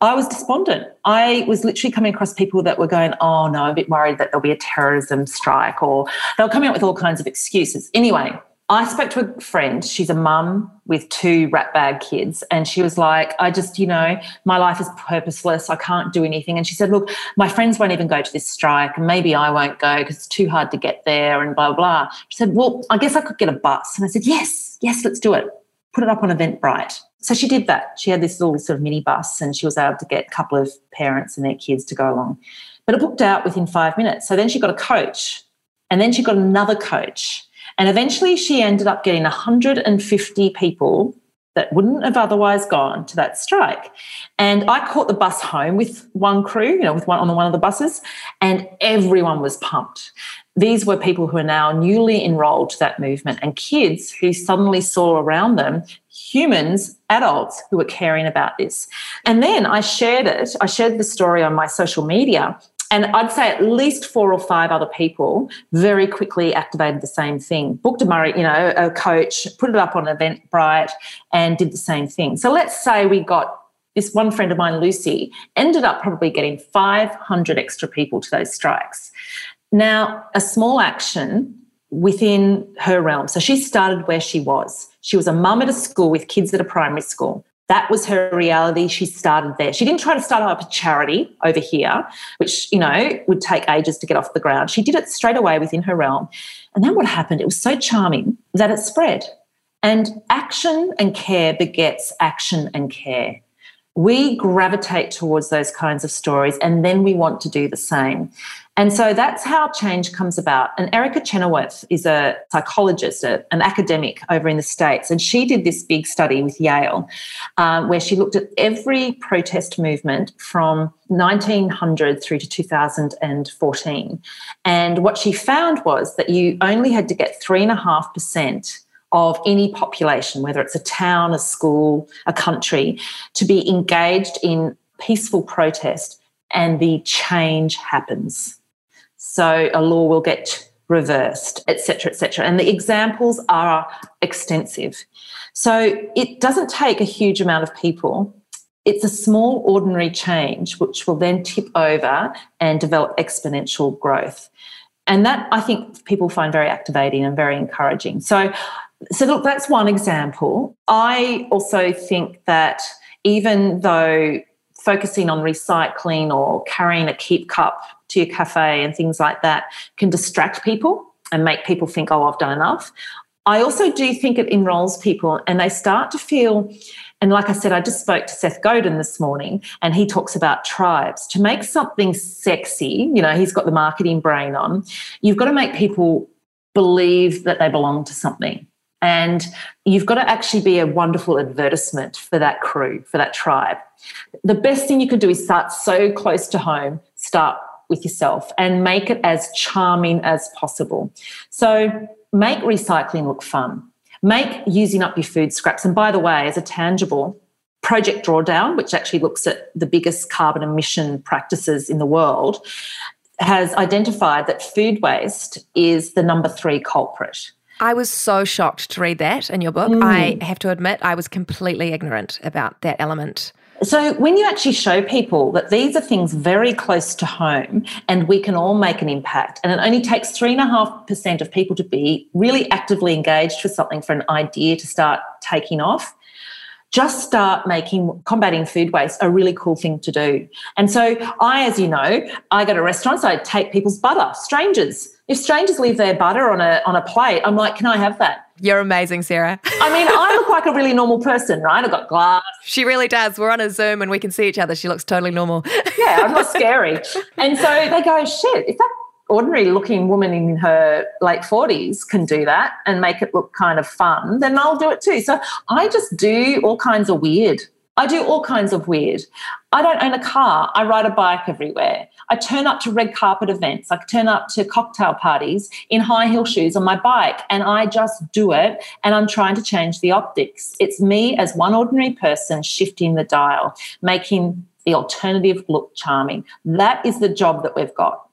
I 0.00 0.14
was 0.14 0.28
despondent. 0.28 0.88
I 1.04 1.44
was 1.48 1.64
literally 1.64 1.92
coming 1.92 2.14
across 2.14 2.34
people 2.34 2.62
that 2.64 2.78
were 2.78 2.86
going, 2.86 3.14
Oh, 3.20 3.48
no, 3.48 3.62
I'm 3.62 3.70
a 3.70 3.74
bit 3.74 3.88
worried 3.88 4.18
that 4.18 4.30
there'll 4.30 4.42
be 4.42 4.50
a 4.50 4.56
terrorism 4.56 5.26
strike, 5.26 5.82
or 5.82 6.06
they 6.36 6.44
were 6.44 6.50
coming 6.50 6.68
up 6.68 6.74
with 6.74 6.82
all 6.82 6.94
kinds 6.94 7.20
of 7.20 7.26
excuses. 7.26 7.90
Anyway, 7.94 8.38
I 8.68 8.84
spoke 8.88 9.10
to 9.10 9.20
a 9.20 9.40
friend. 9.40 9.84
She's 9.84 10.10
a 10.10 10.14
mum 10.14 10.70
with 10.86 11.08
two 11.08 11.48
rat 11.50 11.72
bag 11.72 12.00
kids. 12.00 12.42
And 12.50 12.66
she 12.66 12.82
was 12.82 12.98
like, 12.98 13.34
I 13.38 13.52
just, 13.52 13.78
you 13.78 13.86
know, 13.86 14.18
my 14.44 14.58
life 14.58 14.80
is 14.80 14.88
purposeless. 14.98 15.70
I 15.70 15.76
can't 15.76 16.12
do 16.12 16.24
anything. 16.24 16.56
And 16.56 16.66
she 16.66 16.74
said, 16.74 16.90
Look, 16.90 17.08
my 17.36 17.48
friends 17.48 17.78
won't 17.78 17.92
even 17.92 18.08
go 18.08 18.22
to 18.22 18.32
this 18.32 18.48
strike. 18.48 18.96
And 18.96 19.06
maybe 19.06 19.36
I 19.36 19.50
won't 19.50 19.78
go 19.78 19.98
because 19.98 20.16
it's 20.16 20.26
too 20.26 20.48
hard 20.48 20.72
to 20.72 20.76
get 20.76 21.04
there 21.04 21.42
and 21.42 21.54
blah, 21.54 21.74
blah. 21.74 22.08
She 22.28 22.36
said, 22.38 22.54
Well, 22.54 22.82
I 22.90 22.98
guess 22.98 23.14
I 23.14 23.20
could 23.20 23.38
get 23.38 23.48
a 23.48 23.52
bus. 23.52 23.96
And 23.96 24.04
I 24.04 24.08
said, 24.08 24.26
Yes, 24.26 24.78
yes, 24.80 25.04
let's 25.04 25.20
do 25.20 25.34
it. 25.34 25.46
Put 25.92 26.02
it 26.02 26.10
up 26.10 26.24
on 26.24 26.30
Eventbrite. 26.30 26.98
So 27.18 27.34
she 27.34 27.46
did 27.46 27.68
that. 27.68 27.98
She 27.98 28.10
had 28.10 28.20
this 28.20 28.40
little 28.40 28.58
sort 28.58 28.78
of 28.78 28.82
mini 28.82 29.00
bus 29.00 29.40
and 29.40 29.54
she 29.54 29.66
was 29.66 29.78
able 29.78 29.96
to 29.98 30.06
get 30.06 30.26
a 30.26 30.30
couple 30.30 30.58
of 30.58 30.70
parents 30.92 31.36
and 31.36 31.46
their 31.46 31.54
kids 31.54 31.84
to 31.86 31.94
go 31.94 32.12
along. 32.12 32.38
But 32.84 32.96
it 32.96 33.00
booked 33.00 33.22
out 33.22 33.44
within 33.44 33.66
five 33.66 33.96
minutes. 33.96 34.28
So 34.28 34.36
then 34.36 34.48
she 34.48 34.58
got 34.58 34.70
a 34.70 34.74
coach 34.74 35.42
and 35.90 36.00
then 36.00 36.12
she 36.12 36.22
got 36.22 36.36
another 36.36 36.74
coach 36.74 37.46
and 37.78 37.88
eventually 37.88 38.36
she 38.36 38.62
ended 38.62 38.86
up 38.86 39.04
getting 39.04 39.22
150 39.22 40.50
people 40.50 41.14
that 41.56 41.72
wouldn't 41.72 42.04
have 42.04 42.16
otherwise 42.16 42.66
gone 42.66 43.04
to 43.06 43.16
that 43.16 43.38
strike. 43.38 43.90
And 44.38 44.70
I 44.70 44.86
caught 44.86 45.08
the 45.08 45.14
bus 45.14 45.40
home 45.40 45.76
with 45.76 46.06
one 46.12 46.44
crew, 46.44 46.68
you 46.68 46.82
know, 46.82 46.92
with 46.92 47.06
one 47.06 47.18
on 47.18 47.34
one 47.34 47.46
of 47.46 47.52
the 47.52 47.58
buses, 47.58 48.02
and 48.40 48.68
everyone 48.80 49.40
was 49.40 49.56
pumped. 49.56 50.12
These 50.54 50.86
were 50.86 50.96
people 50.96 51.26
who 51.26 51.38
are 51.38 51.42
now 51.42 51.72
newly 51.72 52.24
enrolled 52.24 52.70
to 52.70 52.78
that 52.78 53.00
movement 53.00 53.38
and 53.42 53.56
kids 53.56 54.12
who 54.12 54.32
suddenly 54.32 54.80
saw 54.80 55.18
around 55.18 55.56
them 55.56 55.82
humans, 56.08 56.98
adults 57.10 57.62
who 57.70 57.76
were 57.76 57.84
caring 57.84 58.26
about 58.26 58.56
this. 58.58 58.86
And 59.24 59.42
then 59.42 59.66
I 59.66 59.80
shared 59.80 60.26
it, 60.26 60.56
I 60.60 60.66
shared 60.66 60.98
the 60.98 61.04
story 61.04 61.42
on 61.42 61.54
my 61.54 61.66
social 61.66 62.04
media, 62.04 62.58
and 62.90 63.06
I'd 63.06 63.32
say 63.32 63.50
at 63.50 63.62
least 63.62 64.04
four 64.04 64.32
or 64.32 64.38
five 64.38 64.70
other 64.70 64.86
people 64.86 65.50
very 65.72 66.06
quickly 66.06 66.54
activated 66.54 67.00
the 67.00 67.06
same 67.06 67.38
thing. 67.38 67.74
Booked 67.74 68.02
a 68.02 68.04
Murray, 68.04 68.32
you 68.36 68.42
know, 68.42 68.72
a 68.76 68.90
coach, 68.90 69.46
put 69.58 69.70
it 69.70 69.76
up 69.76 69.96
on 69.96 70.04
Eventbrite, 70.04 70.90
and 71.32 71.56
did 71.56 71.72
the 71.72 71.78
same 71.78 72.06
thing. 72.06 72.36
So 72.36 72.52
let's 72.52 72.82
say 72.82 73.06
we 73.06 73.20
got 73.20 73.60
this 73.94 74.12
one 74.12 74.30
friend 74.30 74.52
of 74.52 74.58
mine, 74.58 74.78
Lucy, 74.78 75.32
ended 75.56 75.84
up 75.84 76.02
probably 76.02 76.30
getting 76.30 76.58
500 76.58 77.58
extra 77.58 77.88
people 77.88 78.20
to 78.20 78.30
those 78.30 78.54
strikes. 78.54 79.10
Now, 79.72 80.24
a 80.34 80.40
small 80.40 80.80
action 80.80 81.58
within 81.90 82.66
her 82.78 83.00
realm. 83.00 83.26
So 83.26 83.40
she 83.40 83.56
started 83.56 84.06
where 84.06 84.20
she 84.20 84.38
was. 84.40 84.88
She 85.00 85.16
was 85.16 85.26
a 85.26 85.32
mum 85.32 85.62
at 85.62 85.68
a 85.68 85.72
school 85.72 86.10
with 86.10 86.28
kids 86.28 86.52
at 86.52 86.60
a 86.60 86.64
primary 86.64 87.00
school. 87.00 87.44
That 87.68 87.90
was 87.90 88.06
her 88.06 88.30
reality. 88.32 88.86
She 88.86 89.06
started 89.06 89.54
there. 89.58 89.72
She 89.72 89.84
didn't 89.84 90.00
try 90.00 90.14
to 90.14 90.22
start 90.22 90.42
up 90.42 90.62
a 90.62 90.70
charity 90.70 91.36
over 91.44 91.58
here, 91.58 92.06
which, 92.38 92.70
you 92.70 92.78
know, 92.78 93.18
would 93.26 93.40
take 93.40 93.68
ages 93.68 93.98
to 93.98 94.06
get 94.06 94.16
off 94.16 94.32
the 94.34 94.40
ground. 94.40 94.70
She 94.70 94.82
did 94.82 94.94
it 94.94 95.08
straight 95.08 95.36
away 95.36 95.58
within 95.58 95.82
her 95.82 95.96
realm. 95.96 96.28
And 96.74 96.84
then 96.84 96.94
what 96.94 97.06
happened? 97.06 97.40
It 97.40 97.44
was 97.44 97.60
so 97.60 97.76
charming 97.76 98.38
that 98.54 98.70
it 98.70 98.78
spread. 98.78 99.24
And 99.82 100.22
action 100.30 100.94
and 100.98 101.14
care 101.14 101.54
begets 101.54 102.12
action 102.20 102.70
and 102.72 102.90
care. 102.90 103.40
We 103.96 104.36
gravitate 104.36 105.10
towards 105.10 105.48
those 105.48 105.70
kinds 105.70 106.04
of 106.04 106.10
stories 106.10 106.58
and 106.58 106.84
then 106.84 107.02
we 107.02 107.14
want 107.14 107.40
to 107.42 107.48
do 107.48 107.66
the 107.66 107.76
same. 107.76 108.30
And 108.78 108.92
so 108.92 109.14
that's 109.14 109.42
how 109.42 109.70
change 109.70 110.12
comes 110.12 110.36
about. 110.36 110.70
And 110.76 110.94
Erica 110.94 111.24
Chenoweth 111.24 111.84
is 111.88 112.04
a 112.04 112.36
psychologist, 112.52 113.24
a, 113.24 113.44
an 113.50 113.62
academic 113.62 114.20
over 114.30 114.48
in 114.48 114.58
the 114.58 114.62
States. 114.62 115.10
And 115.10 115.20
she 115.20 115.46
did 115.46 115.64
this 115.64 115.82
big 115.82 116.06
study 116.06 116.42
with 116.42 116.60
Yale 116.60 117.08
um, 117.56 117.88
where 117.88 118.00
she 118.00 118.16
looked 118.16 118.36
at 118.36 118.50
every 118.58 119.12
protest 119.12 119.78
movement 119.78 120.32
from 120.38 120.92
1900 121.06 122.22
through 122.22 122.38
to 122.38 122.46
2014. 122.46 124.22
And 124.66 124.98
what 124.98 125.16
she 125.16 125.32
found 125.32 125.82
was 125.86 126.14
that 126.16 126.28
you 126.28 126.58
only 126.60 126.92
had 126.92 127.08
to 127.08 127.14
get 127.14 127.42
3.5% 127.42 128.78
of 129.12 129.40
any 129.46 129.72
population, 129.72 130.42
whether 130.42 130.60
it's 130.60 130.74
a 130.74 130.82
town, 130.82 131.32
a 131.32 131.38
school, 131.38 132.10
a 132.26 132.32
country, 132.32 133.00
to 133.32 133.46
be 133.46 133.66
engaged 133.66 134.38
in 134.42 134.76
peaceful 134.98 135.42
protest 135.42 136.20
and 136.50 136.80
the 136.80 137.00
change 137.00 137.76
happens. 137.76 138.55
So 139.28 139.70
a 139.74 139.82
law 139.82 140.06
will 140.06 140.20
get 140.20 140.70
reversed, 140.88 141.62
etc., 141.68 142.12
etc. 142.12 142.46
And 142.46 142.60
the 142.60 142.70
examples 142.70 143.40
are 143.48 143.86
extensive. 144.22 145.04
So 145.52 146.00
it 146.14 146.40
doesn't 146.40 146.70
take 146.70 147.00
a 147.00 147.04
huge 147.04 147.40
amount 147.40 147.64
of 147.64 147.74
people. 147.74 148.34
It's 148.84 149.02
a 149.04 149.08
small, 149.08 149.62
ordinary 149.66 150.10
change 150.10 150.78
which 150.78 151.06
will 151.06 151.16
then 151.16 151.42
tip 151.42 151.66
over 151.74 152.32
and 152.60 152.80
develop 152.80 153.16
exponential 153.18 153.98
growth. 153.98 154.48
And 155.08 155.26
that 155.26 155.48
I 155.50 155.60
think 155.60 156.04
people 156.04 156.28
find 156.28 156.52
very 156.52 156.68
activating 156.68 157.24
and 157.24 157.34
very 157.36 157.56
encouraging. 157.56 158.20
So, 158.20 158.52
so 159.10 159.26
look, 159.26 159.42
that's 159.44 159.68
one 159.68 159.88
example. 159.88 160.76
I 160.86 161.48
also 161.50 161.92
think 161.92 162.44
that 162.46 162.80
even 163.24 163.80
though 163.80 164.40
focusing 164.78 165.28
on 165.28 165.40
recycling 165.40 166.32
or 166.32 166.62
carrying 166.62 167.08
a 167.08 167.14
keep 167.14 167.48
cup 167.48 167.82
to 168.08 168.20
your 168.20 168.34
cafe 168.34 168.84
and 168.84 168.94
things 168.94 169.20
like 169.20 169.42
that 169.42 169.64
can 169.96 170.10
distract 170.10 170.64
people 170.64 171.14
and 171.32 171.44
make 171.44 171.64
people 171.64 171.86
think, 171.86 172.10
oh, 172.10 172.24
I've 172.24 172.38
done 172.38 172.52
enough. 172.52 172.92
I 173.46 173.62
also 173.62 173.92
do 173.92 174.12
think 174.12 174.38
it 174.38 174.50
enrolls 174.50 174.98
people 174.98 175.40
and 175.46 175.60
they 175.60 175.68
start 175.68 176.10
to 176.10 176.18
feel, 176.18 176.72
and 177.20 177.30
like 177.30 177.48
I 177.48 177.52
said, 177.52 177.70
I 177.72 177.80
just 177.80 178.00
spoke 178.00 178.26
to 178.26 178.32
Seth 178.32 178.60
Godin 178.60 178.98
this 178.98 179.20
morning 179.20 179.62
and 179.82 179.94
he 179.94 180.04
talks 180.04 180.34
about 180.34 180.64
tribes. 180.64 181.28
To 181.28 181.40
make 181.40 181.62
something 181.62 182.12
sexy, 182.12 183.10
you 183.14 183.22
know, 183.22 183.36
he's 183.36 183.52
got 183.52 183.64
the 183.64 183.70
marketing 183.70 184.20
brain 184.20 184.56
on, 184.56 184.84
you've 185.20 185.36
got 185.36 185.44
to 185.44 185.52
make 185.52 185.74
people 185.74 186.28
believe 186.74 187.44
that 187.44 187.60
they 187.60 187.68
belong 187.68 188.04
to 188.04 188.14
something. 188.14 188.66
And 189.00 189.46
you've 189.84 190.06
got 190.06 190.16
to 190.16 190.28
actually 190.28 190.62
be 190.62 190.80
a 190.80 190.86
wonderful 190.86 191.38
advertisement 191.38 192.16
for 192.16 192.40
that 192.40 192.60
crew, 192.62 193.04
for 193.06 193.18
that 193.18 193.32
tribe. 193.32 193.76
The 194.42 194.54
best 194.54 194.88
thing 194.88 195.00
you 195.00 195.08
can 195.08 195.20
do 195.20 195.30
is 195.30 195.44
start 195.44 195.70
so 195.70 196.10
close 196.10 196.48
to 196.48 196.58
home, 196.58 197.00
start 197.14 197.58
with 197.88 198.04
yourself 198.04 198.52
and 198.58 198.82
make 198.82 199.10
it 199.10 199.20
as 199.24 199.50
charming 199.52 200.20
as 200.20 200.48
possible. 200.56 201.12
So 201.50 202.08
make 202.32 202.58
recycling 202.60 203.26
look 203.26 203.42
fun. 203.42 203.82
Make 204.22 204.62
using 204.66 205.02
up 205.02 205.16
your 205.16 205.24
food 205.24 205.52
scraps. 205.52 205.84
And 205.84 205.94
by 205.94 206.10
the 206.10 206.18
way, 206.18 206.46
as 206.46 206.56
a 206.56 206.62
tangible, 206.62 207.40
Project 207.82 208.26
Drawdown, 208.26 208.76
which 208.76 208.94
actually 208.94 209.20
looks 209.20 209.46
at 209.46 209.70
the 209.76 209.86
biggest 209.86 210.30
carbon 210.30 210.62
emission 210.62 211.22
practices 211.22 211.88
in 211.88 211.98
the 211.98 212.06
world, 212.06 212.66
has 213.38 213.72
identified 213.74 214.46
that 214.48 214.62
food 214.62 215.00
waste 215.02 215.58
is 215.74 216.14
the 216.14 216.22
number 216.22 216.48
three 216.48 216.80
culprit. 216.80 217.52
I 217.78 217.94
was 217.94 218.10
so 218.10 218.44
shocked 218.44 218.90
to 218.92 219.00
read 219.00 219.18
that 219.18 219.50
in 219.50 219.60
your 219.60 219.70
book. 219.70 219.92
Mm. 219.92 220.02
I 220.02 220.44
have 220.44 220.58
to 220.60 220.70
admit, 220.70 220.98
I 221.02 221.14
was 221.14 221.28
completely 221.28 221.92
ignorant 221.92 222.40
about 222.42 222.80
that 222.80 222.96
element 222.98 223.52
So, 223.82 224.14
when 224.14 224.36
you 224.36 224.46
actually 224.46 224.72
show 224.72 225.02
people 225.02 225.52
that 225.52 225.68
these 225.68 225.96
are 225.96 226.00
things 226.00 226.32
very 226.32 226.72
close 226.72 227.14
to 227.16 227.26
home 227.26 227.84
and 228.08 228.26
we 228.26 228.40
can 228.40 228.54
all 228.54 228.74
make 228.74 229.02
an 229.02 229.08
impact, 229.08 229.60
and 229.62 229.72
it 229.72 229.78
only 229.84 230.00
takes 230.00 230.30
3.5% 230.30 231.40
of 231.40 231.50
people 231.50 231.76
to 231.76 231.84
be 231.84 232.28
really 232.32 232.70
actively 232.70 233.12
engaged 233.12 233.62
with 233.62 233.72
something 233.72 234.00
for 234.00 234.14
an 234.14 234.24
idea 234.30 234.76
to 234.76 234.86
start 234.86 235.20
taking 235.42 235.80
off, 235.82 236.16
just 236.90 237.26
start 237.26 237.66
making 237.66 238.22
combating 238.24 238.64
food 238.64 238.92
waste 238.92 239.18
a 239.20 239.28
really 239.28 239.52
cool 239.52 239.76
thing 239.76 240.00
to 240.00 240.10
do. 240.10 240.48
And 240.78 240.90
so, 240.90 241.16
I, 241.40 241.66
as 241.66 241.78
you 241.78 241.86
know, 241.86 242.26
I 242.50 242.64
go 242.64 242.72
to 242.72 242.82
restaurants, 242.82 243.24
I 243.24 243.36
take 243.36 243.72
people's 243.72 243.98
butter, 243.98 244.32
strangers. 244.34 245.08
If 245.28 245.36
strangers 245.36 245.78
leave 245.78 245.98
their 245.98 246.14
butter 246.14 246.50
on 246.50 246.62
a, 246.62 246.80
on 246.86 246.96
a 246.96 247.02
plate, 247.02 247.42
I'm 247.44 247.56
like, 247.56 247.76
can 247.76 247.86
I 247.86 247.98
have 247.98 248.18
that? 248.20 248.45
You're 248.60 248.78
amazing, 248.78 249.22
Sarah. 249.22 249.60
I 249.64 249.92
mean, 249.92 250.08
I 250.08 250.34
look 250.36 250.48
like 250.48 250.66
a 250.66 250.72
really 250.72 250.94
normal 250.94 251.20
person, 251.20 251.60
right? 251.60 251.84
I've 251.84 251.90
got 251.90 252.08
glass. 252.08 252.42
She 252.62 252.84
really 252.84 253.08
does. 253.08 253.38
We're 253.38 253.50
on 253.50 253.60
a 253.60 253.68
Zoom 253.68 254.00
and 254.00 254.10
we 254.10 254.18
can 254.18 254.30
see 254.30 254.48
each 254.48 254.58
other. 254.58 254.74
She 254.74 254.88
looks 254.88 255.04
totally 255.04 255.30
normal. 255.30 255.62
yeah, 255.98 256.20
I'm 256.22 256.32
not 256.32 256.46
scary. 256.46 256.98
And 257.36 257.58
so 257.58 257.88
they 257.90 258.02
go, 258.02 258.24
shit, 258.24 258.68
if 258.68 258.78
that 258.78 258.94
ordinary 259.28 259.66
looking 259.66 260.08
woman 260.08 260.32
in 260.32 260.56
her 260.56 261.04
late 261.20 261.40
40s 261.40 262.06
can 262.08 262.24
do 262.24 262.44
that 262.44 262.74
and 262.86 263.00
make 263.00 263.20
it 263.20 263.34
look 263.34 263.52
kind 263.52 263.78
of 263.78 263.86
fun, 263.86 264.40
then 264.40 264.58
I'll 264.58 264.76
do 264.76 264.90
it 264.90 265.00
too. 265.00 265.20
So 265.20 265.38
I 265.68 265.88
just 265.88 266.16
do 266.16 266.60
all 266.62 266.78
kinds 266.78 267.10
of 267.10 267.20
weird. 267.20 267.60
I 267.98 268.06
do 268.06 268.22
all 268.24 268.42
kinds 268.42 268.72
of 268.72 268.88
weird. 268.88 269.22
I 269.72 269.82
don't 269.82 270.02
own 270.02 270.12
a 270.12 270.22
car. 270.22 270.70
I 270.74 270.84
ride 270.84 271.06
a 271.06 271.10
bike 271.10 271.48
everywhere. 271.48 272.08
I 272.28 272.36
turn 272.36 272.66
up 272.66 272.80
to 272.80 272.90
red 272.90 273.14
carpet 273.14 273.48
events. 273.50 273.90
I 273.92 273.98
turn 274.10 274.26
up 274.26 274.48
to 274.48 274.64
cocktail 274.64 275.14
parties 275.14 275.70
in 275.90 276.00
high 276.00 276.26
heel 276.26 276.44
shoes 276.44 276.74
on 276.74 276.82
my 276.82 276.96
bike 276.96 277.40
and 277.50 277.62
I 277.62 277.86
just 277.86 278.30
do 278.32 278.52
it 278.52 278.82
and 279.04 279.14
I'm 279.14 279.28
trying 279.28 279.54
to 279.54 279.62
change 279.62 280.00
the 280.00 280.10
optics. 280.10 280.74
It's 280.80 281.00
me 281.00 281.36
as 281.36 281.54
one 281.54 281.74
ordinary 281.74 282.12
person 282.12 282.62
shifting 282.62 283.14
the 283.14 283.24
dial, 283.24 283.74
making 284.02 284.66
the 284.84 284.94
alternative 284.94 285.64
look 285.68 285.92
charming. 285.94 286.44
That 286.64 287.04
is 287.04 287.20
the 287.20 287.28
job 287.28 287.62
that 287.62 287.76
we've 287.76 287.94
got. 287.94 288.25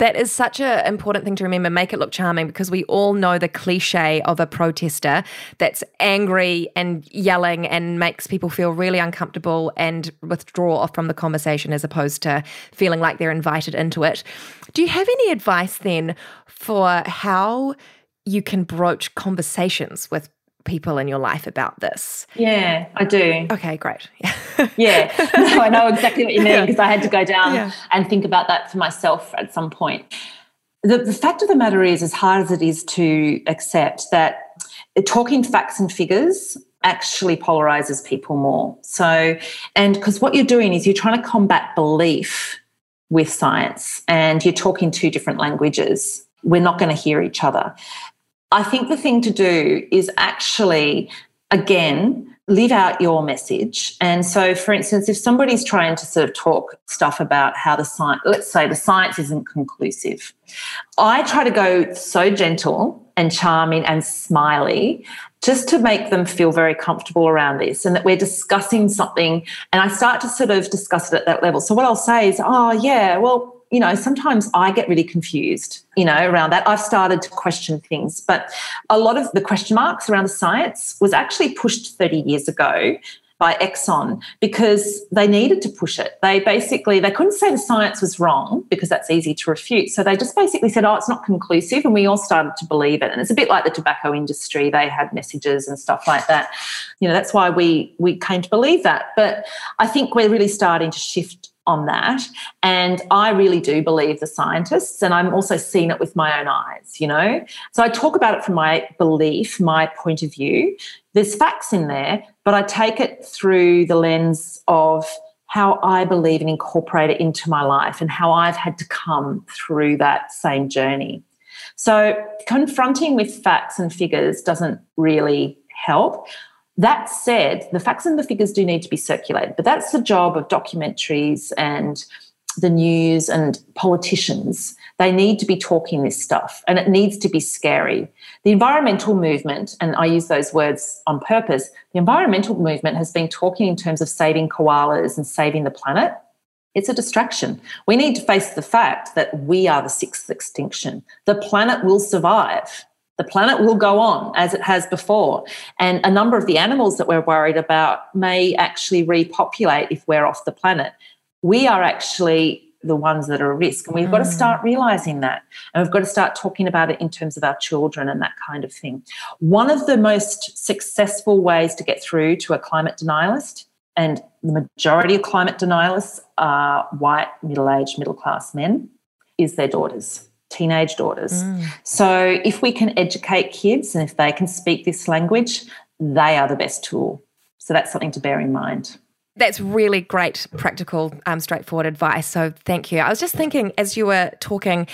That 0.00 0.16
is 0.16 0.32
such 0.32 0.60
an 0.60 0.86
important 0.86 1.26
thing 1.26 1.36
to 1.36 1.44
remember. 1.44 1.68
Make 1.68 1.92
it 1.92 1.98
look 1.98 2.10
charming 2.10 2.46
because 2.46 2.70
we 2.70 2.84
all 2.84 3.12
know 3.12 3.36
the 3.36 3.48
cliche 3.48 4.22
of 4.22 4.40
a 4.40 4.46
protester 4.46 5.22
that's 5.58 5.84
angry 6.00 6.70
and 6.74 7.06
yelling 7.12 7.68
and 7.68 7.98
makes 7.98 8.26
people 8.26 8.48
feel 8.48 8.70
really 8.70 8.98
uncomfortable 8.98 9.74
and 9.76 10.10
withdraw 10.22 10.86
from 10.86 11.08
the 11.08 11.12
conversation 11.12 11.70
as 11.74 11.84
opposed 11.84 12.22
to 12.22 12.42
feeling 12.72 12.98
like 12.98 13.18
they're 13.18 13.30
invited 13.30 13.74
into 13.74 14.02
it. 14.02 14.24
Do 14.72 14.80
you 14.80 14.88
have 14.88 15.06
any 15.06 15.32
advice 15.32 15.76
then 15.76 16.16
for 16.46 17.02
how 17.04 17.74
you 18.24 18.40
can 18.40 18.64
broach 18.64 19.14
conversations 19.16 20.10
with 20.10 20.30
people 20.64 20.98
in 20.98 21.08
your 21.08 21.18
life 21.18 21.46
about 21.46 21.78
this? 21.80 22.26
Yeah, 22.34 22.86
I 22.96 23.04
do. 23.04 23.46
Okay, 23.50 23.76
great. 23.76 24.08
yeah, 24.76 25.12
no, 25.36 25.60
I 25.60 25.68
know 25.68 25.88
exactly 25.88 26.24
what 26.24 26.34
you 26.34 26.42
mean 26.42 26.66
because. 26.66 26.80
I 26.80 26.86
had 26.86 27.02
to 27.02 27.08
go 27.08 27.24
down 27.24 27.54
yeah. 27.54 27.72
and 27.92 28.08
think 28.08 28.24
about 28.24 28.48
that 28.48 28.70
for 28.70 28.78
myself 28.78 29.34
at 29.36 29.52
some 29.52 29.70
point. 29.70 30.06
The, 30.82 30.98
the 30.98 31.12
fact 31.12 31.42
of 31.42 31.48
the 31.48 31.56
matter 31.56 31.82
is, 31.82 32.02
as 32.02 32.12
hard 32.12 32.42
as 32.42 32.50
it 32.50 32.62
is 32.62 32.84
to 32.84 33.42
accept, 33.46 34.04
that 34.12 34.54
eh, 34.96 35.02
talking 35.06 35.44
facts 35.44 35.78
and 35.78 35.92
figures 35.92 36.56
actually 36.82 37.36
polarizes 37.36 38.04
people 38.04 38.36
more. 38.36 38.78
So, 38.82 39.36
and 39.76 39.94
because 39.94 40.20
what 40.20 40.34
you're 40.34 40.44
doing 40.44 40.72
is 40.72 40.86
you're 40.86 40.94
trying 40.94 41.20
to 41.20 41.28
combat 41.28 41.74
belief 41.74 42.58
with 43.10 43.28
science 43.28 44.02
and 44.08 44.42
you're 44.44 44.54
talking 44.54 44.90
two 44.90 45.10
different 45.10 45.38
languages. 45.38 46.24
We're 46.42 46.62
not 46.62 46.78
going 46.78 46.94
to 46.94 47.00
hear 47.00 47.20
each 47.20 47.44
other. 47.44 47.74
I 48.52 48.62
think 48.62 48.88
the 48.88 48.96
thing 48.96 49.20
to 49.22 49.30
do 49.30 49.86
is 49.90 50.10
actually, 50.16 51.10
again, 51.50 52.26
live 52.50 52.72
out 52.72 53.00
your 53.00 53.22
message. 53.22 53.96
And 54.00 54.26
so, 54.26 54.56
for 54.56 54.74
instance, 54.74 55.08
if 55.08 55.16
somebody's 55.16 55.64
trying 55.64 55.94
to 55.94 56.04
sort 56.04 56.28
of 56.28 56.34
talk 56.34 56.74
stuff 56.86 57.20
about 57.20 57.56
how 57.56 57.76
the 57.76 57.84
science, 57.84 58.20
let's 58.24 58.50
say 58.50 58.66
the 58.66 58.74
science 58.74 59.18
isn't 59.20 59.46
conclusive, 59.46 60.34
I 60.98 61.22
try 61.22 61.44
to 61.44 61.50
go 61.50 61.94
so 61.94 62.28
gentle 62.28 63.06
and 63.16 63.30
charming 63.30 63.84
and 63.84 64.04
smiley 64.04 65.06
just 65.42 65.68
to 65.68 65.78
make 65.78 66.10
them 66.10 66.26
feel 66.26 66.50
very 66.50 66.74
comfortable 66.74 67.28
around 67.28 67.58
this 67.58 67.86
and 67.86 67.94
that 67.94 68.04
we're 68.04 68.16
discussing 68.16 68.88
something. 68.88 69.46
And 69.72 69.80
I 69.80 69.88
start 69.88 70.20
to 70.22 70.28
sort 70.28 70.50
of 70.50 70.70
discuss 70.70 71.12
it 71.12 71.16
at 71.16 71.26
that 71.26 71.42
level. 71.42 71.60
So, 71.60 71.74
what 71.74 71.84
I'll 71.84 71.94
say 71.94 72.28
is, 72.28 72.40
oh, 72.44 72.72
yeah, 72.72 73.16
well, 73.18 73.59
you 73.70 73.78
know, 73.78 73.94
sometimes 73.94 74.50
I 74.52 74.72
get 74.72 74.88
really 74.88 75.04
confused, 75.04 75.84
you 75.96 76.04
know, 76.04 76.26
around 76.26 76.50
that. 76.50 76.66
I've 76.66 76.80
started 76.80 77.22
to 77.22 77.30
question 77.30 77.80
things, 77.80 78.20
but 78.20 78.50
a 78.88 78.98
lot 78.98 79.16
of 79.16 79.30
the 79.32 79.40
question 79.40 79.76
marks 79.76 80.10
around 80.10 80.24
the 80.24 80.30
science 80.30 80.96
was 81.00 81.12
actually 81.12 81.54
pushed 81.54 81.96
30 81.96 82.20
years 82.20 82.48
ago 82.48 82.96
by 83.40 83.54
Exxon 83.54 84.22
because 84.38 85.04
they 85.10 85.26
needed 85.26 85.62
to 85.62 85.68
push 85.70 85.98
it. 85.98 86.18
They 86.20 86.40
basically 86.40 87.00
they 87.00 87.10
couldn't 87.10 87.32
say 87.32 87.50
the 87.50 87.58
science 87.58 88.02
was 88.02 88.20
wrong 88.20 88.64
because 88.68 88.90
that's 88.90 89.10
easy 89.10 89.34
to 89.34 89.50
refute. 89.50 89.88
So 89.88 90.04
they 90.04 90.14
just 90.14 90.36
basically 90.36 90.68
said, 90.68 90.84
"Oh, 90.84 90.94
it's 90.94 91.08
not 91.08 91.24
conclusive," 91.24 91.84
and 91.86 91.94
we 91.94 92.04
all 92.06 92.18
started 92.18 92.52
to 92.58 92.66
believe 92.66 93.02
it. 93.02 93.10
And 93.10 93.20
it's 93.20 93.30
a 93.30 93.34
bit 93.34 93.48
like 93.48 93.64
the 93.64 93.70
tobacco 93.70 94.14
industry; 94.14 94.68
they 94.68 94.90
had 94.90 95.12
messages 95.14 95.66
and 95.66 95.78
stuff 95.78 96.06
like 96.06 96.26
that. 96.26 96.50
You 97.00 97.08
know, 97.08 97.14
that's 97.14 97.32
why 97.32 97.48
we 97.48 97.94
we 97.98 98.16
came 98.16 98.42
to 98.42 98.50
believe 98.50 98.82
that. 98.82 99.06
But 99.16 99.46
I 99.78 99.86
think 99.86 100.14
we're 100.14 100.28
really 100.28 100.48
starting 100.48 100.90
to 100.90 100.98
shift 100.98 101.49
on 101.70 101.86
that. 101.86 102.20
And 102.62 103.00
I 103.10 103.30
really 103.30 103.60
do 103.60 103.82
believe 103.82 104.20
the 104.20 104.26
scientists, 104.26 105.02
and 105.02 105.14
I'm 105.14 105.32
also 105.32 105.56
seeing 105.56 105.90
it 105.90 105.98
with 105.98 106.14
my 106.14 106.38
own 106.38 106.48
eyes, 106.48 107.00
you 107.00 107.06
know? 107.06 107.44
So 107.72 107.82
I 107.82 107.88
talk 107.88 108.16
about 108.16 108.36
it 108.36 108.44
from 108.44 108.54
my 108.54 108.86
belief, 108.98 109.58
my 109.60 109.86
point 109.86 110.22
of 110.22 110.34
view. 110.34 110.76
There's 111.14 111.34
facts 111.34 111.72
in 111.72 111.86
there, 111.86 112.22
but 112.44 112.54
I 112.54 112.62
take 112.62 113.00
it 113.00 113.24
through 113.24 113.86
the 113.86 113.96
lens 113.96 114.62
of 114.68 115.06
how 115.46 115.80
I 115.82 116.04
believe 116.04 116.40
and 116.40 116.50
incorporate 116.50 117.10
it 117.10 117.20
into 117.20 117.50
my 117.50 117.62
life 117.62 118.00
and 118.00 118.10
how 118.10 118.32
I've 118.32 118.56
had 118.56 118.78
to 118.78 118.86
come 118.86 119.44
through 119.50 119.96
that 119.96 120.32
same 120.32 120.68
journey. 120.68 121.24
So 121.74 122.14
confronting 122.46 123.16
with 123.16 123.42
facts 123.42 123.78
and 123.78 123.92
figures 123.92 124.42
doesn't 124.42 124.80
really 124.96 125.58
help. 125.84 126.28
That 126.76 127.10
said, 127.10 127.68
the 127.72 127.80
facts 127.80 128.06
and 128.06 128.18
the 128.18 128.24
figures 128.24 128.52
do 128.52 128.64
need 128.64 128.82
to 128.82 128.88
be 128.88 128.96
circulated, 128.96 129.56
but 129.56 129.64
that's 129.64 129.92
the 129.92 130.00
job 130.00 130.36
of 130.36 130.48
documentaries 130.48 131.52
and 131.58 132.04
the 132.56 132.70
news 132.70 133.28
and 133.28 133.60
politicians. 133.74 134.74
They 134.98 135.12
need 135.12 135.38
to 135.38 135.46
be 135.46 135.56
talking 135.56 136.02
this 136.02 136.22
stuff 136.22 136.62
and 136.66 136.78
it 136.78 136.88
needs 136.88 137.16
to 137.18 137.28
be 137.28 137.40
scary. 137.40 138.08
The 138.44 138.50
environmental 138.50 139.14
movement, 139.14 139.76
and 139.80 139.94
I 139.96 140.06
use 140.06 140.28
those 140.28 140.52
words 140.52 141.02
on 141.06 141.20
purpose, 141.20 141.70
the 141.92 141.98
environmental 141.98 142.58
movement 142.58 142.96
has 142.96 143.12
been 143.12 143.28
talking 143.28 143.68
in 143.68 143.76
terms 143.76 144.00
of 144.00 144.08
saving 144.08 144.48
koalas 144.48 145.16
and 145.16 145.26
saving 145.26 145.64
the 145.64 145.70
planet. 145.70 146.12
It's 146.74 146.88
a 146.88 146.94
distraction. 146.94 147.60
We 147.86 147.96
need 147.96 148.14
to 148.16 148.22
face 148.22 148.50
the 148.50 148.62
fact 148.62 149.14
that 149.16 149.40
we 149.40 149.66
are 149.66 149.82
the 149.82 149.88
sixth 149.88 150.30
extinction. 150.30 151.02
The 151.26 151.34
planet 151.34 151.84
will 151.84 152.00
survive 152.00 152.84
the 153.20 153.24
planet 153.24 153.60
will 153.60 153.74
go 153.74 153.98
on 153.98 154.32
as 154.34 154.54
it 154.54 154.62
has 154.62 154.86
before. 154.86 155.44
And 155.78 156.00
a 156.04 156.10
number 156.10 156.38
of 156.38 156.46
the 156.46 156.56
animals 156.56 156.96
that 156.96 157.06
we're 157.06 157.20
worried 157.20 157.58
about 157.58 158.14
may 158.14 158.54
actually 158.54 159.02
repopulate 159.02 159.88
if 159.90 160.08
we're 160.08 160.24
off 160.24 160.46
the 160.46 160.52
planet. 160.52 160.94
We 161.42 161.66
are 161.66 161.82
actually 161.82 162.64
the 162.82 162.96
ones 162.96 163.26
that 163.28 163.42
are 163.42 163.52
at 163.52 163.58
risk. 163.58 163.86
And 163.86 163.94
we've 163.94 164.08
mm. 164.08 164.10
got 164.10 164.18
to 164.18 164.24
mm. 164.24 164.32
start 164.32 164.64
realizing 164.64 165.20
that. 165.20 165.42
And 165.74 165.82
we've 165.82 165.92
got 165.92 165.98
to 165.98 166.06
start 166.06 166.34
talking 166.34 166.66
about 166.66 166.90
it 166.90 166.98
in 166.98 167.10
terms 167.10 167.36
of 167.36 167.44
our 167.44 167.58
children 167.58 168.08
and 168.08 168.22
that 168.22 168.32
kind 168.48 168.64
of 168.64 168.72
thing. 168.72 169.02
One 169.40 169.70
of 169.70 169.84
the 169.84 169.98
most 169.98 170.56
successful 170.56 171.42
ways 171.42 171.74
to 171.74 171.84
get 171.84 172.02
through 172.02 172.36
to 172.36 172.54
a 172.54 172.58
climate 172.58 172.96
denialist, 172.96 173.66
and 173.96 174.22
the 174.42 174.66
majority 174.78 175.14
of 175.16 175.20
climate 175.20 175.58
denialists 175.58 176.20
are 176.38 176.88
white, 176.98 177.28
middle 177.42 177.68
aged, 177.68 177.98
middle 177.98 178.14
class 178.14 178.54
men, 178.54 178.88
is 179.36 179.56
their 179.56 179.68
daughters 179.68 180.29
teenage 180.50 180.96
daughters. 180.96 181.42
Mm. 181.42 181.66
So 181.84 182.40
if 182.44 182.60
we 182.60 182.72
can 182.72 182.96
educate 182.98 183.52
kids 183.52 183.94
and 183.94 184.08
if 184.08 184.16
they 184.16 184.32
can 184.32 184.46
speak 184.46 184.84
this 184.84 185.08
language, 185.08 185.64
they 185.98 186.36
are 186.36 186.48
the 186.48 186.56
best 186.56 186.84
tool. 186.84 187.22
So 187.58 187.72
that's 187.72 187.92
something 187.92 188.10
to 188.12 188.20
bear 188.20 188.40
in 188.40 188.52
mind. 188.52 188.98
That's 189.36 189.60
really 189.60 190.00
great, 190.00 190.46
practical, 190.56 191.14
um, 191.24 191.40
straightforward 191.40 191.86
advice. 191.86 192.26
So 192.26 192.52
thank 192.64 192.90
you. 192.90 192.98
I 192.98 193.08
was 193.08 193.20
just 193.20 193.34
thinking 193.34 193.72
as 193.78 193.96
you 193.96 194.06
were 194.06 194.32
talking, 194.40 194.86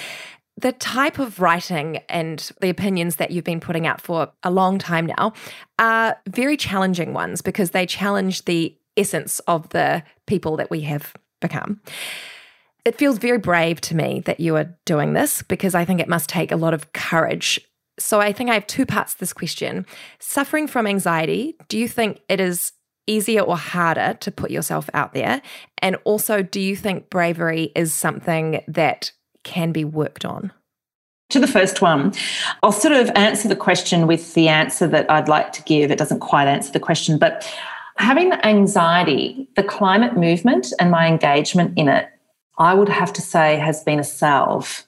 the 0.58 0.72
type 0.72 1.18
of 1.18 1.40
writing 1.40 2.00
and 2.08 2.50
the 2.60 2.70
opinions 2.70 3.16
that 3.16 3.30
you've 3.30 3.44
been 3.44 3.60
putting 3.60 3.86
out 3.86 4.00
for 4.00 4.30
a 4.42 4.50
long 4.50 4.78
time 4.78 5.06
now 5.06 5.32
are 5.78 6.16
very 6.28 6.56
challenging 6.56 7.12
ones 7.12 7.42
because 7.42 7.70
they 7.70 7.86
challenge 7.86 8.44
the 8.44 8.76
essence 8.96 9.40
of 9.40 9.68
the 9.70 10.02
people 10.26 10.56
that 10.56 10.70
we 10.70 10.82
have 10.82 11.14
become 11.40 11.80
it 12.86 12.96
feels 12.96 13.18
very 13.18 13.38
brave 13.38 13.80
to 13.82 13.96
me 13.96 14.20
that 14.26 14.38
you 14.38 14.54
are 14.54 14.72
doing 14.84 15.12
this 15.12 15.42
because 15.42 15.74
I 15.74 15.84
think 15.84 16.00
it 16.00 16.08
must 16.08 16.28
take 16.28 16.52
a 16.52 16.56
lot 16.56 16.72
of 16.72 16.92
courage. 16.92 17.60
So 17.98 18.20
I 18.20 18.32
think 18.32 18.48
I 18.48 18.54
have 18.54 18.66
two 18.68 18.86
parts 18.86 19.14
to 19.14 19.20
this 19.20 19.32
question. 19.32 19.84
Suffering 20.20 20.68
from 20.68 20.86
anxiety, 20.86 21.56
do 21.68 21.78
you 21.78 21.88
think 21.88 22.20
it 22.28 22.40
is 22.40 22.72
easier 23.08 23.40
or 23.40 23.56
harder 23.56 24.16
to 24.20 24.30
put 24.30 24.52
yourself 24.52 24.88
out 24.94 25.14
there? 25.14 25.42
And 25.78 25.96
also, 26.04 26.42
do 26.42 26.60
you 26.60 26.76
think 26.76 27.10
bravery 27.10 27.72
is 27.74 27.92
something 27.92 28.62
that 28.68 29.10
can 29.42 29.72
be 29.72 29.84
worked 29.84 30.24
on? 30.24 30.52
To 31.30 31.40
the 31.40 31.48
first 31.48 31.82
one, 31.82 32.12
I'll 32.62 32.70
sort 32.70 32.94
of 32.94 33.10
answer 33.16 33.48
the 33.48 33.56
question 33.56 34.06
with 34.06 34.34
the 34.34 34.46
answer 34.46 34.86
that 34.86 35.10
I'd 35.10 35.28
like 35.28 35.52
to 35.54 35.62
give. 35.64 35.90
It 35.90 35.98
doesn't 35.98 36.20
quite 36.20 36.46
answer 36.46 36.70
the 36.70 36.78
question, 36.78 37.18
but 37.18 37.44
Having 37.98 38.32
anxiety, 38.44 39.48
the 39.56 39.62
climate 39.62 40.16
movement 40.16 40.70
and 40.78 40.90
my 40.90 41.06
engagement 41.06 41.72
in 41.78 41.88
it, 41.88 42.10
I 42.58 42.74
would 42.74 42.88
have 42.88 43.12
to 43.14 43.22
say 43.22 43.56
has 43.56 43.82
been 43.84 43.98
a 43.98 44.04
salve 44.04 44.86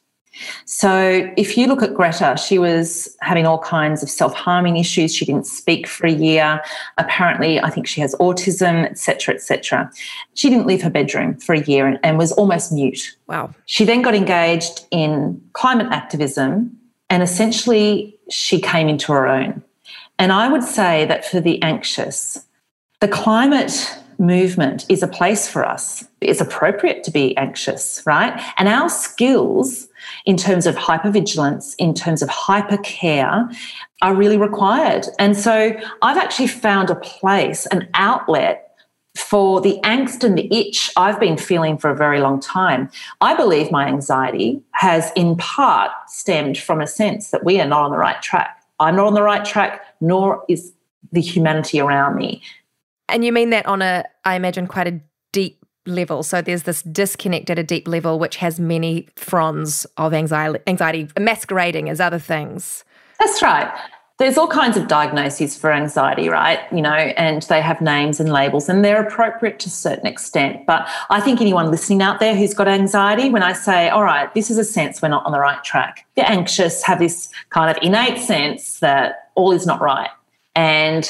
so 0.65 1.31
if 1.37 1.57
you 1.57 1.67
look 1.67 1.83
at 1.83 1.95
Greta, 1.95 2.37
she 2.37 2.59
was 2.59 3.17
having 3.21 3.47
all 3.47 3.59
kinds 3.59 4.03
of 4.03 4.11
self-harming 4.11 4.77
issues. 4.77 5.15
She 5.15 5.25
didn't 5.25 5.47
speak 5.47 5.87
for 5.87 6.07
a 6.07 6.13
year. 6.13 6.61
Apparently, 6.97 7.61
I 7.61 7.71
think 7.71 7.87
she 7.87 8.01
has 8.01 8.15
autism, 8.17 8.85
etc., 8.85 9.35
etc. 9.35 9.91
She 10.35 10.49
didn't 10.49 10.67
leave 10.67 10.83
her 10.83 10.91
bedroom 10.91 11.37
for 11.37 11.55
a 11.55 11.61
year 11.63 11.87
and, 11.87 11.99
and 12.03 12.19
was 12.19 12.33
almost 12.33 12.73
mute. 12.73 13.17
Wow. 13.27 13.55
She 13.67 13.85
then 13.85 14.03
got 14.03 14.15
engaged 14.15 14.87
in 14.91 15.41
climate 15.53 15.89
activism 15.91 16.77
and 17.11 17.23
essentially 17.23 18.17
she 18.31 18.61
came 18.61 18.89
into 18.89 19.13
her 19.13 19.27
own. 19.27 19.63
And 20.19 20.33
I 20.33 20.49
would 20.49 20.65
say 20.65 21.05
that 21.07 21.25
for 21.25 21.41
the 21.41 21.63
anxious, 21.63 22.45
the 23.01 23.09
climate 23.09 23.99
movement 24.19 24.85
is 24.89 25.03
a 25.03 25.09
place 25.09 25.49
for 25.49 25.65
us. 25.65 26.05
It's 26.21 26.41
appropriate 26.41 27.05
to 27.05 27.11
be 27.11 27.37
anxious, 27.37 28.03
right? 28.05 28.41
And 28.59 28.69
our 28.69 28.89
skills 28.89 29.89
in 30.27 30.37
terms 30.37 30.67
of 30.67 30.75
hypervigilance, 30.77 31.75
in 31.79 31.95
terms 31.95 32.23
of 32.23 32.29
hypercare, 32.29 33.55
are 34.03 34.15
really 34.15 34.37
required. 34.37 35.07
And 35.19 35.37
so 35.37 35.73
I've 36.03 36.17
actually 36.17 36.49
found 36.49 36.91
a 36.91 36.97
place, 36.97 37.67
an 37.67 37.89
outlet 37.95 38.65
for 39.17 39.61
the 39.61 39.81
angst 39.83 40.23
and 40.23 40.39
the 40.39 40.53
itch 40.55 40.91
I've 40.97 41.19
been 41.19 41.37
feeling 41.37 41.77
for 41.77 41.91
a 41.91 41.97
very 41.97 42.21
long 42.21 42.39
time. 42.39 42.89
I 43.21 43.35
believe 43.35 43.71
my 43.71 43.87
anxiety 43.87 44.63
has 44.73 45.11
in 45.17 45.37
part 45.37 45.91
stemmed 46.07 46.57
from 46.57 46.81
a 46.81 46.87
sense 46.87 47.31
that 47.31 47.45
we 47.45 47.61
are 47.61 47.67
not 47.67 47.83
on 47.83 47.91
the 47.91 47.99
right 47.99 48.21
track. 48.23 48.63
I'm 48.79 48.95
not 48.95 49.07
on 49.09 49.15
the 49.15 49.23
right 49.23 49.45
track, 49.45 49.83
nor 50.01 50.45
is 50.49 50.73
the 51.11 51.21
humanity 51.21 51.81
around 51.81 52.17
me. 52.17 52.43
And 53.09 53.25
you 53.25 53.33
mean 53.33 53.51
that 53.51 53.67
on 53.67 53.83
a, 53.83 54.05
I 54.25 54.35
imagine, 54.35 54.67
quite 54.67 54.87
a 54.87 55.01
deep 55.33 55.65
level. 55.87 56.23
So 56.23 56.43
there's 56.43 56.65
this 56.65 56.83
disconnect 56.83 57.51
at 57.51 57.59
a 57.59 57.63
deep 57.63 57.89
level, 57.89 58.19
which 58.19 58.37
has 58.37 58.61
many 58.61 59.09
fronds 59.17 59.87
of 59.97 60.13
anxiety, 60.13 60.59
anxiety 60.67 61.09
masquerading 61.19 61.89
as 61.89 62.01
other 62.01 62.19
things. 62.19 62.85
That's 63.19 63.43
right. 63.43 63.73
There's 64.19 64.37
all 64.37 64.49
kinds 64.49 64.77
of 64.77 64.89
diagnoses 64.89 65.57
for 65.57 65.73
anxiety, 65.73 66.29
right? 66.29 66.59
You 66.73 66.83
know, 66.83 66.93
and 66.93 67.43
they 67.43 67.61
have 67.61 67.81
names 67.81 68.19
and 68.19 68.33
labels, 68.33 68.69
and 68.69 68.85
they're 68.85 69.01
appropriate 69.01 69.61
to 69.61 69.69
a 69.69 69.71
certain 69.71 70.09
extent. 70.09 70.67
But 70.67 70.89
I 71.09 71.21
think 71.21 71.41
anyone 71.41 71.71
listening 71.71 72.03
out 72.03 72.19
there 72.19 72.35
who's 72.35 72.53
got 72.53 72.67
anxiety, 72.67 73.31
when 73.31 73.45
I 73.45 73.53
say, 73.53 73.89
all 73.89 74.03
right, 74.03 74.33
this 74.35 74.51
is 74.51 74.59
a 74.59 74.65
sense 74.65 75.01
we're 75.01 75.09
not 75.09 75.25
on 75.25 75.31
the 75.31 75.39
right 75.39 75.63
track, 75.63 76.05
they're 76.17 76.29
anxious, 76.29 76.83
have 76.83 76.99
this 76.99 77.29
kind 77.51 77.71
of 77.71 77.81
innate 77.81 78.19
sense 78.19 78.81
that 78.81 79.31
all 79.37 79.53
is 79.53 79.67
not 79.67 79.81
right. 79.81 80.11
And 80.57 81.09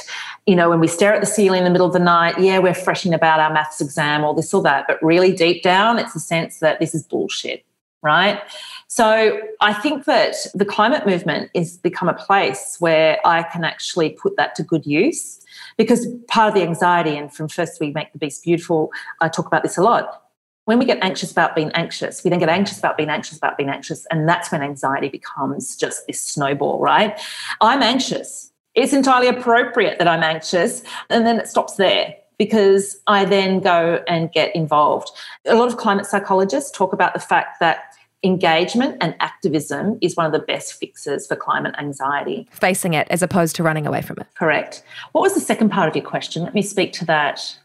you 0.49 0.57
know, 0.57 0.71
when 0.71 0.81
we 0.81 0.89
stare 0.89 1.13
at 1.13 1.21
the 1.21 1.27
ceiling 1.27 1.59
in 1.59 1.65
the 1.65 1.71
middle 1.71 1.87
of 1.87 1.93
the 1.93 1.99
night, 1.99 2.41
yeah, 2.41 2.59
we're 2.59 2.73
fretting 2.73 3.13
about 3.13 3.39
our 3.39 3.53
maths 3.53 3.83
exam 3.83 4.25
or 4.25 4.35
this 4.35 4.55
or 4.55 4.63
that, 4.63 4.87
but 4.89 5.01
really 5.03 5.31
deep 5.31 5.63
down, 5.63 5.99
it's 5.99 6.17
a 6.17 6.21
sense 6.21 6.61
that 6.61 6.81
this 6.81 6.95
is 6.95 7.03
bullshit, 7.03 7.67
right? 8.01 8.41
So 8.87 9.43
I 9.61 9.75
think 9.75 10.07
that 10.07 10.37
the 10.55 10.65
climate 10.65 11.07
movement 11.07 11.51
has 11.55 11.77
become 11.77 12.09
a 12.09 12.15
place 12.15 12.77
where 12.79 13.19
I 13.27 13.43
can 13.43 13.63
actually 13.63 14.09
put 14.09 14.39
that 14.39 14.55
to 14.55 14.63
good 14.63 14.87
use 14.87 15.45
because 15.77 16.07
part 16.29 16.49
of 16.49 16.55
the 16.55 16.63
anxiety, 16.63 17.15
and 17.19 17.31
from 17.31 17.49
First 17.49 17.79
We 17.79 17.91
Make 17.91 18.15
the 18.15 18.19
Beast 18.19 18.43
Beautiful, 18.43 18.91
I 19.21 19.29
talk 19.29 19.47
about 19.47 19.63
this 19.63 19.77
a 19.77 19.83
lot. 19.83 20.31
When 20.65 20.79
we 20.79 20.87
get 20.87 20.99
anxious 21.03 21.31
about 21.31 21.57
being 21.57 21.73
anxious, 21.73 22.25
we 22.25 22.31
then 22.31 22.39
get 22.39 22.49
anxious 22.49 22.79
about 22.79 22.97
being 22.97 23.11
anxious 23.11 23.37
about 23.37 23.59
being 23.59 23.69
anxious, 23.69 24.07
and 24.11 24.27
that's 24.27 24.51
when 24.51 24.63
anxiety 24.63 25.11
becomes 25.11 25.77
just 25.77 26.07
this 26.07 26.23
snowball, 26.23 26.81
right? 26.81 27.21
I'm 27.61 27.83
anxious 27.83 28.48
it's 28.79 28.93
entirely 28.93 29.27
appropriate 29.27 29.99
that 29.99 30.07
I'm 30.07 30.23
anxious. 30.23 30.83
And 31.11 31.27
then 31.27 31.39
it 31.39 31.49
stops 31.49 31.75
there 31.75 32.15
because 32.39 33.01
I 33.09 33.25
then 33.25 33.61
go 33.61 34.03
and 34.07 34.31
get 34.33 34.55
involved. 34.55 35.11
A 35.47 35.57
lot 35.57 35.69
of 35.69 35.77
climate 35.77 36.07
psychologists 36.07 36.71
talk 36.71 36.93
about 36.93 37.13
the 37.13 37.21
fact 37.21 37.59
that 37.59 37.97
engagement 38.23 38.97
and 39.01 39.17
activism 39.21 39.99
is 40.01 40.17
one 40.17 40.27
of 40.27 40.33
the 40.33 40.39
best 40.39 40.75
fixes 40.75 41.27
for 41.27 41.37
climate 41.37 41.75
anxiety. 41.79 42.49
Facing 42.53 42.95
it 42.95 43.09
as 43.11 43.23
opposed 43.23 43.57
to 43.57 43.63
running 43.63 43.87
away 43.87 44.03
from 44.03 44.19
it. 44.21 44.27
Correct. 44.37 44.85
What 45.13 45.23
was 45.23 45.35
the 45.35 45.41
second 45.41 45.71
part 45.71 45.89
of 45.89 45.97
your 45.97 46.05
question? 46.05 46.43
Let 46.43 46.55
me 46.55 46.63
speak 46.63 46.93
to 46.95 47.05
that. 47.07 47.59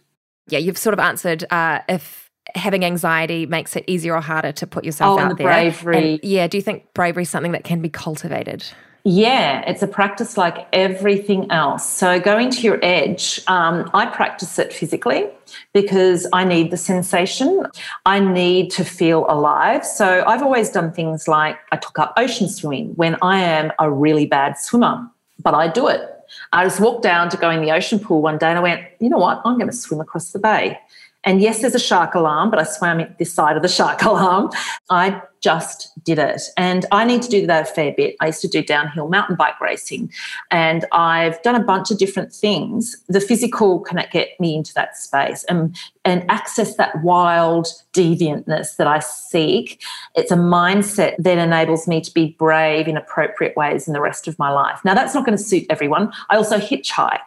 Yeah, 0.48 0.60
you've 0.60 0.78
sort 0.78 0.94
of 0.94 1.00
answered 1.00 1.46
uh, 1.52 1.80
if 1.88 2.30
having 2.56 2.84
anxiety 2.84 3.46
makes 3.46 3.76
it 3.76 3.84
easier 3.88 4.16
or 4.16 4.22
harder 4.22 4.52
to 4.52 4.68
put 4.68 4.84
yourself 4.84 5.20
oh, 5.20 5.24
out 5.24 5.30
the 5.30 5.36
there. 5.36 5.48
Bravery. 5.48 6.14
And 6.14 6.24
yeah, 6.24 6.48
do 6.48 6.58
you 6.58 6.64
think 6.64 6.92
bravery 6.94 7.24
is 7.24 7.30
something 7.30 7.52
that 7.52 7.64
can 7.64 7.82
be 7.82 7.90
cultivated? 7.90 8.66
Yeah, 9.06 9.70
it's 9.70 9.82
a 9.82 9.88
practice 9.88 10.38
like 10.38 10.66
everything 10.72 11.52
else. 11.52 11.86
So, 11.86 12.22
going 12.22 12.50
to 12.52 12.62
your 12.62 12.80
edge, 12.82 13.42
um, 13.48 13.90
I 13.94 14.06
practice 14.06 14.58
it 14.58 14.72
physically 14.72 15.28
because 15.74 16.26
I 16.32 16.46
need 16.46 16.72
the 16.72 16.78
sensation. 16.78 17.68
I 18.06 18.22
need 18.22 18.72
to 18.72 18.86
feel 18.86 19.26
alive. 19.28 19.86
So, 19.86 20.24
I've 20.26 20.42
always 20.42 20.70
done 20.70 20.94
things 20.94 21.28
like 21.28 21.58
I 21.74 21.76
took 21.76 22.00
up 22.00 22.14
ocean 22.16 22.48
swimming 22.48 22.94
when 22.96 23.18
I 23.22 23.42
am 23.42 23.74
a 23.78 23.92
really 23.92 24.26
bad 24.26 24.58
swimmer, 24.58 25.06
but 25.42 25.54
I 25.54 25.68
do 25.68 25.90
it. 25.90 26.10
I 26.54 26.64
just 26.64 26.80
walked 26.80 27.04
down 27.04 27.30
to 27.30 27.38
go 27.38 27.50
in 27.50 27.62
the 27.62 27.72
ocean 27.72 28.00
pool 28.00 28.22
one 28.22 28.38
day 28.38 28.48
and 28.48 28.58
I 28.58 28.62
went, 28.62 28.84
you 29.02 29.10
know 29.10 29.18
what? 29.18 29.42
I'm 29.44 29.58
going 29.58 29.70
to 29.70 29.76
swim 29.76 30.00
across 30.00 30.32
the 30.32 30.40
bay. 30.40 30.80
And 31.26 31.42
yes, 31.42 31.62
there's 31.62 31.76
a 31.76 31.80
shark 31.80 32.16
alarm, 32.16 32.50
but 32.50 32.60
I 32.60 32.64
swam 32.64 33.06
this 33.18 33.34
side 33.34 33.56
of 33.56 33.62
the 33.62 33.70
shark 33.70 34.02
alarm. 34.04 34.50
I 34.90 35.22
just 35.44 35.92
did 36.04 36.18
it. 36.18 36.42
And 36.56 36.86
I 36.92 37.04
need 37.04 37.22
to 37.24 37.30
do 37.30 37.46
that 37.48 37.70
a 37.70 37.74
fair 37.74 37.94
bit. 37.96 38.16
I 38.22 38.28
used 38.28 38.42
to 38.42 38.48
do 38.48 38.64
downhill 38.64 39.10
mountain 39.10 39.36
bike 39.36 39.60
racing 39.60 40.12
and 40.50 40.86
I've 40.94 41.42
done 41.44 41.56
a 41.56 41.64
bunch 41.64 41.92
of 41.92 41.98
different 41.98 42.34
things. 42.34 42.96
The 43.10 43.20
physical 43.20 43.82
can 43.82 44.04
get 44.12 44.40
me 44.40 44.56
into 44.56 44.74
that 44.76 44.98
space 44.98 45.44
and, 45.46 45.78
and 46.06 46.30
access 46.32 46.76
that 46.78 47.04
wild 47.04 47.68
deviantness 47.92 48.78
that 48.78 48.88
I 48.88 49.00
seek. 49.00 49.84
It's 50.16 50.32
a 50.32 50.38
mindset 50.38 51.16
that 51.20 51.38
enables 51.38 51.88
me 51.88 52.00
to 52.02 52.14
be 52.14 52.36
brave 52.40 52.88
in 52.88 52.96
appropriate 52.96 53.58
ways 53.58 53.86
in 53.86 53.94
the 53.94 54.02
rest 54.02 54.28
of 54.28 54.40
my 54.40 54.50
life. 54.50 54.80
Now, 54.86 54.94
that's 54.94 55.14
not 55.14 55.26
going 55.26 55.38
to 55.38 55.44
suit 55.44 55.66
everyone. 55.70 56.12
I 56.30 56.38
also 56.38 56.58
hitchhike. 56.58 57.20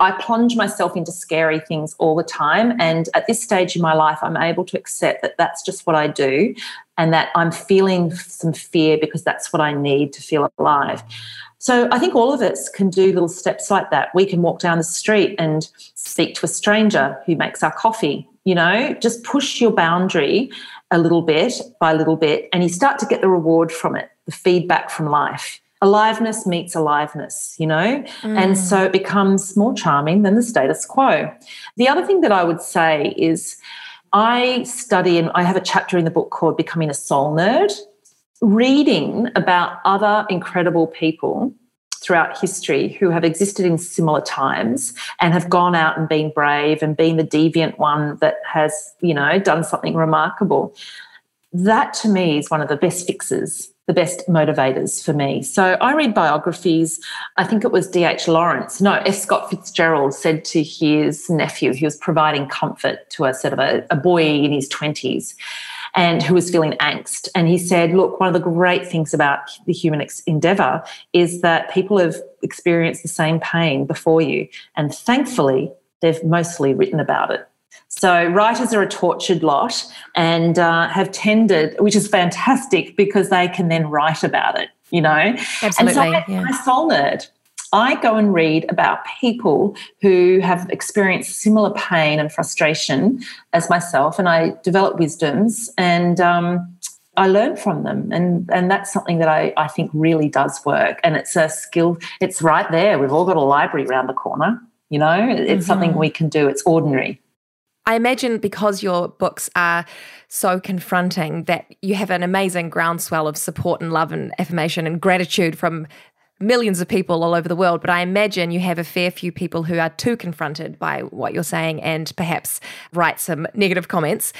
I 0.00 0.12
plunge 0.12 0.56
myself 0.56 0.96
into 0.96 1.12
scary 1.12 1.60
things 1.60 1.94
all 1.98 2.16
the 2.16 2.24
time. 2.24 2.80
And 2.80 3.08
at 3.14 3.26
this 3.26 3.42
stage 3.42 3.76
in 3.76 3.82
my 3.82 3.94
life, 3.94 4.18
I'm 4.22 4.36
able 4.36 4.64
to 4.64 4.78
accept 4.78 5.22
that 5.22 5.36
that's 5.36 5.62
just 5.62 5.86
what 5.86 5.94
I 5.94 6.06
do 6.06 6.54
and 6.98 7.12
that 7.14 7.30
I'm 7.34 7.50
feeling 7.52 8.12
some 8.14 8.52
fear 8.52 8.98
because 9.00 9.24
that's 9.24 9.52
what 9.52 9.62
I 9.62 9.72
need 9.72 10.12
to 10.14 10.22
feel 10.22 10.52
alive. 10.58 11.02
So 11.60 11.88
I 11.90 11.98
think 11.98 12.14
all 12.14 12.32
of 12.32 12.40
us 12.42 12.68
can 12.68 12.90
do 12.90 13.12
little 13.12 13.28
steps 13.28 13.70
like 13.70 13.90
that. 13.90 14.14
We 14.14 14.26
can 14.26 14.42
walk 14.42 14.60
down 14.60 14.78
the 14.78 14.84
street 14.84 15.34
and 15.38 15.68
speak 15.94 16.34
to 16.36 16.44
a 16.44 16.48
stranger 16.48 17.20
who 17.24 17.34
makes 17.36 17.62
our 17.62 17.72
coffee, 17.72 18.28
you 18.44 18.54
know, 18.54 18.94
just 19.00 19.24
push 19.24 19.60
your 19.60 19.72
boundary 19.72 20.50
a 20.90 20.98
little 20.98 21.22
bit 21.22 21.54
by 21.80 21.92
little 21.92 22.16
bit, 22.16 22.48
and 22.52 22.62
you 22.62 22.68
start 22.68 22.98
to 22.98 23.06
get 23.06 23.20
the 23.20 23.28
reward 23.28 23.70
from 23.70 23.94
it, 23.94 24.10
the 24.26 24.32
feedback 24.32 24.88
from 24.88 25.06
life. 25.06 25.60
Aliveness 25.82 26.46
meets 26.46 26.74
aliveness, 26.74 27.54
you 27.58 27.66
know? 27.66 28.02
Mm. 28.22 28.36
And 28.36 28.58
so 28.58 28.84
it 28.84 28.92
becomes 28.92 29.56
more 29.56 29.74
charming 29.74 30.22
than 30.22 30.34
the 30.34 30.42
status 30.42 30.84
quo. 30.84 31.32
The 31.76 31.88
other 31.88 32.04
thing 32.04 32.20
that 32.22 32.32
I 32.32 32.42
would 32.42 32.60
say 32.60 33.14
is 33.16 33.56
I 34.12 34.62
study, 34.62 35.18
and 35.18 35.30
I 35.34 35.42
have 35.42 35.56
a 35.56 35.60
chapter 35.60 35.98
in 35.98 36.04
the 36.04 36.10
book 36.10 36.30
called 36.30 36.56
Becoming 36.56 36.90
a 36.90 36.94
Soul 36.94 37.34
Nerd, 37.34 37.72
reading 38.40 39.28
about 39.36 39.78
other 39.84 40.26
incredible 40.30 40.86
people 40.86 41.52
throughout 42.00 42.38
history 42.38 42.88
who 42.88 43.10
have 43.10 43.24
existed 43.24 43.66
in 43.66 43.76
similar 43.76 44.20
times 44.20 44.94
and 45.20 45.34
have 45.34 45.50
gone 45.50 45.74
out 45.74 45.98
and 45.98 46.08
been 46.08 46.30
brave 46.30 46.82
and 46.82 46.96
been 46.96 47.16
the 47.16 47.24
deviant 47.24 47.76
one 47.78 48.16
that 48.18 48.36
has, 48.46 48.94
you 49.00 49.12
know, 49.12 49.38
done 49.38 49.64
something 49.64 49.94
remarkable. 49.94 50.74
That 51.52 51.92
to 51.94 52.08
me 52.08 52.38
is 52.38 52.50
one 52.50 52.62
of 52.62 52.68
the 52.68 52.76
best 52.76 53.06
fixes 53.06 53.72
the 53.88 53.94
best 53.94 54.22
motivators 54.28 55.02
for 55.02 55.14
me. 55.14 55.42
So 55.42 55.78
I 55.80 55.94
read 55.94 56.14
biographies. 56.14 57.00
I 57.38 57.44
think 57.44 57.64
it 57.64 57.72
was 57.72 57.88
D.H. 57.88 58.28
Lawrence. 58.28 58.82
No, 58.82 58.92
F. 58.92 59.14
Scott 59.14 59.48
Fitzgerald 59.48 60.12
said 60.12 60.44
to 60.44 60.62
his 60.62 61.28
nephew, 61.30 61.72
he 61.72 61.86
was 61.86 61.96
providing 61.96 62.46
comfort 62.48 63.08
to 63.10 63.24
a 63.24 63.32
sort 63.32 63.54
of 63.54 63.58
a, 63.58 63.86
a 63.90 63.96
boy 63.96 64.22
in 64.24 64.52
his 64.52 64.68
20s 64.68 65.34
and 65.94 66.22
who 66.22 66.34
was 66.34 66.50
feeling 66.50 66.72
angst. 66.72 67.30
And 67.34 67.48
he 67.48 67.56
said, 67.56 67.94
Look, 67.94 68.20
one 68.20 68.28
of 68.28 68.34
the 68.34 68.40
great 68.40 68.86
things 68.86 69.14
about 69.14 69.50
the 69.64 69.72
human 69.72 70.02
ex- 70.02 70.20
endeavor 70.20 70.84
is 71.14 71.40
that 71.40 71.72
people 71.72 71.96
have 71.96 72.16
experienced 72.42 73.02
the 73.02 73.08
same 73.08 73.40
pain 73.40 73.86
before 73.86 74.20
you. 74.20 74.48
And 74.76 74.94
thankfully, 74.94 75.72
they've 76.02 76.22
mostly 76.22 76.74
written 76.74 77.00
about 77.00 77.30
it. 77.30 77.48
So 77.98 78.26
writers 78.26 78.72
are 78.72 78.82
a 78.82 78.88
tortured 78.88 79.42
lot 79.42 79.84
and 80.14 80.58
uh, 80.58 80.88
have 80.88 81.10
tended, 81.10 81.76
which 81.80 81.96
is 81.96 82.06
fantastic 82.06 82.96
because 82.96 83.28
they 83.28 83.48
can 83.48 83.68
then 83.68 83.90
write 83.90 84.22
about 84.22 84.58
it, 84.58 84.68
you 84.90 85.00
know. 85.00 85.34
Absolutely. 85.62 85.78
And 85.78 85.90
so 85.90 86.00
I, 86.02 86.24
yeah. 86.28 86.44
I 86.48 86.64
soul 86.64 86.90
nerd. 86.90 87.28
I 87.72 88.00
go 88.00 88.14
and 88.14 88.32
read 88.32 88.64
about 88.70 89.00
people 89.20 89.76
who 90.00 90.38
have 90.42 90.70
experienced 90.70 91.40
similar 91.40 91.70
pain 91.74 92.18
and 92.18 92.32
frustration 92.32 93.20
as 93.52 93.68
myself, 93.68 94.18
and 94.18 94.28
I 94.28 94.54
develop 94.62 94.98
wisdoms 94.98 95.70
and 95.76 96.20
um, 96.20 96.66
I 97.18 97.26
learn 97.26 97.56
from 97.56 97.82
them. 97.82 98.10
And, 98.12 98.48
and 98.52 98.70
that's 98.70 98.92
something 98.92 99.18
that 99.18 99.28
I, 99.28 99.52
I 99.56 99.66
think 99.66 99.90
really 99.92 100.28
does 100.28 100.64
work. 100.64 101.00
And 101.02 101.16
it's 101.16 101.36
a 101.36 101.48
skill, 101.48 101.98
it's 102.20 102.40
right 102.40 102.70
there. 102.70 102.98
We've 102.98 103.12
all 103.12 103.26
got 103.26 103.36
a 103.36 103.40
library 103.40 103.86
around 103.86 104.06
the 104.06 104.14
corner 104.14 104.62
You 104.90 104.98
know, 104.98 105.28
it's 105.28 105.50
mm-hmm. 105.50 105.60
something 105.62 105.94
we 105.94 106.10
can 106.10 106.28
do. 106.28 106.48
It's 106.48 106.62
ordinary. 106.62 107.20
I 107.88 107.94
imagine 107.94 108.36
because 108.36 108.82
your 108.82 109.08
books 109.08 109.48
are 109.56 109.86
so 110.28 110.60
confronting 110.60 111.44
that 111.44 111.74
you 111.80 111.94
have 111.94 112.10
an 112.10 112.22
amazing 112.22 112.68
groundswell 112.68 113.26
of 113.26 113.38
support 113.38 113.80
and 113.80 113.94
love 113.94 114.12
and 114.12 114.34
affirmation 114.38 114.86
and 114.86 115.00
gratitude 115.00 115.56
from 115.56 115.86
millions 116.38 116.82
of 116.82 116.88
people 116.88 117.24
all 117.24 117.32
over 117.34 117.48
the 117.48 117.56
world. 117.56 117.80
But 117.80 117.88
I 117.88 118.02
imagine 118.02 118.50
you 118.50 118.60
have 118.60 118.78
a 118.78 118.84
fair 118.84 119.10
few 119.10 119.32
people 119.32 119.62
who 119.62 119.78
are 119.78 119.88
too 119.88 120.18
confronted 120.18 120.78
by 120.78 121.00
what 121.00 121.32
you're 121.32 121.42
saying 121.42 121.80
and 121.80 122.12
perhaps 122.14 122.60
write 122.92 123.20
some 123.20 123.46
negative 123.54 123.88
comments 123.88 124.34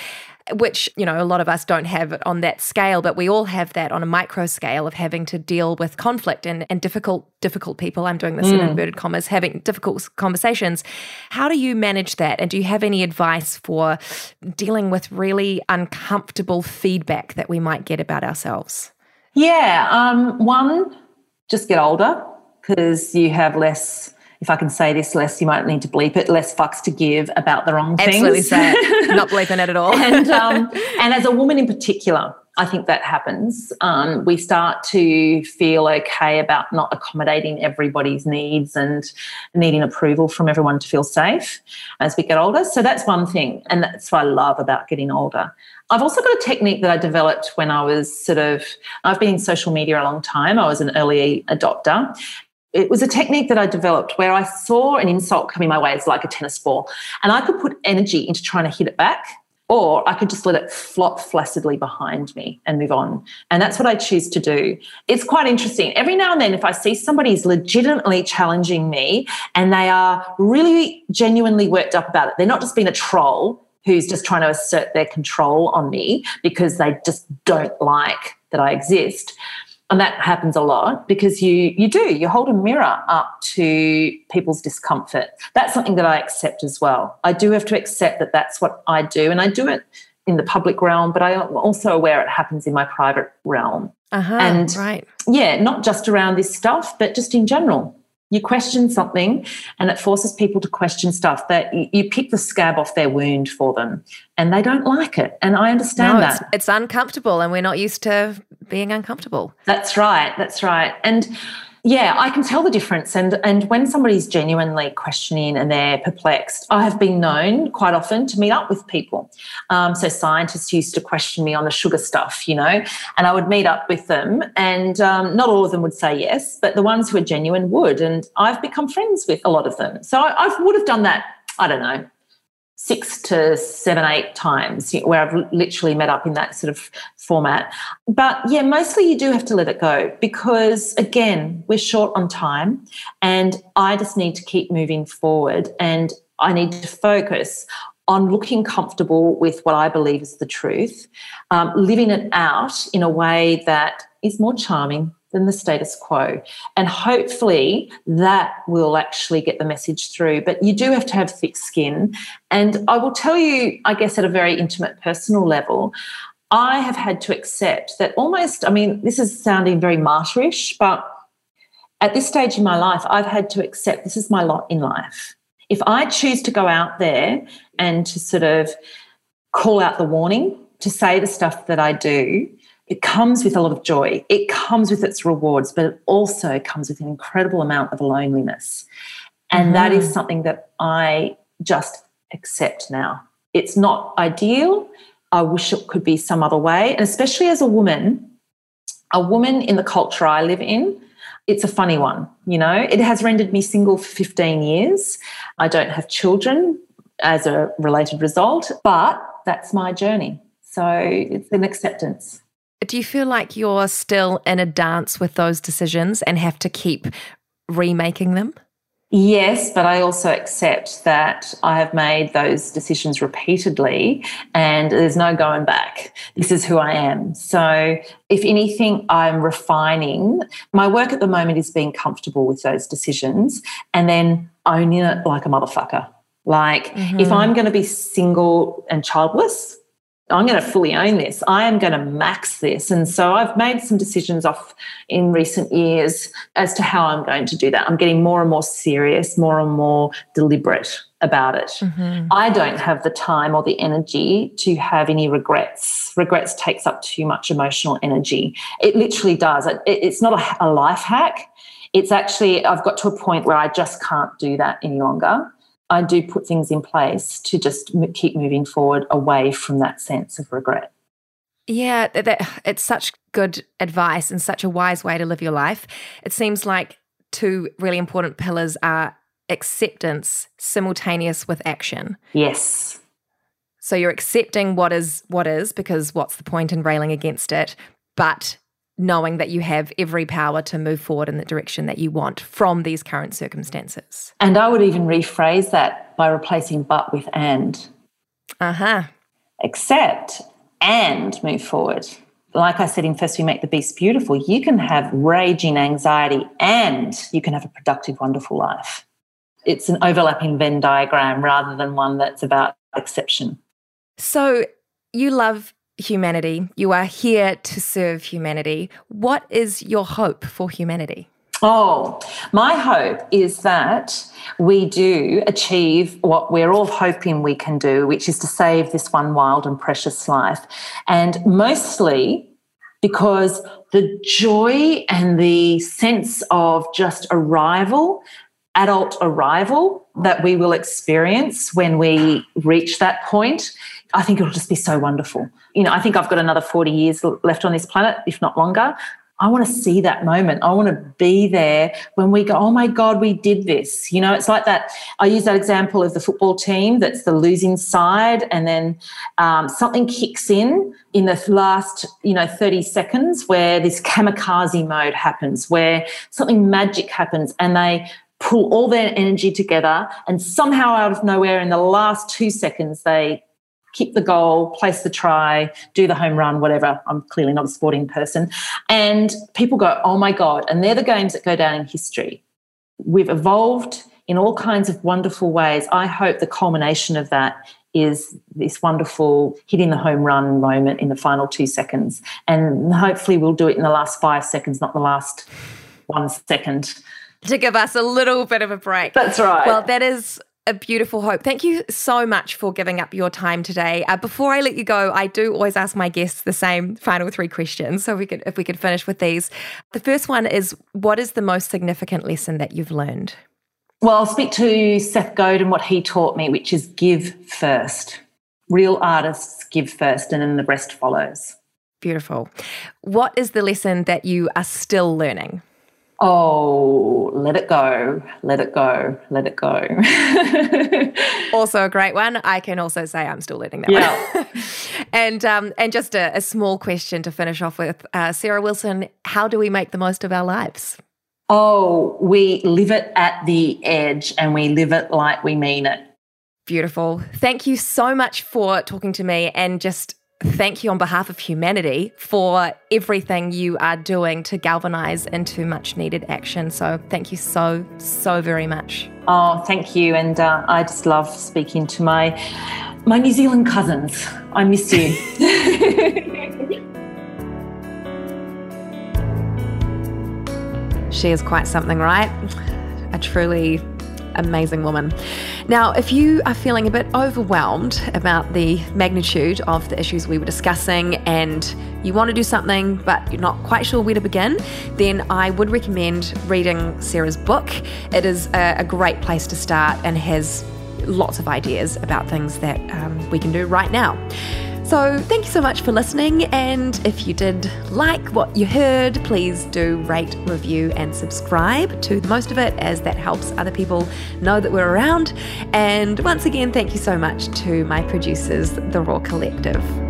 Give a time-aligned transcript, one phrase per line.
[0.55, 3.29] which, you know, a lot of us don't have it on that scale, but we
[3.29, 6.81] all have that on a micro scale of having to deal with conflict and, and
[6.81, 8.07] difficult, difficult people.
[8.07, 8.55] I'm doing this mm.
[8.55, 10.85] in inverted commas, having difficult conversations.
[11.31, 12.41] How do you manage that?
[12.41, 13.99] And do you have any advice for
[14.57, 18.93] dealing with really uncomfortable feedback that we might get about ourselves?
[19.35, 19.89] Yeah.
[19.91, 20.97] Um, one,
[21.49, 22.25] just get older
[22.61, 26.17] because you have less if I can say this less, you might need to bleep
[26.17, 28.09] it, less fucks to give about the wrong things.
[28.09, 29.17] Absolutely say it.
[29.17, 29.95] Not bleeping it at all.
[29.95, 30.71] and, um,
[31.01, 33.73] and as a woman in particular, I think that happens.
[33.81, 39.05] Um, we start to feel okay about not accommodating everybody's needs and
[39.55, 41.61] needing approval from everyone to feel safe
[42.01, 42.65] as we get older.
[42.65, 43.63] So that's one thing.
[43.67, 45.55] And that's what I love about getting older.
[45.91, 48.65] I've also got a technique that I developed when I was sort of,
[49.05, 50.59] I've been in social media a long time.
[50.59, 52.13] I was an early adopter
[52.79, 55.93] it was a technique that I developed where I saw an insult coming my way
[55.93, 56.89] as like a tennis ball,
[57.25, 59.27] and I could put energy into trying to hit it back,
[59.69, 63.25] or I could just let it flop flaccidly behind me and move on.
[63.51, 64.79] And that's what I choose to do.
[65.09, 65.93] It's quite interesting.
[65.95, 69.27] Every now and then, if I see somebody is legitimately challenging me
[69.57, 73.61] and they are really genuinely worked up about it, they're not just being a troll
[73.85, 78.61] who's just trying to assert their control on me because they just don't like that
[78.61, 79.37] I exist
[79.91, 84.13] and that happens a lot because you you do you hold a mirror up to
[84.31, 85.29] people's discomfort.
[85.55, 87.19] That's something that i accept as well.
[87.25, 89.85] I do have to accept that that's what i do and i do it
[90.27, 93.93] in the public realm but i'm also aware it happens in my private realm.
[94.11, 95.07] Uh-huh, and right.
[95.27, 97.95] yeah not just around this stuff but just in general.
[98.31, 99.47] You question something
[99.79, 103.49] and it forces people to question stuff that you pick the scab off their wound
[103.49, 104.05] for them
[104.37, 106.43] and they don't like it and i understand no, that.
[106.43, 108.37] it's, it's uncomfortable and we're not used to
[108.69, 111.29] being uncomfortable that's right that's right and
[111.85, 113.15] yeah, I can tell the difference.
[113.15, 118.27] And and when somebody's genuinely questioning and they're perplexed, I have been known quite often
[118.27, 119.31] to meet up with people.
[119.71, 122.83] Um, so scientists used to question me on the sugar stuff, you know,
[123.17, 126.19] and I would meet up with them, and um, not all of them would say
[126.19, 128.01] yes, but the ones who are genuine would.
[128.01, 130.03] And I've become friends with a lot of them.
[130.03, 131.25] So I, I would have done that.
[131.59, 132.09] I don't know,
[132.81, 137.75] six to seven, eight times where I've literally met up in that sort of format.
[138.07, 142.29] But yeah, mostly you do have to let it go because, again, we're short on
[142.29, 142.87] time
[143.21, 147.67] and I just need to keep moving forward and I need to focus
[148.07, 151.09] on looking comfortable with what I believe is the truth,
[151.51, 156.41] um, living it out in a way that is more charming, than the status quo.
[156.77, 160.43] And hopefully that will actually get the message through.
[160.43, 162.15] But you do have to have thick skin.
[162.51, 165.93] And I will tell you, I guess, at a very intimate personal level,
[166.51, 171.07] I have had to accept that almost, I mean, this is sounding very martyrish, but
[172.01, 174.81] at this stage in my life, I've had to accept this is my lot in
[174.81, 175.35] life.
[175.69, 177.47] If I choose to go out there
[177.79, 178.71] and to sort of
[179.53, 182.49] call out the warning, to say the stuff that I do,
[182.89, 184.25] it comes with a lot of joy.
[184.29, 188.87] It comes with its rewards, but it also comes with an incredible amount of loneliness.
[189.51, 189.73] And mm-hmm.
[189.75, 190.13] that is mm-hmm.
[190.13, 193.23] something that I just accept now.
[193.55, 194.89] It's not ideal.
[195.33, 196.93] I wish it could be some other way.
[196.93, 198.31] And especially as a woman,
[199.13, 201.01] a woman in the culture I live in,
[201.47, 202.29] it's a funny one.
[202.47, 205.19] You know, it has rendered me single for 15 years.
[205.59, 206.79] I don't have children
[207.21, 210.41] as a related result, but that's my journey.
[210.63, 212.43] So it's an acceptance.
[212.87, 216.69] Do you feel like you're still in a dance with those decisions and have to
[216.69, 217.07] keep
[217.69, 218.55] remaking them?
[219.11, 224.23] Yes, but I also accept that I have made those decisions repeatedly
[224.55, 226.15] and there's no going back.
[226.37, 227.35] This is who I am.
[227.35, 227.97] So,
[228.29, 230.43] if anything, I'm refining.
[230.75, 233.63] My work at the moment is being comfortable with those decisions
[233.95, 236.07] and then owning it like a motherfucker.
[236.45, 237.19] Like, mm-hmm.
[237.19, 239.78] if I'm going to be single and childless,
[240.31, 241.43] I'm going to fully own this.
[241.49, 242.91] I am going to max this.
[242.91, 244.75] And so I've made some decisions off
[245.09, 247.89] in recent years as to how I'm going to do that.
[247.89, 251.71] I'm getting more and more serious, more and more deliberate about it.
[251.81, 252.29] Mm-hmm.
[252.31, 256.13] I don't have the time or the energy to have any regrets.
[256.17, 258.55] Regrets takes up too much emotional energy.
[258.81, 259.67] It literally does.
[259.67, 261.51] It, it's not a, a life hack.
[261.95, 265.51] It's actually, I've got to a point where I just can't do that any longer.
[265.91, 270.39] I do put things in place to just keep moving forward away from that sense
[270.39, 270.93] of regret.
[271.67, 275.87] Yeah, that, it's such good advice and such a wise way to live your life.
[276.23, 276.99] It seems like
[277.31, 279.17] two really important pillars are
[279.49, 282.17] acceptance simultaneous with action.
[282.33, 283.01] Yes.
[283.81, 287.77] So you're accepting what is what is because what's the point in railing against it,
[288.17, 288.59] but
[288.99, 292.41] knowing that you have every power to move forward in the direction that you want
[292.41, 294.35] from these current circumstances.
[294.41, 297.89] And I would even rephrase that by replacing but with and.
[298.61, 299.05] Uh-huh.
[299.63, 300.43] Accept
[300.81, 302.07] and move forward.
[302.55, 306.47] Like I said in First We Make the Beast Beautiful, you can have raging anxiety
[306.59, 309.07] and you can have a productive, wonderful life.
[309.65, 313.59] It's an overlapping Venn diagram rather than one that's about exception.
[314.17, 314.65] So
[315.13, 316.69] you love humanity.
[316.77, 318.89] You are here to serve humanity.
[319.09, 321.29] What is your hope for humanity?
[321.61, 322.21] Oh,
[322.53, 324.25] my hope is that
[324.61, 329.13] we do achieve what we're all hoping we can do, which is to save this
[329.13, 330.61] one wild and precious life.
[331.09, 332.49] And mostly
[333.03, 333.61] because
[333.93, 338.23] the joy and the sense of just arrival,
[338.77, 343.73] adult arrival that we will experience when we reach that point,
[344.15, 345.49] I think it'll just be so wonderful.
[345.75, 348.57] You know, I think I've got another 40 years left on this planet, if not
[348.57, 348.97] longer.
[349.41, 350.65] I want to see that moment.
[350.65, 354.11] I want to be there when we go, oh my God, we did this.
[354.11, 354.91] You know, it's like that.
[355.21, 358.99] I use that example of the football team that's the losing side, and then
[359.39, 365.15] um, something kicks in in the last, you know, 30 seconds where this kamikaze mode
[365.15, 371.13] happens, where something magic happens, and they pull all their energy together, and somehow out
[371.13, 373.45] of nowhere, in the last two seconds, they
[373.95, 377.01] kick the goal, place the try, do the home run, whatever.
[377.07, 378.51] I'm clearly not a sporting person.
[378.89, 380.65] And people go, oh my God.
[380.69, 382.43] And they're the games that go down in history.
[382.99, 385.87] We've evolved in all kinds of wonderful ways.
[385.91, 387.57] I hope the culmination of that
[387.95, 392.21] is this wonderful hitting the home run moment in the final two seconds.
[392.47, 395.49] And hopefully we'll do it in the last five seconds, not the last
[396.07, 396.95] one second.
[397.43, 399.15] To give us a little bit of a break.
[399.15, 399.67] That's right.
[399.67, 401.43] Well, that is a beautiful hope.
[401.43, 404.05] Thank you so much for giving up your time today.
[404.07, 407.31] Uh, before I let you go, I do always ask my guests the same final
[407.31, 408.05] three questions.
[408.05, 409.51] So we could, if we could finish with these.
[409.93, 413.35] The first one is, what is the most significant lesson that you've learned?
[414.03, 418.21] Well, I'll speak to Seth Godin what he taught me, which is give first.
[418.69, 421.57] Real artists give first, and then the rest follows.
[422.01, 422.49] Beautiful.
[423.01, 425.63] What is the lesson that you are still learning?
[426.21, 429.87] Oh, let it go, let it go, let it go.
[431.57, 432.39] also a great one.
[432.39, 434.33] I can also say I'm still learning that yeah.
[434.33, 434.47] one.
[435.13, 439.09] and um, and just a, a, small question to finish off with, uh, Sarah Wilson.
[439.25, 440.99] How do we make the most of our lives?
[441.49, 446.01] Oh, we live it at the edge, and we live it like we mean it.
[446.67, 447.23] Beautiful.
[447.37, 451.39] Thank you so much for talking to me and just thank you on behalf of
[451.39, 456.71] humanity for everything you are doing to galvanize into much needed action.
[456.71, 459.11] So, thank you so, so very much.
[459.27, 460.15] Oh, thank you.
[460.15, 462.41] And uh, I just love speaking to my
[463.05, 464.27] my New Zealand cousins.
[464.53, 465.13] I miss you.
[471.11, 472.31] she is quite something, right?
[473.13, 473.81] A truly
[474.39, 475.13] amazing woman.
[475.69, 480.39] Now, if you are feeling a bit overwhelmed about the magnitude of the issues we
[480.39, 484.21] were discussing and you want to do something but you're not quite sure where to
[484.21, 484.57] begin,
[484.93, 487.71] then I would recommend reading Sarah's book.
[488.13, 490.65] It is a, great place to start and has
[491.05, 494.17] lots of ideas about things that um, we can do right now.
[494.89, 496.45] So, thank you so much for listening.
[496.45, 502.23] And if you did like what you heard, please do rate, review, and subscribe to
[502.23, 504.09] most of it, as that helps other people
[504.41, 505.35] know that we're around.
[505.75, 510.08] And once again, thank you so much to my producers, The Roar Collective.